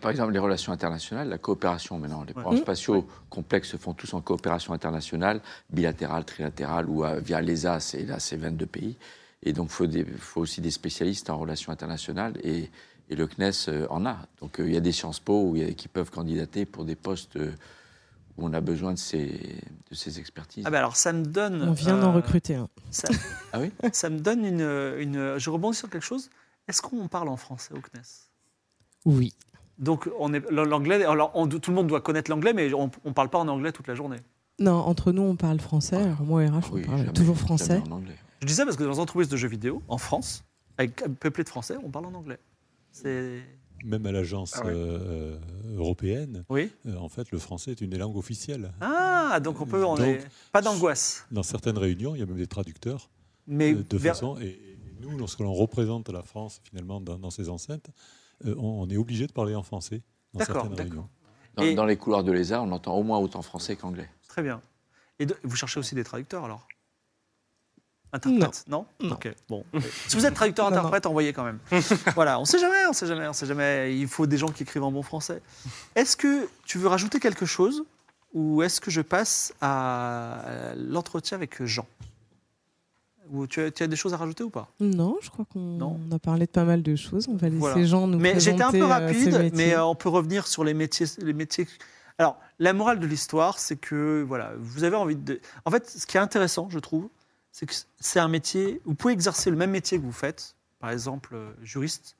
[0.00, 2.24] Par exemple, les relations internationales, la coopération maintenant.
[2.24, 5.40] Les programmes spatiaux complexes se font tous en coopération internationale,
[5.70, 8.96] bilatérale, trilatérale ou euh, via l'ESA, c'est là, c'est 22 pays.
[9.42, 12.70] Et donc, il faut, aussi des spécialistes en relations internationales et,
[13.10, 14.18] et le CNES euh, en a.
[14.40, 17.36] Donc, euh, il y a des Sciences Po a- qui peuvent candidater pour des postes
[17.36, 17.50] euh,
[18.38, 19.28] où on a besoin de ces,
[19.90, 20.64] de ces expertises.
[20.66, 21.62] Ah ben alors ça me donne.
[21.68, 22.68] On vient d'en euh, recruter un.
[22.90, 23.08] Ça,
[23.52, 23.70] Ah oui?
[23.92, 24.60] ça me donne une,
[24.98, 25.36] une.
[25.38, 26.30] Je rebondis sur quelque chose.
[26.68, 28.00] Est-ce qu'on parle en français au CNES
[29.04, 29.32] Oui.
[29.78, 31.04] Donc on est l'anglais.
[31.04, 33.72] Alors on- tout le monde doit connaître l'anglais, mais on, on parle pas en anglais
[33.72, 34.18] toute la journée.
[34.60, 35.96] Non, entre nous, on parle français.
[35.96, 37.82] Alors, moi, RH, Ah on oui, parle jamais- toujours français.
[37.88, 38.16] en anglais.
[38.42, 40.44] Je dis ça parce que dans les entreprises de jeux vidéo en France,
[40.78, 42.38] avec peuplées de français, on parle en anglais.
[42.92, 43.40] C'est
[43.84, 44.72] Même à l'agence Ah ouais.
[44.74, 45.38] euh,
[45.76, 46.70] européenne, oui.
[46.86, 48.72] euh, en fait, le français est une des langues officielles.
[48.80, 49.84] Ah donc on peut.
[49.84, 53.10] On Donc, est pas d'angoisse, Dans certaines réunions, il y a même des traducteurs
[53.48, 54.36] mais euh, de vers- façon.
[54.40, 57.88] Et, et nous, lorsque l'on représente la France finalement dans, dans ces enceintes,
[58.46, 60.02] euh, on, on est obligé de parler en français
[60.34, 60.90] dans D'accord, certaines d'accord.
[60.92, 61.08] réunions.
[61.56, 64.08] Dans, Et- dans les couloirs de l'ESA, on entend au moins autant français qu'anglais.
[64.28, 64.60] Très bien.
[65.18, 66.66] Et de- vous cherchez aussi des traducteurs alors?
[68.14, 68.86] Interprète Non.
[69.00, 69.12] Non?
[69.12, 69.34] Ok.
[69.48, 69.64] Bon.
[70.06, 71.58] si vous êtes traducteur interprète, envoyez quand même.
[72.14, 72.38] voilà.
[72.40, 72.84] On sait jamais.
[72.88, 73.26] On sait jamais.
[73.26, 73.96] On sait jamais.
[73.96, 75.40] Il faut des gens qui écrivent en bon français.
[75.94, 77.84] Est-ce que tu veux rajouter quelque chose
[78.34, 81.86] ou est-ce que je passe à l'entretien avec Jean?
[83.32, 84.68] Ou tu as, tu as des choses à rajouter ou pas?
[84.78, 87.28] Non, je crois qu'on a parlé de pas mal de choses.
[87.28, 87.84] On va laisser Voilà.
[87.84, 90.74] Jean nous Mais j'étais un peu euh, rapide, mais euh, on peut revenir sur les
[90.74, 91.66] métiers, les métiers.
[92.18, 95.40] Alors, la morale de l'histoire, c'est que voilà, vous avez envie de.
[95.64, 97.08] En fait, ce qui est intéressant, je trouve,
[97.52, 98.82] c'est que c'est un métier.
[98.84, 102.16] Vous pouvez exercer le même métier que vous faites, par exemple euh, juriste,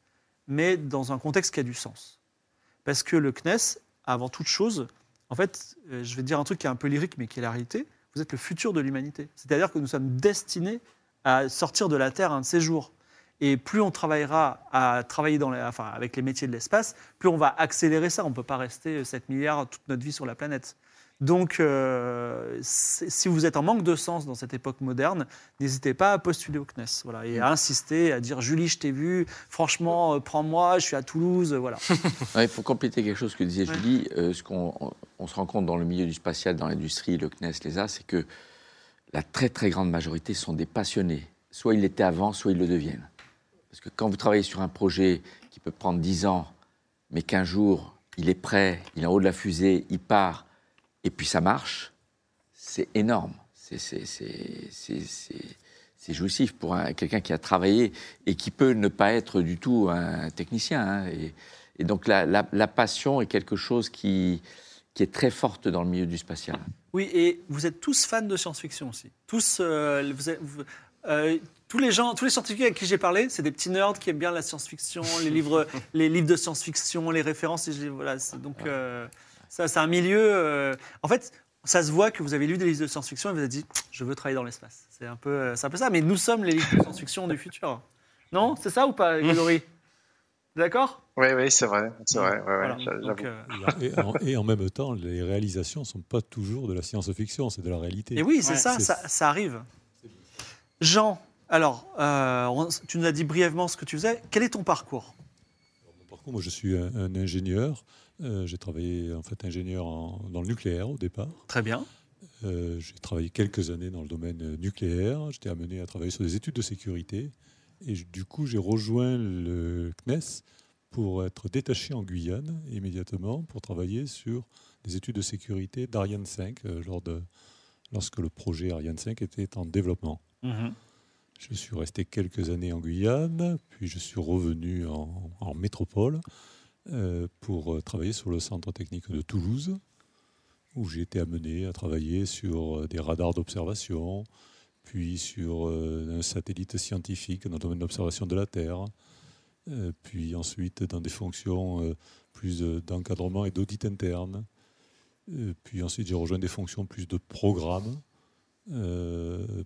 [0.49, 2.21] mais dans un contexte qui a du sens.
[2.85, 4.89] Parce que le CNES, avant toute chose,
[5.29, 7.43] en fait, je vais dire un truc qui est un peu lyrique, mais qui est
[7.43, 7.87] la réalité.
[8.15, 9.29] vous êtes le futur de l'humanité.
[9.37, 10.81] C'est-à-dire que nous sommes destinés
[11.25, 12.93] à sortir de la Terre un de ces jours.
[13.41, 17.29] Et plus on travaillera à travailler dans les- enfin, avec les métiers de l'espace, plus
[17.29, 18.25] on va accélérer ça.
[18.25, 20.77] On ne peut pas rester 7 milliards toute notre vie sur la planète.
[21.20, 25.27] Donc, euh, si vous êtes en manque de sens dans cette époque moderne,
[25.61, 28.91] n'hésitez pas à postuler au CNES voilà, et à insister, à dire Julie, je t'ai
[28.91, 31.53] vu, franchement, euh, prends-moi, je suis à Toulouse.
[31.55, 31.79] Voilà.
[32.35, 33.75] Ouais, pour compléter quelque chose que disait Ouais.
[33.75, 36.66] Julie, euh, ce qu'on on- on se rend compte dans le milieu du spatial, dans
[36.66, 38.25] l'industrie, le CNES, l'ESA, c'est que
[39.13, 41.27] la très très grande majorité sont des passionnés.
[41.51, 43.09] Soit ils l'étaient avant, soit ils le deviennent.
[43.71, 46.47] Parce que quand vous travaillez sur un projet qui peut prendre 10 ans,
[47.11, 50.47] mais qu'un jour il est prêt, il est en haut de la fusée, il part,
[51.05, 51.93] et puis ça marche,
[52.53, 53.35] c'est énorme.
[53.55, 53.79] C'est-
[56.09, 57.93] jouissif pour un- quelqu'un qui a travaillé
[58.27, 60.81] et qui peut ne pas être du tout un technicien.
[60.87, 61.07] hein,
[61.79, 64.43] et, donc la passion est quelque chose qui,
[64.95, 66.59] qui est très forte dans le milieu du spatial.
[66.93, 69.11] Oui, et vous êtes tous fans de science-fiction aussi.
[69.26, 70.62] Tous, euh, vous êtes- vous-
[71.07, 71.38] euh,
[71.68, 74.11] tous les gens, tous les scientifiques avec qui j'ai parlé, c'est des petits nerds qui
[74.11, 77.68] aiment bien la science-fiction, les livres, les livres de science-fiction, les références.
[77.68, 79.07] Et voilà, donc euh,
[79.49, 80.76] ça, c'est un milieu.
[81.03, 81.32] en fait,
[81.64, 83.64] ça se voit que vous avez lu des livres de science-fiction et vous avez dit,
[83.90, 84.84] je veux travailler dans l'espace.
[84.90, 85.88] C'est un peu, c'est un peu ça.
[85.88, 87.80] Mais nous sommes les livres de science-fiction du futur.
[88.32, 89.62] Non, c'est ça ou pas, Grégory?
[90.55, 91.03] D'accord?
[91.17, 91.91] Oui, oui, c'est vrai.
[92.07, 92.37] C'est vrai.
[92.39, 92.77] ouais, Voilà.
[93.01, 93.43] Donc, euh,
[93.81, 97.49] Et en, et en même temps, les réalisations ne sont pas toujours de la science-fiction,
[97.51, 98.19] c'est de la réalité.
[98.19, 99.63] Et oui, c'est Ouais, ça, ça, ça arrive.
[100.81, 104.21] Jean, alors, euh, on- tu nous as dit brièvement ce que tu faisais.
[104.31, 105.15] Quel est ton parcours?
[106.01, 107.85] Mon parcours, moi, je suis un, un ingénieur.
[108.23, 111.29] Euh, j'ai travaillé en fait ingénieur en- dans le nucléaire au départ.
[111.49, 111.85] Très bien.
[112.45, 115.31] Euh, j'ai travaillé quelques années dans le domaine nucléaire.
[115.31, 117.31] J'étais amené à travailler sur des études de sécurité.
[117.87, 120.43] Et du coup, j'ai rejoint le CNES
[120.91, 124.47] pour être détaché en Guyane immédiatement pour travailler sur
[124.85, 127.22] des études de sécurité d'Ariane 5 euh, lors de,
[127.93, 130.20] lorsque le projet Ariane 5 était en développement.
[131.39, 136.20] Je suis resté quelques années en Guyane, puis je suis revenu en, en métropole
[136.91, 139.76] euh, pour euh, travailler sur le centre technique de Toulouse,
[140.76, 144.24] où j'ai été amené à travailler sur des radars d'observation,
[144.83, 148.85] puis sur euh, un satellite scientifique dans le domaine d'observation de la Terre,
[149.70, 151.95] euh, puis ensuite dans des fonctions euh,
[152.33, 154.45] plus de- d'encadrement et d'audit interne.
[155.62, 158.01] Puis ensuite j'ai rejoint des fonctions plus de programme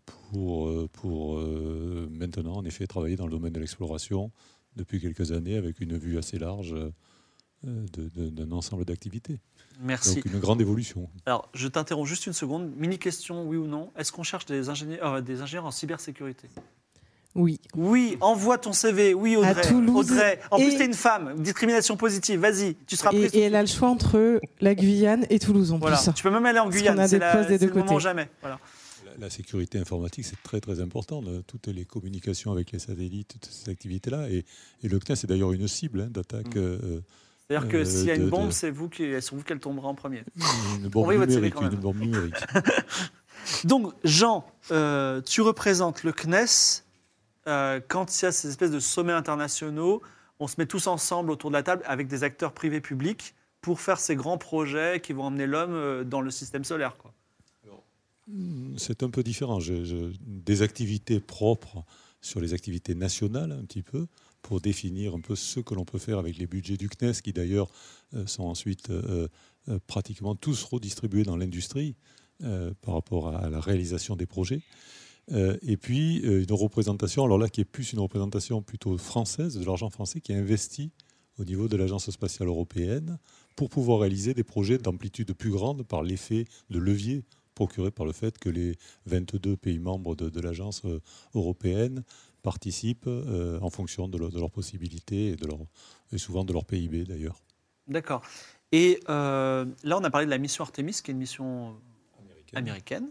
[0.05, 1.39] pour, pour
[2.11, 4.31] maintenant, en effet, travailler dans le domaine de l'exploration
[4.77, 6.75] depuis quelques années avec une vue assez large
[7.63, 9.41] d'un ensemble d'activités.
[9.83, 10.17] Merci.
[10.17, 11.09] Donc une grande évolution.
[11.27, 12.73] Alors, je t'interromps juste une seconde.
[12.77, 16.49] Mini question, oui ou non Est-ce qu'on cherche des ingénieurs, euh, des ingénieurs en cybersécurité?
[17.35, 17.61] Oui.
[17.75, 19.13] Oui, envoie ton CV.
[19.13, 19.51] Oui, Audrey.
[19.51, 20.41] À Toulouse Audrey.
[20.51, 21.35] En et- plus, t'es une femme.
[21.43, 22.41] Discrimination positive.
[22.41, 23.35] Vas-y, tu seras prise.
[23.35, 25.99] Et, et elle a le choix entre la Guyane et Toulouse en Voilà.
[25.99, 26.15] plus.
[26.15, 26.97] Tu peux même aller en Parce Guyane.
[26.97, 27.99] qu'on a des la- postes des deux le côtés.
[28.01, 28.31] jamais.
[28.41, 28.59] Voilà.
[29.05, 31.21] La, la sécurité informatique, c'est très très important.
[31.21, 34.31] là, Toutes les communications avec les satellites, toutes ces activités-là.
[34.31, 34.47] Et,
[34.83, 36.55] et le CNES est d'ailleurs une cible hein, d'attaque.
[36.55, 36.59] Mm.
[36.59, 37.01] euh,
[37.49, 39.43] C'est-à-dire que Euh, s'il y a une de- bombe, de- c'est vous qui, sur vous
[39.43, 40.25] qu'elle tombera en premier.
[40.83, 41.55] une bombe votre numérique.
[41.55, 41.73] quand même.
[41.73, 42.35] Une bombe numérique.
[43.65, 46.83] Donc, Jean, euh, tu représentes le CNES.
[47.47, 50.03] euh, quand il y a ces espèces de sommets internationaux,
[50.41, 53.81] on se met tous ensemble autour de la table avec des acteurs privés publics pour
[53.81, 56.97] faire ces grands projets qui vont emmener l'homme euh, dans le système solaire.
[56.97, 57.13] Quoi.
[58.77, 59.61] C'est un peu différent.
[59.61, 61.85] Je- je- des activités propres
[62.21, 64.07] sur les activités nationales, un petit peu,
[64.43, 67.33] pour définir un peu ce que l'on peut faire avec les budgets du CNES, qui
[67.33, 67.69] d'ailleurs
[68.15, 69.29] euh, sont ensuite euh,
[69.69, 71.97] euh, pratiquement tous redistribués dans l'industrie
[72.83, 74.61] par rapport à, la réalisation des projets.
[75.35, 79.89] Et puis une représentation, alors là qui est plus une représentation plutôt française, de l'argent
[79.89, 80.93] français qui est investi
[81.39, 83.19] au niveau de l'Agence spatiale européenne
[83.57, 88.13] pour pouvoir réaliser des projets d'amplitude plus grande par l'effet de levier procuré par le
[88.13, 88.77] fait que les
[89.07, 90.83] 22 pays membres de, de l'agence
[91.35, 92.05] européenne
[92.53, 95.59] participent euh, en fonction de, leur- de leurs possibilités et, de leur,
[96.13, 97.39] et souvent de leur PIB d'ailleurs.
[97.89, 98.23] D'accord.
[98.71, 101.77] Et euh, là, on a parlé de la mission Artemis, qui est une mission
[102.55, 103.11] américaine.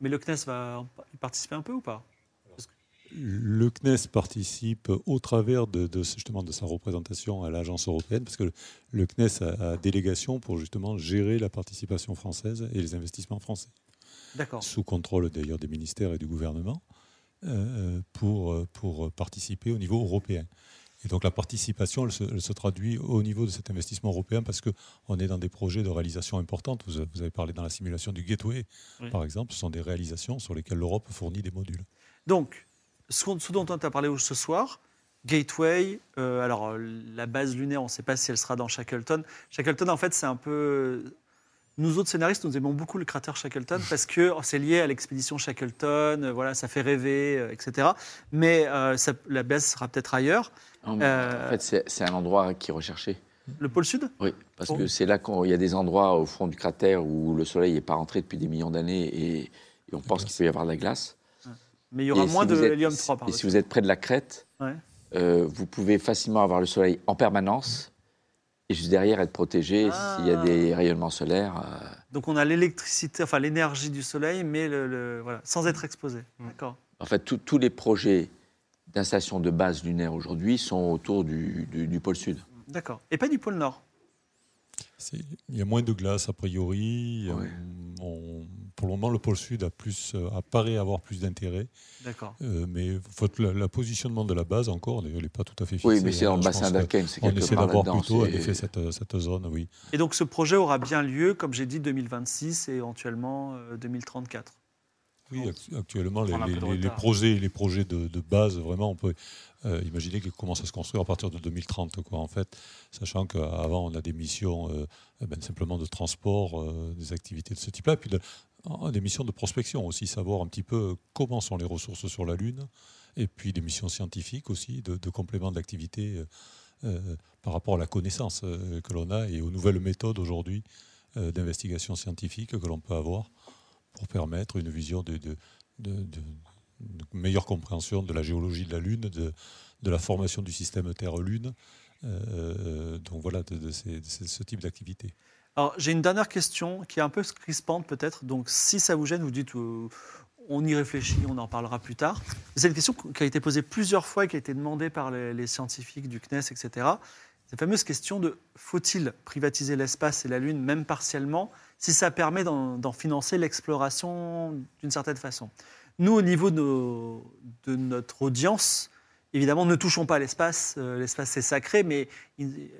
[0.00, 2.00] Mais le CNES va y participer un peu ou pas?
[3.12, 8.36] Le CNES participe au travers de, de- justement de sa représentation à l'agence européenne, parce
[8.36, 8.52] que le,
[8.92, 13.68] le CNES a, a délégation pour justement gérer la participation française et les investissements français,
[14.36, 14.62] D'accord.
[14.62, 16.80] sous contrôle d'ailleurs des ministères et du gouvernement,
[18.12, 20.44] pour, euh, pour participer au niveau européen.
[21.04, 24.42] Et donc la participation, elle se, elle se traduit au niveau de cet investissement européen
[24.42, 26.84] parce qu'on est dans des projets de réalisation importantes.
[26.86, 28.64] Vous, vous avez parlé dans la simulation du Gateway,
[29.00, 29.10] Oui.
[29.10, 29.54] par exemple.
[29.54, 31.84] Ce sont des réalisations sur lesquelles l'Europe fournit des modules.
[32.26, 32.66] Donc,
[33.08, 34.80] ce, dont on t'a parlé ce soir,
[35.24, 36.78] Gateway, euh, alors euh,
[37.14, 39.22] la base lunaire, on ne sait pas si elle sera dans Shackleton.
[39.50, 41.14] Shackleton, en fait, c'est un peu.
[41.78, 44.86] Nous autres scénaristes, nous aimons beaucoup le cratère Shackleton parce que oh, c'est lié à
[44.86, 47.88] l'expédition Shackleton, euh, voilà, ça fait rêver, euh, etc.
[48.32, 50.52] Mais euh, ça- la base sera peut-être ailleurs.
[50.86, 53.16] Non, Euh, En fait, c'est un endroit qui est recherché.
[53.58, 54.10] Le pôle Sud?
[54.20, 54.76] Oui, parce Oh.
[54.76, 57.72] que c'est là qu'il y a des endroits au fond du cratère où le soleil
[57.74, 59.50] n'est pas rentré depuis des millions d'années et, et
[59.94, 61.16] on pense qu'il peut y avoir de la glace.
[61.92, 63.46] Mais il y aura Et moins si de vous êtes- hélium 3 par Et si
[63.46, 64.74] vous êtes près de la crête, Ouais.
[65.16, 67.89] euh, vous pouvez facilement avoir le soleil en permanence
[68.70, 70.14] et juste derrière être protégé Ah.
[70.16, 71.60] s'il y a des rayonnements solaires.
[71.66, 75.84] euh, Donc on a l'électricité, enfin l'énergie du soleil, mais le, le- voilà, sans être
[75.84, 76.20] exposé.
[76.38, 76.76] D'accord.
[77.00, 78.30] En fait, tous- tous les projets
[78.94, 82.38] d'installations de base lunaire aujourd'hui sont autour du, du- du pôle sud.
[82.68, 83.00] D'accord.
[83.10, 83.82] Et pas du pôle Nord.
[85.48, 87.28] Il y a moins de glace a priori.
[87.32, 87.46] Ouais.
[87.46, 88.46] Euh, on-
[88.80, 91.66] pour le moment, le pôle sud a plus, euh, apparaît avoir plus d'intérêt.
[92.02, 92.34] D'accord.
[92.40, 95.66] Euh, mais faut- la, la positionnement de la base encore, elle n'est pas tout à
[95.66, 95.86] fait fixée.
[95.86, 96.36] Oui, mais c'est dans hein.
[96.38, 96.72] le bassin
[97.06, 99.68] c'est On essaie d'avoir plutôt en effet cette, cette zone, oui.
[99.92, 104.54] Et donc ce projet aura bien lieu, comme j'ai dit, 2026 et éventuellement euh, 2034.
[105.32, 106.32] Oui, actu- actuellement, les,
[106.96, 109.14] projets, les projets de, de base, vraiment, on peut
[109.64, 112.56] euh, imaginer qu'ils commencent à se construire à partir de 2030, quoi, en fait,
[112.90, 114.86] sachant qu'avant, on a des missions euh,
[115.20, 118.20] ben, simplement de transport, euh, des activités de ce type-là, puis de-
[118.92, 122.34] des missions de prospection aussi, savoir un petit peu comment sont les ressources sur la
[122.34, 122.66] Lune,
[123.16, 126.22] et puis des missions scientifiques aussi, de, de complément d'activité
[127.42, 130.62] par rapport à la connaissance que l'on a et aux nouvelles méthodes aujourd'hui
[131.16, 133.30] d'investigation scientifique que l'on peut avoir
[133.92, 135.18] pour permettre une vision de,
[137.12, 139.32] meilleure compréhension de la géologie de la Lune, de,
[139.82, 141.54] la formation du système Terre-Lune.
[142.04, 145.14] Euh, donc voilà, de, ce type d'activité.
[145.56, 148.24] Alors j'ai une dernière question qui est un peu crispante peut-être.
[148.24, 149.88] Donc si ça vous gêne, vous dites euh,
[150.48, 152.22] on y réfléchit, on en parlera plus tard.
[152.56, 155.10] C'est une question qui a été posée plusieurs fois et qui a été demandée par
[155.10, 156.86] les, les scientifiques du CNES, etc.
[157.50, 161.50] Cette fameuse question de faut-il privatiser l'espace et la Lune, même partiellement,
[161.80, 165.50] si ça permet d'en financer l'exploration d'une certaine façon.
[165.98, 167.24] Nous, au niveau de, nos-
[167.66, 168.90] de notre audience,
[169.32, 170.74] évidemment, ne touchons pas l'espace.
[170.78, 172.08] Euh, l'espace, c'est sacré, mais
[172.38, 172.70] il-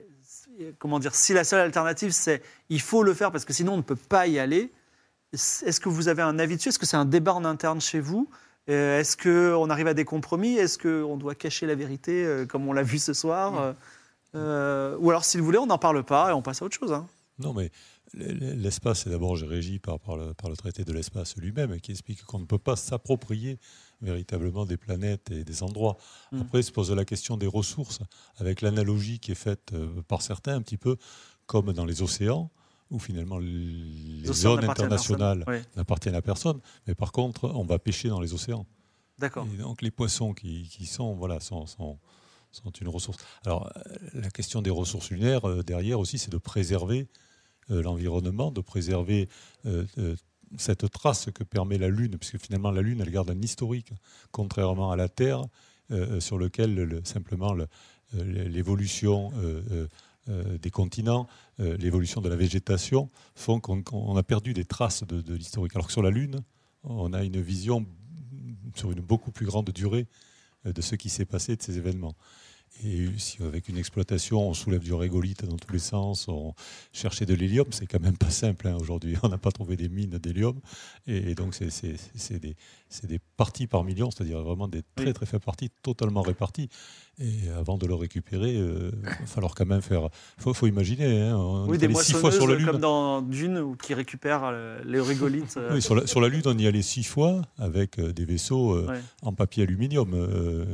[0.78, 3.77] comment dire, si la seule alternative, c'est il faut le faire parce que sinon on
[3.78, 4.70] ne peut pas y aller,
[5.32, 6.68] est-ce que vous avez un avis dessus?
[6.68, 8.28] Est-ce que c'est un débat en interne chez vous?
[8.68, 10.56] Euh, Est-ce qu'on arrive à des compromis?
[10.56, 13.59] Est-ce qu'on doit cacher la vérité euh, comme on l'a vu ce soir?
[13.59, 13.72] Euh,
[14.35, 16.77] euh, Ou alors, si vous voulez, on n'en parle pas et on passe à autre
[16.77, 16.93] chose.
[16.93, 17.06] hein.
[17.39, 17.70] Non, mais
[18.15, 22.23] l'espace est d'abord régi par, par, le, par le traité de l'espace lui-même, qui explique
[22.24, 23.59] qu'on ne peut pas s'approprier
[24.03, 25.97] véritablement des planètes et des endroits.
[26.32, 26.41] Mm.
[26.41, 28.01] Après, se pose la question des ressources,
[28.39, 30.97] avec l'analogie qui est faite euh, par certains, un petit peu
[31.47, 32.51] comme dans les océans,
[32.91, 35.23] où finalement les, zones n'appartiennent à personne.
[35.23, 38.66] internationales Oui, n'appartiennent à personne, mais par contre, on va pêcher dans les océans.
[39.19, 39.47] D'accord.
[39.53, 41.99] Et donc les poissons qui, qui sont, voilà, sont, sont,
[42.51, 43.19] sont une ressource.
[43.45, 47.09] Alors euh, la question des ressources lunaires, euh, derrière aussi, c'est de préserver
[47.71, 49.29] l'environnement, de préserver
[49.67, 50.17] euh, euh,
[50.59, 53.93] cette trace que permet la Lune, puisque finalement la Lune, elle garde un historique,
[54.33, 55.45] contrairement à la Terre,
[55.91, 57.67] euh, sur lequel le- simplement le-
[58.17, 59.89] euh, l'évolution euh, euh,
[60.29, 61.27] euh, des continents,
[61.61, 65.75] euh, l'évolution de la végétation font qu'on a perdu des traces de, l'historique.
[65.75, 66.41] Alors que sur la Lune,
[66.85, 67.87] on a une vision
[68.75, 70.07] sur une beaucoup plus grande durée
[70.67, 72.15] euh, de ce qui s'est passé, de ces événements.
[72.85, 76.55] Et si avec une exploitation, on soulève du régolithe dans tous les sens, on
[76.93, 79.16] cherchait de l'hélium, c'est quand même pas simple hein, aujourd'hui.
[79.23, 80.59] On n'a pas trouvé des mines d'hélium.
[81.07, 86.23] Et, donc, c'est- des, parties par million, c'est-à-dire vraiment des très très faibles parties, totalement
[86.23, 86.69] réparties.
[87.19, 90.09] Et avant de le récupérer, euh, il va falloir quand même faire.
[90.39, 92.66] Il faut, faut imaginer, hein, on Oui, des six fois sur la Lune.
[92.66, 95.57] comme dans Dune qui récupèrent euh, les régolithes.
[95.59, 98.24] euh, Oui, sur, la, sur la Lune, on y allait six fois avec euh, des
[98.24, 99.01] vaisseaux euh, ouais.
[99.23, 100.65] en papier aluminium euh,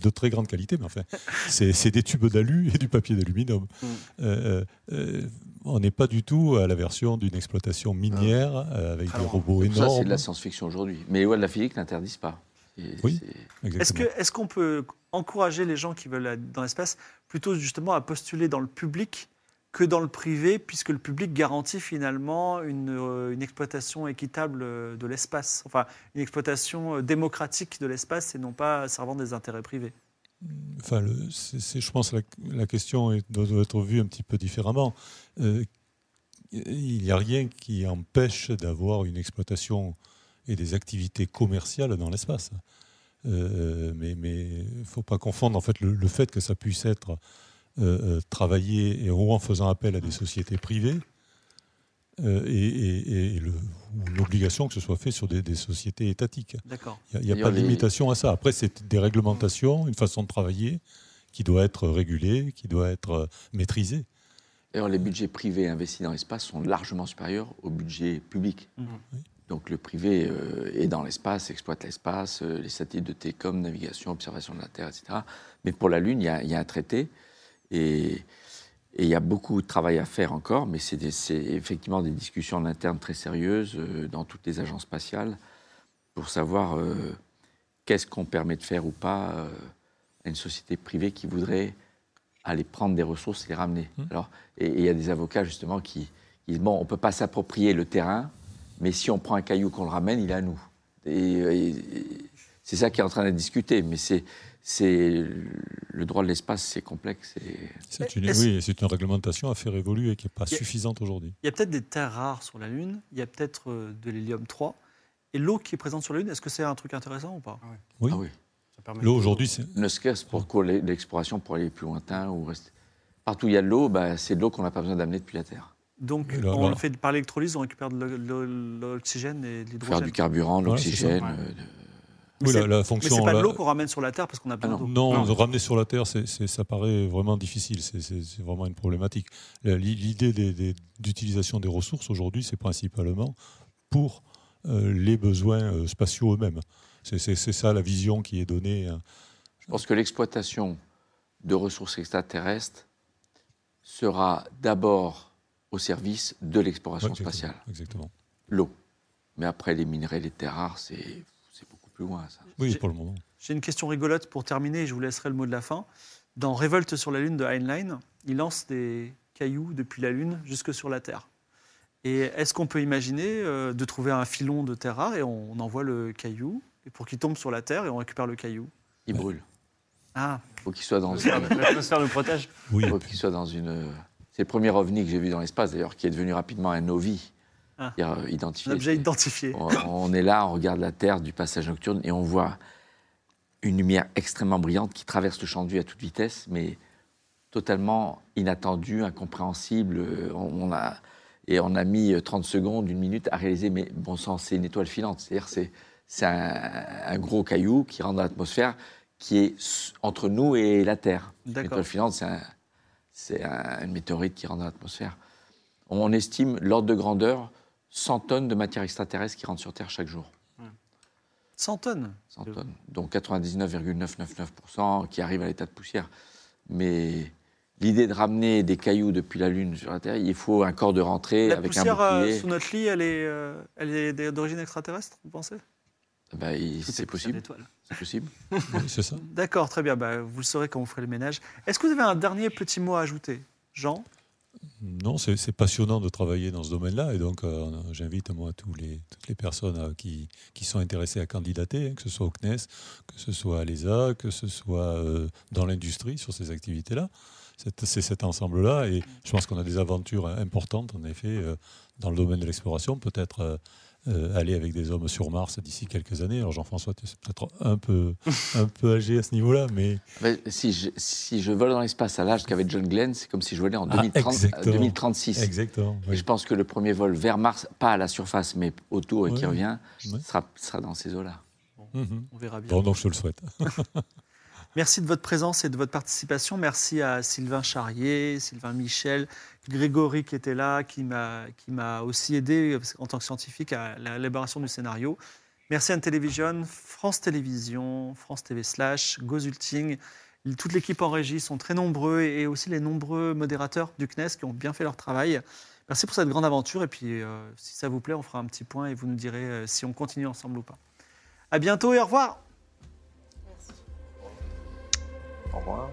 [0.00, 1.02] de très grande qualité, mais enfin,
[1.50, 3.66] c'est c'est des tubes d'alu et du papier d'aluminium.
[3.82, 3.86] Mm.
[4.20, 5.22] Euh, euh,
[5.64, 9.26] on n'est pas du tout à la version d'une exploitation minière euh, avec Ah des
[9.26, 9.98] robots Ça, énormes.
[9.98, 10.98] c'est de la science-fiction aujourd'hui.
[11.08, 12.40] Mais les lois de la physique n'interdisent pas.
[12.78, 13.20] Et Oui.
[13.20, 14.08] c'est- Est-ce Exactement.
[14.08, 16.96] que- est-ce qu'on peut encourager les gens qui veulent aller dans l'espace
[17.28, 19.28] plutôt justement à postuler dans le public
[19.72, 24.60] que dans le privé, puisque le public garantit finalement une, euh, une exploitation équitable
[24.98, 29.92] de l'espace, enfin une exploitation démocratique de l'espace et non pas servant des intérêts privés?
[30.80, 32.16] Enfin, le- je pense que
[32.50, 34.94] la, question est- doit, être vue un petit peu différemment.
[35.40, 35.64] Euh,
[36.52, 39.94] il n'y a rien qui empêche d'avoir une exploitation
[40.48, 42.50] et des activités commerciales dans l'espace.
[43.26, 47.18] Euh, mais il ne faut pas confondre en fait, le, fait que ça puisse être
[47.78, 50.98] euh, travaillé ou en faisant appel à des sociétés privées
[52.24, 56.08] euh, et, et- et le- ou l'obligation que ce soit fait sur des, des sociétés
[56.10, 56.56] étatiques.
[56.64, 57.00] D'accord.
[57.14, 58.30] Il n'y a, pas de les- limitation à ça.
[58.30, 60.78] Après, c'est des réglementations, une façon de travailler
[61.32, 64.04] qui doit être régulée, qui doit être euh, maîtrisée.
[64.72, 68.68] D'ailleurs, les budgets privés investis dans l'espace sont largement supérieurs aux budgets publics.
[68.78, 68.86] Mhm.
[69.48, 74.12] Donc le privé euh, est dans l'espace, exploite l'espace, euh, les satellites de télécom, navigation,
[74.12, 75.02] observation de la Terre, etc.
[75.64, 77.08] Mais pour la Lune, il y y a un traité
[77.72, 78.22] et,
[78.96, 81.00] et il y a beaucoup de travail à faire encore, mais c'est
[81.32, 85.36] effectivement des discussions en interne très sérieuses euh, dans toutes les agences spatiales
[86.14, 86.94] pour savoir euh,
[87.86, 89.48] qu'est-ce qu'on permet de faire ou pas euh,
[90.24, 91.72] à une société privée qui voudrait
[92.44, 93.88] aller prendre des ressources et les ramener.
[94.10, 96.00] Alors, et il y a des avocats justement qui,
[96.44, 98.30] qui disent bon, on peut pas s'approprier le terrain,
[98.80, 100.58] mais si on prend un caillou qu'on le ramène, il est à nous.
[101.06, 102.30] Et, et- et
[102.64, 104.24] c'est ça qui est en train d'être discuté, mais c'est
[104.62, 105.24] c'est
[105.92, 107.34] le droit de l'espace, c'est complexe.
[107.38, 107.56] et-
[107.88, 111.00] C'est une, Est-ce- oui, c'est une réglementation à faire évoluer qui n'est pas a- suffisante
[111.02, 111.32] aujourd'hui.
[111.42, 113.92] Il y a peut-être des terres rares sur la Lune, il y a peut-être euh,
[114.02, 114.74] de l'hélium 3.
[115.32, 117.40] Et l'eau qui est présente sur la Lune, est-ce que c'est un truc intéressant ou
[117.40, 117.58] pas?
[118.00, 118.10] Oui.
[118.12, 118.28] Ah oui.
[118.76, 122.70] Ça permet L'eau aujourd'hui, c'est Ne serait-ce pour l'exploration pour aller plus lointain ou rester.
[123.24, 124.96] Partout où il y a de l'eau, bah, c'est de l'eau qu'on n'a pas besoin
[124.96, 125.74] d'amener depuis la Terre.
[126.00, 126.70] Donc, Oui, là, on là.
[126.70, 128.16] le fait par l'électrolyse, on récupère de l'o-
[128.46, 130.04] l'o- l'occygène et de Faire l'hydrogène.
[130.06, 131.20] du carburant, de l'oxygène.
[131.20, 131.36] ça.
[132.42, 133.16] Mais la, la Mais fonction.
[133.16, 134.86] c'est pas de la- l'eau qu'on ramène sur la Terre parce qu'on a besoin non.
[134.86, 135.12] d'eau.
[135.26, 137.82] Non, ramener sur la Terre, ça paraît vraiment difficile.
[137.82, 139.26] C'est, vraiment une problématique.
[139.62, 143.34] L'idée des- des- d'utilisation des ressources aujourd'hui, c'est principalement
[143.90, 144.22] pour
[144.66, 146.60] euh, les besoins euh, spatiaux eux-mêmes.
[147.02, 148.88] C'est, ça la vision qui est donnée.
[148.88, 149.02] hein.
[149.58, 150.76] Je pense que l'exploitation
[151.44, 152.86] de ressources extraterrestres
[153.82, 155.32] sera d'abord
[155.70, 157.54] au service de l'exploration Ouais, spatiale.
[157.68, 158.10] Exactement.
[158.48, 158.70] L'eau.
[159.36, 161.24] Mais après, les minerais, les terres rares, c'est
[162.04, 162.40] plus loin, ça.
[162.58, 163.14] Oui, J'ai- pour le moment.
[163.38, 165.84] J'ai une question rigolote pour terminer, et je vous laisserai le mot de la fin.
[166.36, 170.72] Dans Révolte sur la Lune de Heinlein, il lance des cailloux depuis la Lune jusque
[170.72, 171.28] sur la Terre.
[172.04, 175.52] Et est-ce qu'on peut imaginer euh, de trouver un filon de terre rare et on,
[175.52, 178.36] on envoie le caillou et pour qu'il tombe sur la Terre et on récupère le
[178.36, 178.68] caillou?
[179.06, 179.42] Il brûle.
[180.14, 182.48] Ah, Il faut qu'il soit dans L'atmosphère nous protège.
[182.72, 182.88] Oui.
[182.88, 183.86] faut qu'il soit dans une.
[184.32, 186.88] C'est le premier ovni que j'ai vu dans l'espace, d'ailleurs, qui est devenu rapidement un
[186.88, 187.32] OVI.
[187.80, 187.92] Ah.
[187.98, 188.72] Euh, un identifié.
[188.72, 189.52] objet identifié.
[189.58, 192.58] On, on est là, on regarde la Terre du passage nocturne et on voit
[193.62, 196.78] une lumière extrêmement brillante qui traverse le champ de vue à toute vitesse, mais
[197.50, 199.98] totalement inattendue, incompréhensible.
[199.98, 200.96] Euh, On, on a,
[201.48, 204.56] et on a mis euh, 30 secondes, une minute à réaliser, mais bon sang, c'est
[204.56, 205.20] une étoile filante.
[205.20, 205.72] C'est-à-dire, c'est,
[206.06, 208.76] c'est un, un gros caillou qui rentre dans l'atmosphère,
[209.18, 211.32] qui est entre nous et la Terre.
[211.46, 211.72] Une D'accord.
[211.72, 212.40] étoile filante, c'est, un,
[213.12, 215.16] c'est un- une météorite qui rentre dans l'atmosphère.
[215.88, 217.50] On estime l'ordre de grandeur
[217.90, 220.30] 100 tonnes de matière extraterrestre qui rentre sur Terre chaque jour.
[221.56, 222.14] 100 tonnes.
[222.30, 222.72] 100 tonnes.
[222.88, 226.08] Donc 99,999% qui arrivent à l'état de poussière.
[226.70, 227.30] Mais
[227.80, 230.94] l'idée de ramener des cailloux depuis la Lune sur la Terre, il faut un corps
[230.94, 232.38] de rentrée La avec un poussière euh, bouclier.
[232.38, 235.56] sous notre lit, elle est, euh, elle est d'origine extraterrestre, vous pensez?
[236.32, 237.42] Ben, Toutes c'est possible.
[237.82, 238.28] C'est possible.
[238.52, 239.16] Oui, c'est ça.
[239.20, 239.96] D'accord, très bien.
[239.96, 241.40] Bah, vous le saurez quand vous ferez le ménage.
[241.66, 243.42] Est-ce que vous avez un dernier petit mot à ajouter?
[243.74, 244.02] Jean?
[244.82, 247.14] Non, c'est passionnant de travailler dans ce domaine-là.
[247.14, 251.20] Et donc, euh, j'invite moi tous les, toutes les personnes euh, qui, qui sont intéressées
[251.20, 252.56] à candidater, hein, que ce soit au CNES,
[253.06, 257.10] que ce soit à l'ESA, que ce soit euh, dans l'industrie sur ces activités-là.
[257.84, 258.86] C'est cet ensemble-là.
[258.88, 261.44] Et je pense qu'on a des aventures importantes, en effet,
[261.98, 262.98] dans le domaine de l'exploration.
[262.98, 263.60] Peut-être
[264.08, 266.38] euh, euh, aller avec des hommes sur Mars d'ici quelques années.
[266.38, 268.14] Alors, Jean-François, tu es peut-être un peu,
[268.54, 269.98] un peu âgé à ce niveau-là, mais
[270.46, 273.54] si, je, si je vole dans l'espace à l'âge qu'avait John Glenn, c'est comme si
[273.56, 274.72] je volais en Ah, 2030, exactement.
[274.72, 275.42] 2036.
[275.42, 276.00] exactement.
[276.06, 276.16] Et oui.
[276.16, 279.34] je pense que le premier vol vers Mars, pas à la surface, mais autour et
[279.34, 279.46] qui Ouais.
[279.50, 279.76] revient,
[280.12, 280.20] Ouais.
[280.20, 281.42] sera, sera dans ces eaux-là.
[281.92, 282.26] Mhm.
[282.32, 282.70] On verra bien.
[282.70, 283.40] Bon, donc, je te le souhaite.
[284.76, 286.56] Merci de votre présence et de votre participation.
[286.56, 289.26] Merci à Sylvain Charrier, Sylvain Michel,
[289.68, 294.68] Grégory qui était là, qui m'a aussi aidé en tant que scientifique à l'élaboration du
[294.68, 295.18] scénario.
[295.70, 299.98] Merci à Télévision, France Télévisions, France TV Slash, Gozulting.
[300.56, 304.44] Toute l'équipe en régie sont très nombreux et aussi les nombreux modérateurs du CNES qui
[304.44, 305.40] ont bien fait leur travail.
[305.88, 308.46] Merci pour cette grande aventure et puis euh, si ça vous plaît, on fera un
[308.46, 310.78] petit point et vous nous direz euh, si on continue ensemble ou pas.
[311.50, 312.40] À bientôt et au revoir.
[315.52, 315.92] Au revoir.